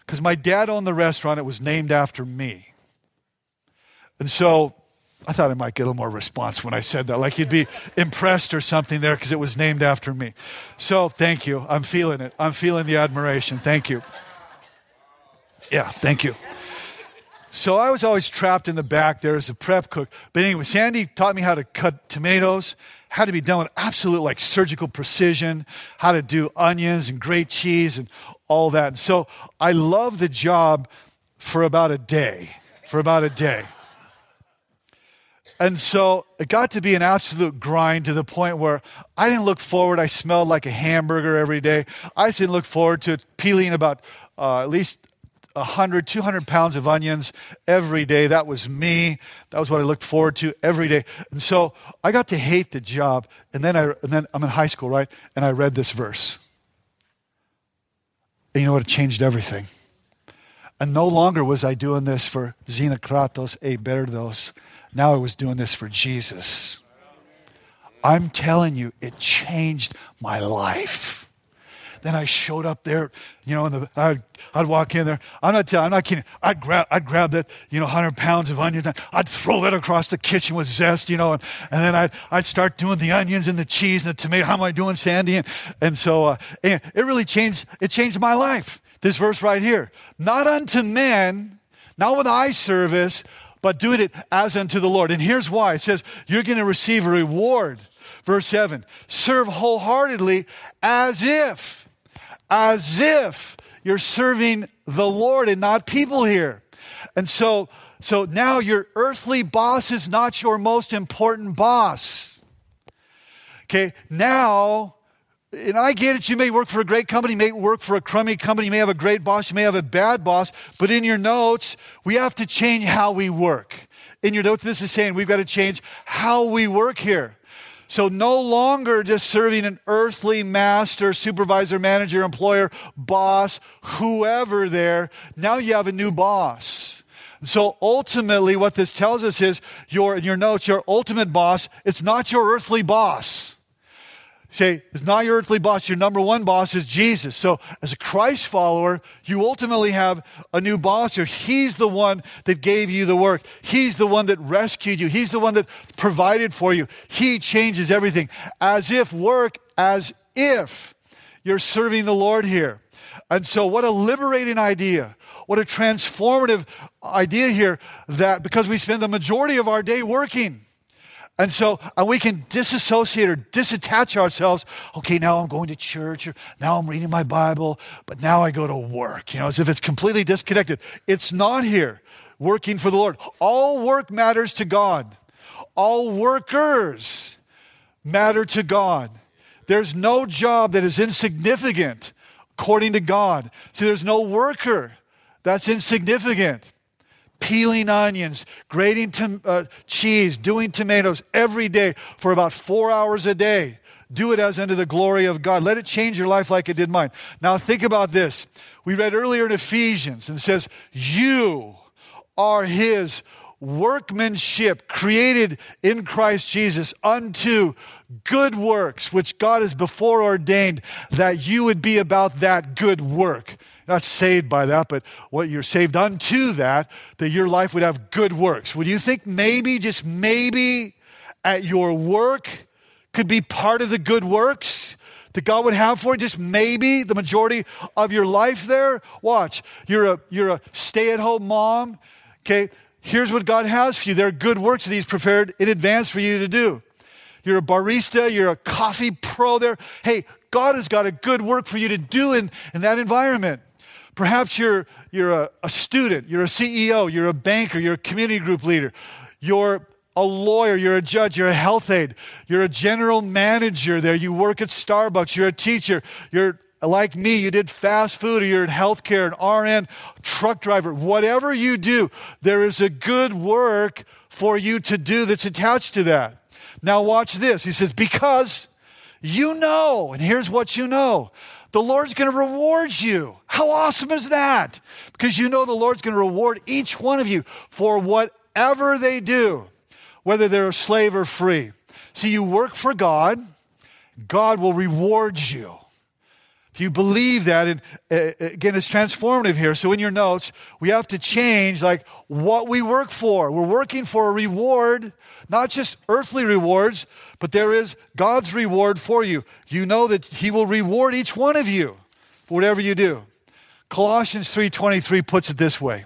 because 0.05 0.20
my 0.20 0.35
dad 0.35 0.68
owned 0.68 0.87
the 0.87 0.94
restaurant. 0.94 1.38
It 1.38 1.44
was 1.44 1.61
named 1.61 1.92
after 1.92 2.25
me. 2.25 2.68
And 4.18 4.31
so 4.31 4.75
I 5.26 5.32
thought 5.32 5.50
I 5.50 5.54
might 5.54 5.74
get 5.74 5.85
a 5.85 5.87
little 5.87 5.94
more 5.94 6.11
response 6.11 6.64
when 6.64 6.74
I 6.74 6.80
said 6.80 7.06
that, 7.06 7.18
like 7.18 7.38
you'd 7.38 7.48
be 7.48 7.66
impressed 7.96 8.54
or 8.54 8.61
something 8.61 9.00
there 9.00 9.14
because 9.14 9.32
it 9.32 9.38
was 9.38 9.56
named 9.56 9.82
after 9.82 10.12
me. 10.12 10.35
So 10.78 11.08
thank 11.08 11.46
you. 11.46 11.64
I'm 11.68 11.82
feeling 11.82 12.20
it. 12.20 12.35
I'm 12.38 12.52
feeling 12.52 12.87
the 12.87 12.96
admiration. 12.96 13.58
Thank 13.58 13.88
you. 13.88 14.02
Yeah, 15.70 15.88
thank 15.88 16.24
you. 16.24 16.35
So 17.50 17.76
I 17.76 17.90
was 17.90 18.02
always 18.02 18.28
trapped 18.28 18.66
in 18.66 18.76
the 18.76 18.82
back 18.82 19.20
there 19.20 19.37
as 19.37 19.50
a 19.50 19.54
prep 19.54 19.90
cook. 19.90 20.08
But 20.32 20.42
anyway, 20.42 20.64
Sandy 20.64 21.06
taught 21.06 21.37
me 21.37 21.42
how 21.42 21.54
to 21.54 21.64
cut 21.64 22.08
tomatoes, 22.08 22.76
how 23.11 23.26
to 23.26 23.32
be 23.32 23.42
done 23.42 23.58
with 23.58 23.68
absolute 23.76 24.22
like 24.22 24.40
surgical 24.40 24.88
precision, 24.88 25.66
how 25.98 26.12
to 26.12 26.22
do 26.22 26.50
onions 26.56 27.11
and 27.11 27.20
great 27.20 27.48
cheese 27.48 27.98
and 27.98 28.08
all 28.48 28.70
that. 28.70 28.88
And 28.88 28.98
so 28.98 29.26
I 29.61 29.72
loved 29.72 30.18
the 30.18 30.30
job 30.30 30.88
for 31.37 31.62
about 31.62 31.90
a 31.90 31.98
day. 31.98 32.48
For 32.87 32.98
about 32.98 33.22
a 33.22 33.30
day. 33.30 33.64
And 35.62 35.79
so 35.79 36.27
it 36.40 36.48
got 36.48 36.72
to 36.72 36.81
be 36.81 36.96
an 36.96 37.03
absolute 37.03 37.61
grind 37.61 38.07
to 38.07 38.12
the 38.12 38.25
point 38.25 38.59
where 38.59 38.83
I 39.16 39.29
didn't 39.29 39.44
look 39.44 39.61
forward. 39.61 40.01
I 40.01 40.07
smelled 40.07 40.48
like 40.48 40.66
a 40.66 40.72
hamburger 40.72 41.38
every 41.38 41.61
day. 41.61 41.87
I 42.16 42.33
didn't 42.33 42.51
look 42.51 42.64
forward 42.64 43.01
to 43.03 43.18
peeling 43.37 43.72
about 43.72 44.01
uh, 44.37 44.62
at 44.62 44.70
least 44.70 44.98
100, 45.53 46.05
200 46.05 46.48
pounds 46.48 46.75
of 46.75 46.88
onions 46.88 47.33
every 47.68 48.05
day. 48.05 48.27
That 48.27 48.48
was 48.48 48.68
me. 48.68 49.20
That 49.51 49.61
was 49.61 49.70
what 49.70 49.81
I 49.81 49.85
looked 49.85 50.03
forward 50.03 50.35
to 50.37 50.53
every 50.64 50.88
day. 50.88 51.05
And 51.31 51.40
so 51.40 51.75
I 52.03 52.11
got 52.11 52.27
to 52.29 52.37
hate 52.37 52.72
the 52.72 52.81
job. 52.81 53.29
And 53.53 53.62
then, 53.62 53.77
I, 53.77 53.85
and 53.85 54.11
then 54.11 54.27
I'm 54.35 54.42
in 54.42 54.51
high 54.51 54.66
school, 54.66 54.90
right? 54.90 55.09
And 55.37 55.44
I 55.44 55.53
read 55.53 55.77
this 55.77 55.92
verse. 55.92 56.40
And 58.53 58.62
you 58.62 58.66
know 58.66 58.72
what? 58.72 58.83
It 58.83 58.88
changed 58.88 59.22
everything. 59.22 59.66
And 60.81 60.92
no 60.92 61.07
longer 61.07 61.44
was 61.44 61.62
I 61.62 61.75
doing 61.75 62.03
this 62.03 62.27
for 62.27 62.57
Xenokratos 62.66 63.57
Eberdos 63.61 64.53
now 64.94 65.14
I 65.14 65.16
was 65.16 65.35
doing 65.35 65.57
this 65.57 65.74
for 65.74 65.88
Jesus. 65.88 66.78
I'm 68.05 68.28
telling 68.28 68.76
you, 68.76 68.92
it 69.00 69.18
changed 69.18 69.94
my 70.20 70.40
life. 70.40 71.22
Then 72.02 72.16
I 72.16 72.24
showed 72.24 72.66
up 72.66 72.83
there, 72.83 73.12
you 73.44 73.55
know, 73.55 73.64
and 73.64 73.74
the, 73.74 73.90
I'd, 73.94 74.22
I'd 74.52 74.66
walk 74.66 74.96
in 74.96 75.07
there. 75.07 75.20
I'm 75.40 75.55
not 75.55 75.68
telling, 75.68 75.85
I'm 75.85 75.90
not 75.92 76.05
kidding. 76.05 76.24
I'd 76.42 76.61
grab, 76.61 76.88
I'd 76.90 77.05
grab 77.05 77.31
that, 77.31 77.48
you 77.70 77.78
know, 77.78 77.87
100 77.87 78.16
pounds 78.16 78.50
of 78.50 78.59
onions. 78.59 78.88
I'd 79.12 79.28
throw 79.28 79.61
that 79.62 79.72
across 79.72 80.09
the 80.09 80.18
kitchen 80.18 80.57
with 80.57 80.66
zest, 80.66 81.09
you 81.09 81.16
know, 81.16 81.35
and, 81.35 81.42
and 81.70 81.81
then 81.81 81.94
I'd, 81.94 82.11
I'd 82.33 82.44
start 82.44 82.76
doing 82.76 82.98
the 82.98 83.12
onions 83.12 83.46
and 83.46 83.57
the 83.57 83.64
cheese 83.64 84.05
and 84.05 84.11
the 84.16 84.20
tomato. 84.20 84.46
How 84.46 84.55
am 84.55 84.62
I 84.62 84.72
doing, 84.72 84.96
Sandy? 84.96 85.37
And, 85.37 85.46
and 85.81 85.96
so 85.96 86.24
uh, 86.24 86.37
and 86.64 86.81
it 86.92 87.05
really 87.05 87.24
changed, 87.24 87.66
it 87.81 87.92
changed 87.92 88.18
my 88.18 88.35
life. 88.35 88.83
This 89.00 89.16
verse 89.16 89.40
right 89.40 89.62
here. 89.62 89.92
Not 90.18 90.48
unto 90.48 90.83
men, 90.83 91.61
not 91.96 92.16
with 92.16 92.26
eye 92.26 92.50
service, 92.50 93.22
but 93.62 93.79
doing 93.79 94.01
it 94.01 94.12
as 94.31 94.57
unto 94.57 94.81
the 94.81 94.90
Lord. 94.90 95.11
And 95.11 95.22
here's 95.22 95.48
why 95.48 95.75
it 95.75 95.81
says, 95.81 96.03
You're 96.27 96.42
going 96.42 96.59
to 96.59 96.64
receive 96.64 97.07
a 97.07 97.11
reward. 97.11 97.79
Verse 98.25 98.46
7 98.46 98.85
Serve 99.07 99.46
wholeheartedly 99.46 100.46
as 100.83 101.22
if, 101.22 101.88
as 102.51 103.01
if 103.01 103.57
you're 103.83 103.98
serving 103.98 104.68
the 104.87 105.09
Lord 105.09 105.48
and 105.48 105.61
not 105.61 105.87
people 105.87 106.25
here. 106.25 106.62
And 107.16 107.29
so, 107.29 107.68
so 108.01 108.24
now 108.24 108.59
your 108.59 108.89
earthly 108.97 109.43
boss 109.43 109.91
is 109.91 110.09
not 110.09 110.43
your 110.43 110.59
most 110.59 110.93
important 110.93 111.57
boss. 111.57 112.43
Okay, 113.64 113.95
now 114.11 114.97
and 115.53 115.76
I 115.76 115.92
get 115.92 116.16
it, 116.16 116.28
you 116.28 116.36
may 116.36 116.50
work 116.50 116.68
for 116.68 116.80
a 116.80 116.84
great 116.84 117.09
company, 117.09 117.34
you 117.34 117.38
may 117.38 117.53
work 117.53 117.80
for 117.80 117.94
a 117.94 118.00
crummy 118.00 118.36
company, 118.36 118.66
you 118.66 118.70
may 118.70 118.78
have 118.78 118.88
a 118.88 118.94
great 118.94 119.22
boss, 119.22 119.50
you 119.50 119.55
may 119.55 119.62
have 119.62 119.74
a 119.74 119.82
bad 119.82 120.24
boss, 120.24 120.50
but 120.78 120.90
in 120.90 121.05
your 121.05 121.18
notes, 121.18 121.76
we 122.05 122.14
have 122.14 122.34
to 122.36 122.46
change 122.46 122.84
how 122.84 123.12
we 123.12 123.28
work. 123.28 123.86
In 124.22 124.34
your 124.34 124.42
notes, 124.42 124.62
this 124.62 124.80
is 124.80 124.90
saying 124.90 125.14
we've 125.14 125.28
got 125.28 125.36
to 125.36 125.44
change 125.44 125.82
how 126.05 126.44
we 126.44 126.66
work 126.66 126.98
here. 126.98 127.36
So, 127.86 128.09
no 128.09 128.40
longer 128.40 129.03
just 129.03 129.26
serving 129.26 129.66
an 129.66 129.78
earthly 129.86 130.42
master, 130.42 131.12
supervisor, 131.12 131.78
manager, 131.78 132.22
employer, 132.22 132.70
boss, 132.96 133.61
whoever 133.82 134.70
there. 134.70 135.11
Now 135.36 135.59
you 135.59 135.74
have 135.74 135.86
a 135.86 135.92
new 135.92 136.11
boss. 136.11 137.03
So, 137.42 137.76
ultimately, 137.82 138.57
what 138.57 138.76
this 138.76 138.94
tells 138.94 139.22
us 139.22 139.42
is 139.42 139.61
your, 139.90 140.16
in 140.16 140.24
your 140.24 140.38
notes, 140.38 140.66
your 140.66 140.82
ultimate 140.88 141.34
boss, 141.34 141.68
it's 141.84 142.03
not 142.03 142.32
your 142.32 142.55
earthly 142.55 142.80
boss. 142.80 143.57
Okay, 144.53 144.82
it's 144.92 145.03
not 145.03 145.24
your 145.24 145.38
earthly 145.38 145.59
boss. 145.59 145.88
Your 145.88 145.96
number 145.96 146.20
one 146.20 146.44
boss 146.44 146.74
is 146.74 146.84
Jesus. 146.84 147.34
So, 147.34 147.59
as 147.80 147.92
a 147.92 147.96
Christ 147.96 148.46
follower, 148.46 149.00
you 149.24 149.40
ultimately 149.42 149.92
have 149.92 150.24
a 150.53 150.61
new 150.61 150.76
boss 150.76 151.14
here. 151.14 151.24
He's 151.24 151.76
the 151.76 151.88
one 151.88 152.22
that 152.44 152.61
gave 152.61 152.90
you 152.90 153.07
the 153.07 153.16
work, 153.16 153.42
He's 153.62 153.96
the 153.96 154.07
one 154.07 154.26
that 154.26 154.38
rescued 154.38 155.00
you, 155.00 155.09
He's 155.09 155.30
the 155.30 155.40
one 155.40 155.55
that 155.55 155.66
provided 155.96 156.53
for 156.53 156.74
you. 156.74 156.86
He 157.09 157.38
changes 157.38 157.90
everything 157.90 158.28
as 158.61 158.90
if 158.90 159.12
work, 159.12 159.59
as 159.78 160.12
if 160.34 160.94
you're 161.44 161.59
serving 161.59 162.05
the 162.05 162.14
Lord 162.14 162.44
here. 162.44 162.80
And 163.30 163.46
so, 163.46 163.66
what 163.66 163.84
a 163.84 163.90
liberating 163.90 164.59
idea. 164.59 165.16
What 165.46 165.59
a 165.59 165.62
transformative 165.62 166.66
idea 167.03 167.48
here 167.48 167.78
that 168.09 168.42
because 168.42 168.68
we 168.68 168.78
spend 168.78 169.03
the 169.03 169.09
majority 169.09 169.57
of 169.57 169.68
our 169.68 169.82
day 169.82 170.03
working, 170.03 170.61
and 171.39 171.51
so, 171.51 171.80
and 171.97 172.07
we 172.07 172.18
can 172.18 172.45
disassociate 172.51 173.28
or 173.28 173.37
disattach 173.37 174.16
ourselves. 174.16 174.66
Okay, 174.97 175.18
now 175.18 175.39
I'm 175.39 175.49
going 175.49 175.68
to 175.68 175.76
church, 175.76 176.26
or 176.26 176.35
now 176.61 176.78
I'm 176.78 176.87
reading 176.87 177.11
my 177.11 177.22
Bible, 177.22 177.80
but 178.07 178.20
now 178.20 178.43
I 178.43 178.51
go 178.51 178.66
to 178.66 178.76
work, 178.76 179.33
you 179.33 179.41
know, 179.41 179.47
as 179.47 179.59
if 179.59 179.68
it's 179.68 179.80
completely 179.80 180.24
disconnected. 180.24 180.78
It's 181.07 181.33
not 181.33 181.64
here, 181.64 182.03
working 182.39 182.78
for 182.78 182.91
the 182.91 182.97
Lord. 182.97 183.16
All 183.39 183.85
work 183.85 184.11
matters 184.11 184.53
to 184.55 184.64
God, 184.64 185.16
all 185.74 186.11
workers 186.11 187.39
matter 188.05 188.45
to 188.45 188.62
God. 188.62 189.11
There's 189.66 189.95
no 189.95 190.26
job 190.26 190.72
that 190.72 190.85
is 190.85 190.99
insignificant 190.99 192.12
according 192.59 192.93
to 192.93 193.01
God. 193.01 193.51
See, 193.72 193.85
there's 193.85 194.05
no 194.05 194.20
worker 194.20 194.93
that's 195.43 195.68
insignificant 195.68 196.72
peeling 197.43 197.88
onions, 197.88 198.47
grating 198.68 199.11
to, 199.11 199.40
uh, 199.45 199.64
cheese, 199.86 200.36
doing 200.38 200.70
tomatoes 200.70 201.22
every 201.34 201.68
day 201.68 201.95
for 202.16 202.32
about 202.32 202.53
four 202.53 202.90
hours 202.90 203.26
a 203.26 203.34
day. 203.34 203.80
Do 204.11 204.32
it 204.32 204.38
as 204.38 204.59
unto 204.59 204.74
the 204.74 204.86
glory 204.86 205.24
of 205.26 205.43
God. 205.43 205.62
Let 205.62 205.76
it 205.76 205.84
change 205.84 206.18
your 206.18 206.28
life 206.28 206.51
like 206.51 206.68
it 206.68 206.76
did 206.76 206.88
mine. 206.88 207.11
Now, 207.40 207.59
think 207.59 207.82
about 207.82 208.12
this. 208.12 208.47
We 208.84 208.95
read 208.95 209.12
earlier 209.12 209.45
in 209.45 209.53
Ephesians, 209.53 210.28
and 210.28 210.38
it 210.38 210.43
says, 210.43 210.68
You 210.93 211.74
are 212.38 212.64
his 212.64 213.22
workmanship 213.59 214.86
created 214.86 215.59
in 215.82 216.05
Christ 216.05 216.49
Jesus 216.49 216.95
unto 217.03 217.74
good 218.24 218.55
works, 218.55 219.12
which 219.12 219.38
God 219.38 219.62
has 219.62 219.74
before 219.74 220.22
ordained 220.22 220.80
that 221.11 221.47
you 221.47 221.64
would 221.64 221.82
be 221.82 221.99
about 221.99 222.40
that 222.40 222.76
good 222.76 223.01
work 223.01 223.57
not 223.89 224.03
saved 224.03 224.49
by 224.49 224.66
that, 224.66 224.89
but 224.89 225.03
what 225.30 225.49
you're 225.49 225.62
saved 225.62 225.97
unto 225.97 226.53
that, 226.53 226.91
that 227.18 227.30
your 227.30 227.49
life 227.49 227.74
would 227.74 227.83
have 227.83 228.11
good 228.11 228.33
works. 228.33 228.74
Would 228.74 228.87
you 228.87 228.99
think 228.99 229.26
maybe, 229.26 229.78
just 229.78 230.05
maybe, 230.05 230.95
at 231.45 231.64
your 231.64 231.93
work 231.93 232.66
could 233.12 233.28
be 233.28 233.41
part 233.41 233.83
of 233.83 233.91
the 233.91 233.99
good 233.99 234.24
works 234.24 234.97
that 235.33 235.45
God 235.45 235.64
would 235.64 235.74
have 235.74 236.01
for 236.01 236.14
you? 236.14 236.18
Just 236.18 236.39
maybe 236.39 237.03
the 237.03 237.14
majority 237.14 237.64
of 237.97 238.12
your 238.12 238.26
life 238.26 238.66
there? 238.66 239.03
Watch. 239.20 239.62
You're 239.87 240.07
a, 240.07 240.20
you're 240.30 240.51
a 240.51 240.61
stay 240.72 241.12
at 241.12 241.20
home 241.20 241.49
mom. 241.49 241.99
Okay. 242.41 242.70
Here's 243.01 243.33
what 243.33 243.45
God 243.45 243.66
has 243.66 243.99
for 243.99 244.11
you. 244.11 244.14
There 244.14 244.28
are 244.28 244.33
good 244.33 244.59
works 244.59 244.85
that 244.85 244.95
He's 244.95 245.05
prepared 245.05 245.55
in 245.59 245.68
advance 245.68 246.09
for 246.09 246.20
you 246.20 246.39
to 246.39 246.47
do. 246.47 246.83
You're 247.43 247.59
a 247.59 247.62
barista, 247.62 248.30
you're 248.33 248.51
a 248.51 248.57
coffee 248.57 249.11
pro 249.11 249.59
there. 249.59 249.76
Hey, 250.05 250.24
God 250.53 250.76
has 250.76 250.87
got 250.87 251.07
a 251.07 251.11
good 251.11 251.43
work 251.43 251.66
for 251.66 251.78
you 251.78 251.89
to 251.89 251.99
do 251.99 252.33
in, 252.33 252.51
in 252.72 252.83
that 252.83 253.01
environment. 253.01 253.61
Perhaps 254.14 254.58
you're, 254.58 254.86
you're 255.10 255.32
a, 255.32 255.50
a 255.62 255.68
student, 255.68 256.28
you're 256.28 256.42
a 256.42 256.46
CEO, 256.46 257.10
you're 257.10 257.28
a 257.28 257.32
banker, 257.32 257.78
you're 257.78 257.94
a 257.94 257.98
community 257.98 258.38
group 258.38 258.64
leader, 258.64 258.92
you're 259.40 259.86
a 260.14 260.22
lawyer, 260.22 260.76
you're 260.76 260.96
a 260.96 261.02
judge, 261.02 261.38
you're 261.38 261.48
a 261.48 261.54
health 261.54 261.88
aide, 261.90 262.14
you're 262.46 262.62
a 262.62 262.68
general 262.68 263.22
manager 263.22 264.00
there, 264.00 264.14
you 264.14 264.32
work 264.32 264.60
at 264.60 264.68
Starbucks, 264.68 265.34
you're 265.34 265.46
a 265.46 265.52
teacher, 265.52 266.02
you're 266.30 266.58
like 266.82 267.16
me, 267.16 267.36
you 267.36 267.50
did 267.50 267.70
fast 267.70 268.20
food 268.20 268.42
or 268.42 268.46
you're 268.46 268.64
in 268.64 268.70
healthcare, 268.70 269.32
an 269.32 269.64
RN, 269.64 269.88
truck 270.20 270.60
driver, 270.60 270.92
whatever 270.92 271.52
you 271.52 271.78
do, 271.78 272.10
there 272.42 272.62
is 272.62 272.80
a 272.80 272.90
good 272.90 273.32
work 273.32 274.04
for 274.28 274.58
you 274.58 274.80
to 274.80 274.98
do 274.98 275.24
that's 275.24 275.44
attached 275.44 275.94
to 275.94 276.02
that. 276.02 276.42
Now, 276.82 277.00
watch 277.02 277.34
this. 277.34 277.64
He 277.64 277.72
says, 277.72 277.92
Because 277.92 278.68
you 279.22 279.54
know, 279.54 280.12
and 280.12 280.20
here's 280.20 280.50
what 280.50 280.76
you 280.76 280.88
know 280.88 281.30
the 281.73 281.83
Lord's 281.83 282.14
going 282.14 282.31
to 282.31 282.37
reward 282.37 282.93
you. 283.01 283.37
How 283.47 283.70
awesome 283.70 284.11
is 284.11 284.29
that? 284.29 284.81
Because 285.12 285.39
you 285.39 285.49
know 285.49 285.64
the 285.64 285.73
Lord's 285.73 286.03
going 286.03 286.14
to 286.14 286.20
reward 286.20 286.61
each 286.66 287.01
one 287.01 287.18
of 287.18 287.27
you 287.27 287.43
for 287.70 287.99
whatever 287.99 288.99
they 288.99 289.20
do, 289.20 289.68
whether 290.23 290.49
they're 290.49 290.68
a 290.68 290.73
slave 290.73 291.16
or 291.16 291.25
free. 291.25 291.73
See, 292.12 292.31
you 292.31 292.43
work 292.43 292.75
for 292.75 292.95
God, 292.95 293.39
God 294.29 294.61
will 294.61 294.75
reward 294.75 295.39
you. 295.39 295.79
If 296.75 296.81
you 296.81 296.91
believe 296.91 297.45
that, 297.47 297.68
and 297.68 297.83
uh, 298.11 298.33
again, 298.41 298.75
it's 298.75 298.89
transformative 298.89 299.57
here. 299.57 299.75
So 299.75 299.93
in 299.93 299.99
your 299.99 300.11
notes, 300.11 300.53
we 300.81 300.89
have 300.89 301.07
to 301.09 301.18
change 301.18 301.83
like 301.83 302.09
what 302.29 302.66
we 302.66 302.81
work 302.81 303.11
for. 303.11 303.53
We're 303.53 303.66
working 303.66 304.07
for 304.07 304.29
a 304.29 304.33
reward, 304.33 305.12
not 305.51 305.68
just 305.68 305.99
earthly 306.09 306.45
rewards, 306.47 307.07
but 307.43 307.51
there 307.51 307.74
is 307.74 307.97
God's 308.14 308.55
reward 308.55 309.01
for 309.01 309.24
you. 309.24 309.43
You 309.66 309.84
know 309.84 310.07
that 310.07 310.26
He 310.26 310.53
will 310.53 310.64
reward 310.64 311.12
each 311.12 311.36
one 311.36 311.57
of 311.57 311.68
you 311.68 311.97
for 312.45 312.55
whatever 312.55 312.80
you 312.80 312.95
do. 312.95 313.24
Colossians 313.88 314.49
3:23 314.55 315.26
puts 315.26 315.51
it 315.51 315.57
this 315.57 315.80
way. 315.80 316.05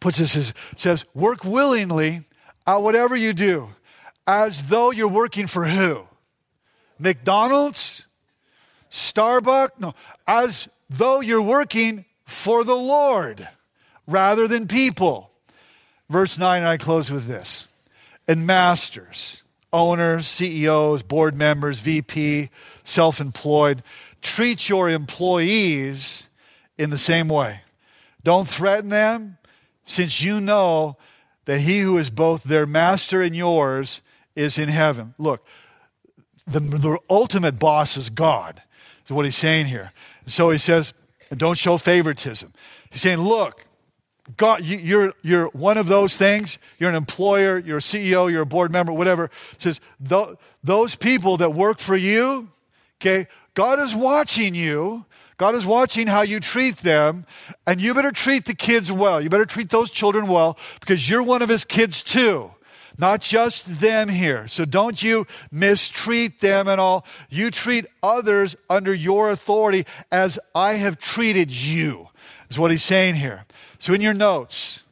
Puts 0.00 0.18
this 0.18 0.52
says, 0.76 1.06
work 1.14 1.42
willingly 1.42 2.20
at 2.66 2.82
whatever 2.82 3.16
you 3.16 3.32
do, 3.32 3.70
as 4.26 4.64
though 4.64 4.90
you're 4.90 5.08
working 5.08 5.46
for 5.46 5.64
who? 5.64 6.06
McDonald's? 6.98 8.06
Starbucks? 8.90 9.70
No, 9.78 9.94
as 10.26 10.68
though 10.90 11.20
you're 11.22 11.40
working 11.40 12.04
for 12.26 12.62
the 12.62 12.76
Lord 12.76 13.48
rather 14.06 14.46
than 14.48 14.68
people. 14.68 15.30
Verse 16.10 16.36
9, 16.36 16.62
I 16.62 16.76
close 16.76 17.10
with 17.10 17.24
this. 17.24 17.68
And 18.28 18.46
masters, 18.46 19.43
owners, 19.74 20.26
CEOs, 20.26 21.02
board 21.02 21.36
members, 21.36 21.80
VP, 21.80 22.48
self 22.84 23.20
employed, 23.20 23.82
treat 24.22 24.68
your 24.68 24.88
employees 24.88 26.30
in 26.78 26.90
the 26.90 26.98
same 26.98 27.28
way. 27.28 27.60
Don't 28.22 28.48
threaten 28.48 28.88
them, 28.88 29.36
since 29.84 30.22
you 30.22 30.40
know 30.40 30.96
that 31.44 31.60
he 31.60 31.80
who 31.80 31.98
is 31.98 32.08
both 32.08 32.44
their 32.44 32.66
master 32.66 33.20
and 33.20 33.36
yours 33.36 34.00
is 34.34 34.58
in 34.58 34.70
heaven. 34.70 35.14
Look, 35.18 35.44
the, 36.46 36.60
the 36.60 36.98
ultimate 37.10 37.58
boss 37.58 37.96
is 37.96 38.08
God 38.10 38.62
is 39.04 39.12
what 39.12 39.24
he's 39.24 39.36
saying 39.36 39.66
here. 39.66 39.92
So 40.26 40.50
he 40.50 40.58
says, 40.58 40.94
don't 41.36 41.58
show 41.58 41.76
favoritism. 41.76 42.52
He's 42.90 43.02
saying, 43.02 43.18
look, 43.18 43.63
God, 44.36 44.64
you, 44.64 44.78
you're, 44.78 45.12
you're 45.22 45.48
one 45.48 45.76
of 45.76 45.86
those 45.86 46.16
things. 46.16 46.58
You're 46.78 46.88
an 46.88 46.96
employer, 46.96 47.58
you're 47.58 47.78
a 47.78 47.80
CEO, 47.80 48.30
you're 48.30 48.42
a 48.42 48.46
board 48.46 48.72
member, 48.72 48.92
whatever. 48.92 49.24
It 49.52 49.62
says, 49.62 49.80
those 50.62 50.94
people 50.94 51.36
that 51.36 51.50
work 51.50 51.78
for 51.78 51.96
you, 51.96 52.48
okay, 53.00 53.28
God 53.52 53.78
is 53.80 53.94
watching 53.94 54.54
you. 54.54 55.04
God 55.36 55.54
is 55.54 55.66
watching 55.66 56.06
how 56.06 56.22
you 56.22 56.38
treat 56.38 56.76
them, 56.78 57.26
and 57.66 57.80
you 57.80 57.92
better 57.92 58.12
treat 58.12 58.44
the 58.44 58.54
kids 58.54 58.90
well. 58.90 59.20
You 59.20 59.28
better 59.28 59.44
treat 59.44 59.68
those 59.70 59.90
children 59.90 60.28
well 60.28 60.56
because 60.80 61.10
you're 61.10 61.24
one 61.24 61.42
of 61.42 61.48
his 61.48 61.64
kids 61.64 62.02
too 62.02 62.52
not 62.98 63.20
just 63.20 63.80
them 63.80 64.08
here. 64.08 64.46
So 64.48 64.64
don't 64.64 65.02
you 65.02 65.26
mistreat 65.50 66.40
them 66.40 66.68
at 66.68 66.78
all. 66.78 67.04
You 67.30 67.50
treat 67.50 67.86
others 68.02 68.56
under 68.70 68.94
your 68.94 69.30
authority 69.30 69.86
as 70.10 70.38
I 70.54 70.74
have 70.74 70.98
treated 70.98 71.50
you, 71.50 72.08
is 72.54 72.58
what 72.58 72.70
he's 72.70 72.84
saying 72.84 73.16
here. 73.16 73.42
So 73.80 73.92
in 73.92 74.00
your 74.00 74.14
notes, 74.14 74.84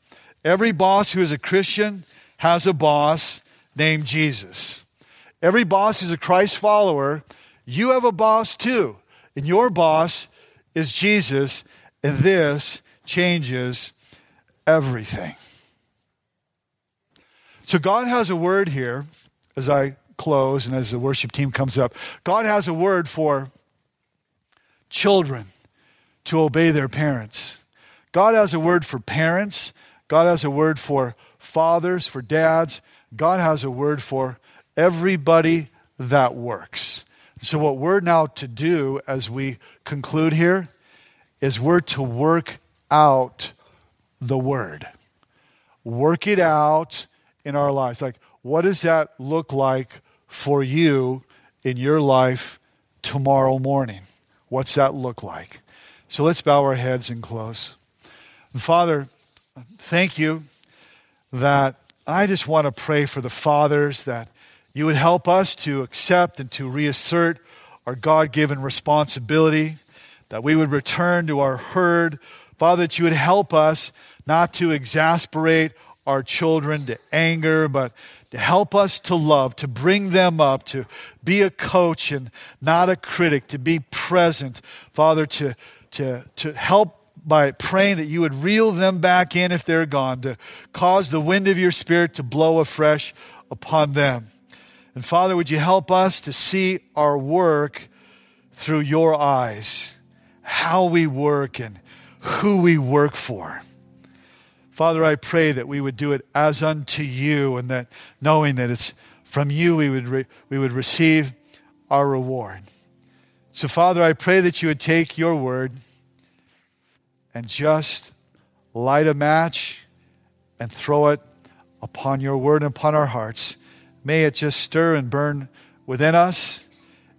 every 0.44 0.72
boss 0.72 1.12
who 1.12 1.20
is 1.20 1.30
a 1.30 1.38
Christian 1.38 2.02
has 2.38 2.66
a 2.66 2.72
boss 2.72 3.40
named 3.76 4.04
Jesus. 4.04 4.84
Every 5.40 5.62
boss 5.62 6.00
who's 6.00 6.10
a 6.10 6.18
Christ 6.18 6.58
follower, 6.58 7.22
you 7.64 7.90
have 7.90 8.04
a 8.04 8.10
boss 8.10 8.56
too. 8.56 8.96
And 9.36 9.46
your 9.46 9.70
boss 9.70 10.26
is 10.74 10.92
Jesus, 10.92 11.62
and 12.02 12.18
this 12.18 12.82
changes 13.04 13.92
everything. 14.66 15.36
So 17.62 17.78
God 17.78 18.08
has 18.08 18.28
a 18.28 18.36
word 18.36 18.70
here 18.70 19.04
as 19.56 19.68
I 19.68 19.94
close 20.16 20.66
and 20.66 20.74
as 20.74 20.90
the 20.90 20.98
worship 20.98 21.30
team 21.30 21.52
comes 21.52 21.78
up. 21.78 21.94
God 22.24 22.44
has 22.44 22.66
a 22.66 22.74
word 22.74 23.08
for 23.08 23.50
children 24.90 25.46
to 26.24 26.40
obey 26.40 26.70
their 26.70 26.88
parents. 26.88 27.64
God 28.12 28.34
has 28.34 28.52
a 28.54 28.60
word 28.60 28.84
for 28.84 28.98
parents. 28.98 29.72
God 30.08 30.26
has 30.26 30.44
a 30.44 30.50
word 30.50 30.78
for 30.78 31.14
fathers, 31.38 32.06
for 32.06 32.22
dads. 32.22 32.80
God 33.14 33.40
has 33.40 33.64
a 33.64 33.70
word 33.70 34.02
for 34.02 34.38
everybody 34.76 35.68
that 35.98 36.34
works. 36.34 37.04
So, 37.40 37.58
what 37.58 37.76
we're 37.76 38.00
now 38.00 38.26
to 38.26 38.46
do 38.46 39.00
as 39.06 39.28
we 39.28 39.58
conclude 39.84 40.32
here 40.32 40.68
is 41.40 41.58
we're 41.58 41.80
to 41.80 42.02
work 42.02 42.60
out 42.90 43.52
the 44.20 44.38
word. 44.38 44.86
Work 45.82 46.26
it 46.26 46.38
out 46.38 47.06
in 47.44 47.56
our 47.56 47.72
lives. 47.72 48.00
Like, 48.00 48.16
what 48.42 48.62
does 48.62 48.82
that 48.82 49.14
look 49.18 49.52
like 49.52 50.02
for 50.28 50.62
you 50.62 51.22
in 51.62 51.76
your 51.76 52.00
life 52.00 52.58
tomorrow 53.02 53.58
morning. 53.58 54.00
What's 54.48 54.74
that 54.74 54.94
look 54.94 55.22
like? 55.22 55.61
So 56.12 56.24
let's 56.24 56.42
bow 56.42 56.60
our 56.60 56.74
heads 56.74 57.08
and 57.08 57.22
close. 57.22 57.74
Father, 58.54 59.06
thank 59.78 60.18
you 60.18 60.42
that 61.32 61.76
I 62.06 62.26
just 62.26 62.46
want 62.46 62.66
to 62.66 62.70
pray 62.70 63.06
for 63.06 63.22
the 63.22 63.30
fathers 63.30 64.02
that 64.02 64.28
you 64.74 64.84
would 64.84 64.96
help 64.96 65.26
us 65.26 65.54
to 65.54 65.80
accept 65.80 66.38
and 66.38 66.50
to 66.50 66.68
reassert 66.68 67.38
our 67.86 67.94
God 67.94 68.30
given 68.30 68.60
responsibility, 68.60 69.76
that 70.28 70.44
we 70.44 70.54
would 70.54 70.70
return 70.70 71.26
to 71.28 71.40
our 71.40 71.56
herd. 71.56 72.18
Father, 72.58 72.82
that 72.82 72.98
you 72.98 73.04
would 73.04 73.14
help 73.14 73.54
us 73.54 73.90
not 74.26 74.52
to 74.52 74.70
exasperate 74.70 75.72
our 76.06 76.22
children 76.22 76.84
to 76.84 76.98
anger, 77.10 77.68
but 77.68 77.90
to 78.32 78.36
help 78.36 78.74
us 78.74 79.00
to 79.00 79.14
love, 79.14 79.56
to 79.56 79.66
bring 79.66 80.10
them 80.10 80.42
up, 80.42 80.64
to 80.64 80.84
be 81.24 81.40
a 81.40 81.48
coach 81.48 82.12
and 82.12 82.30
not 82.60 82.90
a 82.90 82.96
critic, 82.96 83.46
to 83.46 83.58
be 83.58 83.78
present. 83.90 84.60
Father, 84.92 85.24
to, 85.24 85.56
to, 85.92 86.24
to 86.36 86.52
help 86.52 86.98
by 87.24 87.52
praying 87.52 87.98
that 87.98 88.06
you 88.06 88.20
would 88.20 88.34
reel 88.34 88.72
them 88.72 88.98
back 88.98 89.36
in 89.36 89.52
if 89.52 89.64
they're 89.64 89.86
gone, 89.86 90.20
to 90.22 90.36
cause 90.72 91.10
the 91.10 91.20
wind 91.20 91.46
of 91.46 91.58
your 91.58 91.70
spirit 91.70 92.14
to 92.14 92.22
blow 92.22 92.58
afresh 92.58 93.14
upon 93.50 93.92
them. 93.92 94.26
And 94.94 95.04
Father, 95.04 95.36
would 95.36 95.50
you 95.50 95.58
help 95.58 95.90
us 95.90 96.20
to 96.22 96.32
see 96.32 96.80
our 96.96 97.16
work 97.16 97.88
through 98.52 98.80
your 98.80 99.14
eyes, 99.14 99.98
how 100.42 100.84
we 100.84 101.06
work 101.06 101.58
and 101.58 101.80
who 102.20 102.58
we 102.58 102.78
work 102.78 103.16
for. 103.16 103.60
Father, 104.70 105.04
I 105.04 105.16
pray 105.16 105.52
that 105.52 105.68
we 105.68 105.80
would 105.80 105.96
do 105.96 106.12
it 106.12 106.26
as 106.34 106.62
unto 106.62 107.02
you 107.02 107.56
and 107.56 107.68
that 107.68 107.88
knowing 108.20 108.54
that 108.56 108.70
it's 108.70 108.94
from 109.24 109.50
you 109.50 109.76
we 109.76 109.90
would, 109.90 110.08
re- 110.08 110.26
we 110.48 110.58
would 110.58 110.72
receive 110.72 111.32
our 111.90 112.06
reward. 112.06 112.60
So, 113.54 113.68
Father, 113.68 114.02
I 114.02 114.14
pray 114.14 114.40
that 114.40 114.62
you 114.62 114.68
would 114.68 114.80
take 114.80 115.18
your 115.18 115.34
word 115.34 115.72
and 117.34 117.46
just 117.46 118.14
light 118.72 119.06
a 119.06 119.12
match 119.12 119.86
and 120.58 120.72
throw 120.72 121.08
it 121.08 121.20
upon 121.82 122.22
your 122.22 122.38
word 122.38 122.62
and 122.62 122.74
upon 122.74 122.94
our 122.94 123.04
hearts. 123.04 123.58
May 124.02 124.24
it 124.24 124.36
just 124.36 124.58
stir 124.58 124.94
and 124.94 125.10
burn 125.10 125.50
within 125.84 126.14
us, 126.14 126.66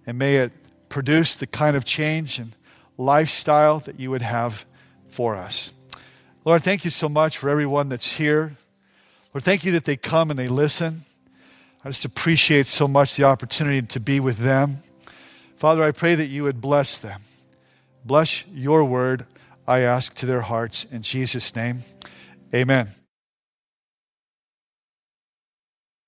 and 0.07 0.17
may 0.17 0.37
it 0.37 0.51
produce 0.89 1.35
the 1.35 1.45
kind 1.45 1.77
of 1.77 1.85
change 1.85 2.39
and 2.39 2.55
lifestyle 2.97 3.77
that 3.81 3.99
you 3.99 4.09
would 4.09 4.23
have 4.23 4.65
for 5.09 5.35
us. 5.35 5.71
Lord, 6.45 6.63
thank 6.63 6.83
you 6.83 6.89
so 6.89 7.07
much 7.07 7.37
for 7.37 7.47
everyone 7.47 7.89
that's 7.89 8.17
here. 8.17 8.57
Lord, 9.35 9.43
thank 9.43 9.63
you 9.63 9.71
that 9.73 9.85
they 9.85 9.97
come 9.97 10.31
and 10.31 10.39
they 10.39 10.47
listen. 10.47 11.01
I 11.85 11.89
just 11.89 12.05
appreciate 12.05 12.65
so 12.65 12.87
much 12.87 13.17
the 13.17 13.23
opportunity 13.23 13.83
to 13.83 13.99
be 13.99 14.19
with 14.19 14.37
them. 14.37 14.77
Father, 15.63 15.81
I 15.81 15.91
pray 15.91 16.13
that 16.15 16.27
you 16.27 16.43
would 16.43 16.59
bless 16.59 16.97
them. 16.97 17.21
Bless 18.03 18.45
your 18.47 18.83
word 18.83 19.25
I 19.65 19.79
ask 19.79 20.13
to 20.15 20.25
their 20.25 20.41
hearts. 20.41 20.85
In 20.91 21.03
Jesus' 21.03 21.55
name, 21.55 21.83
amen. 22.53 22.89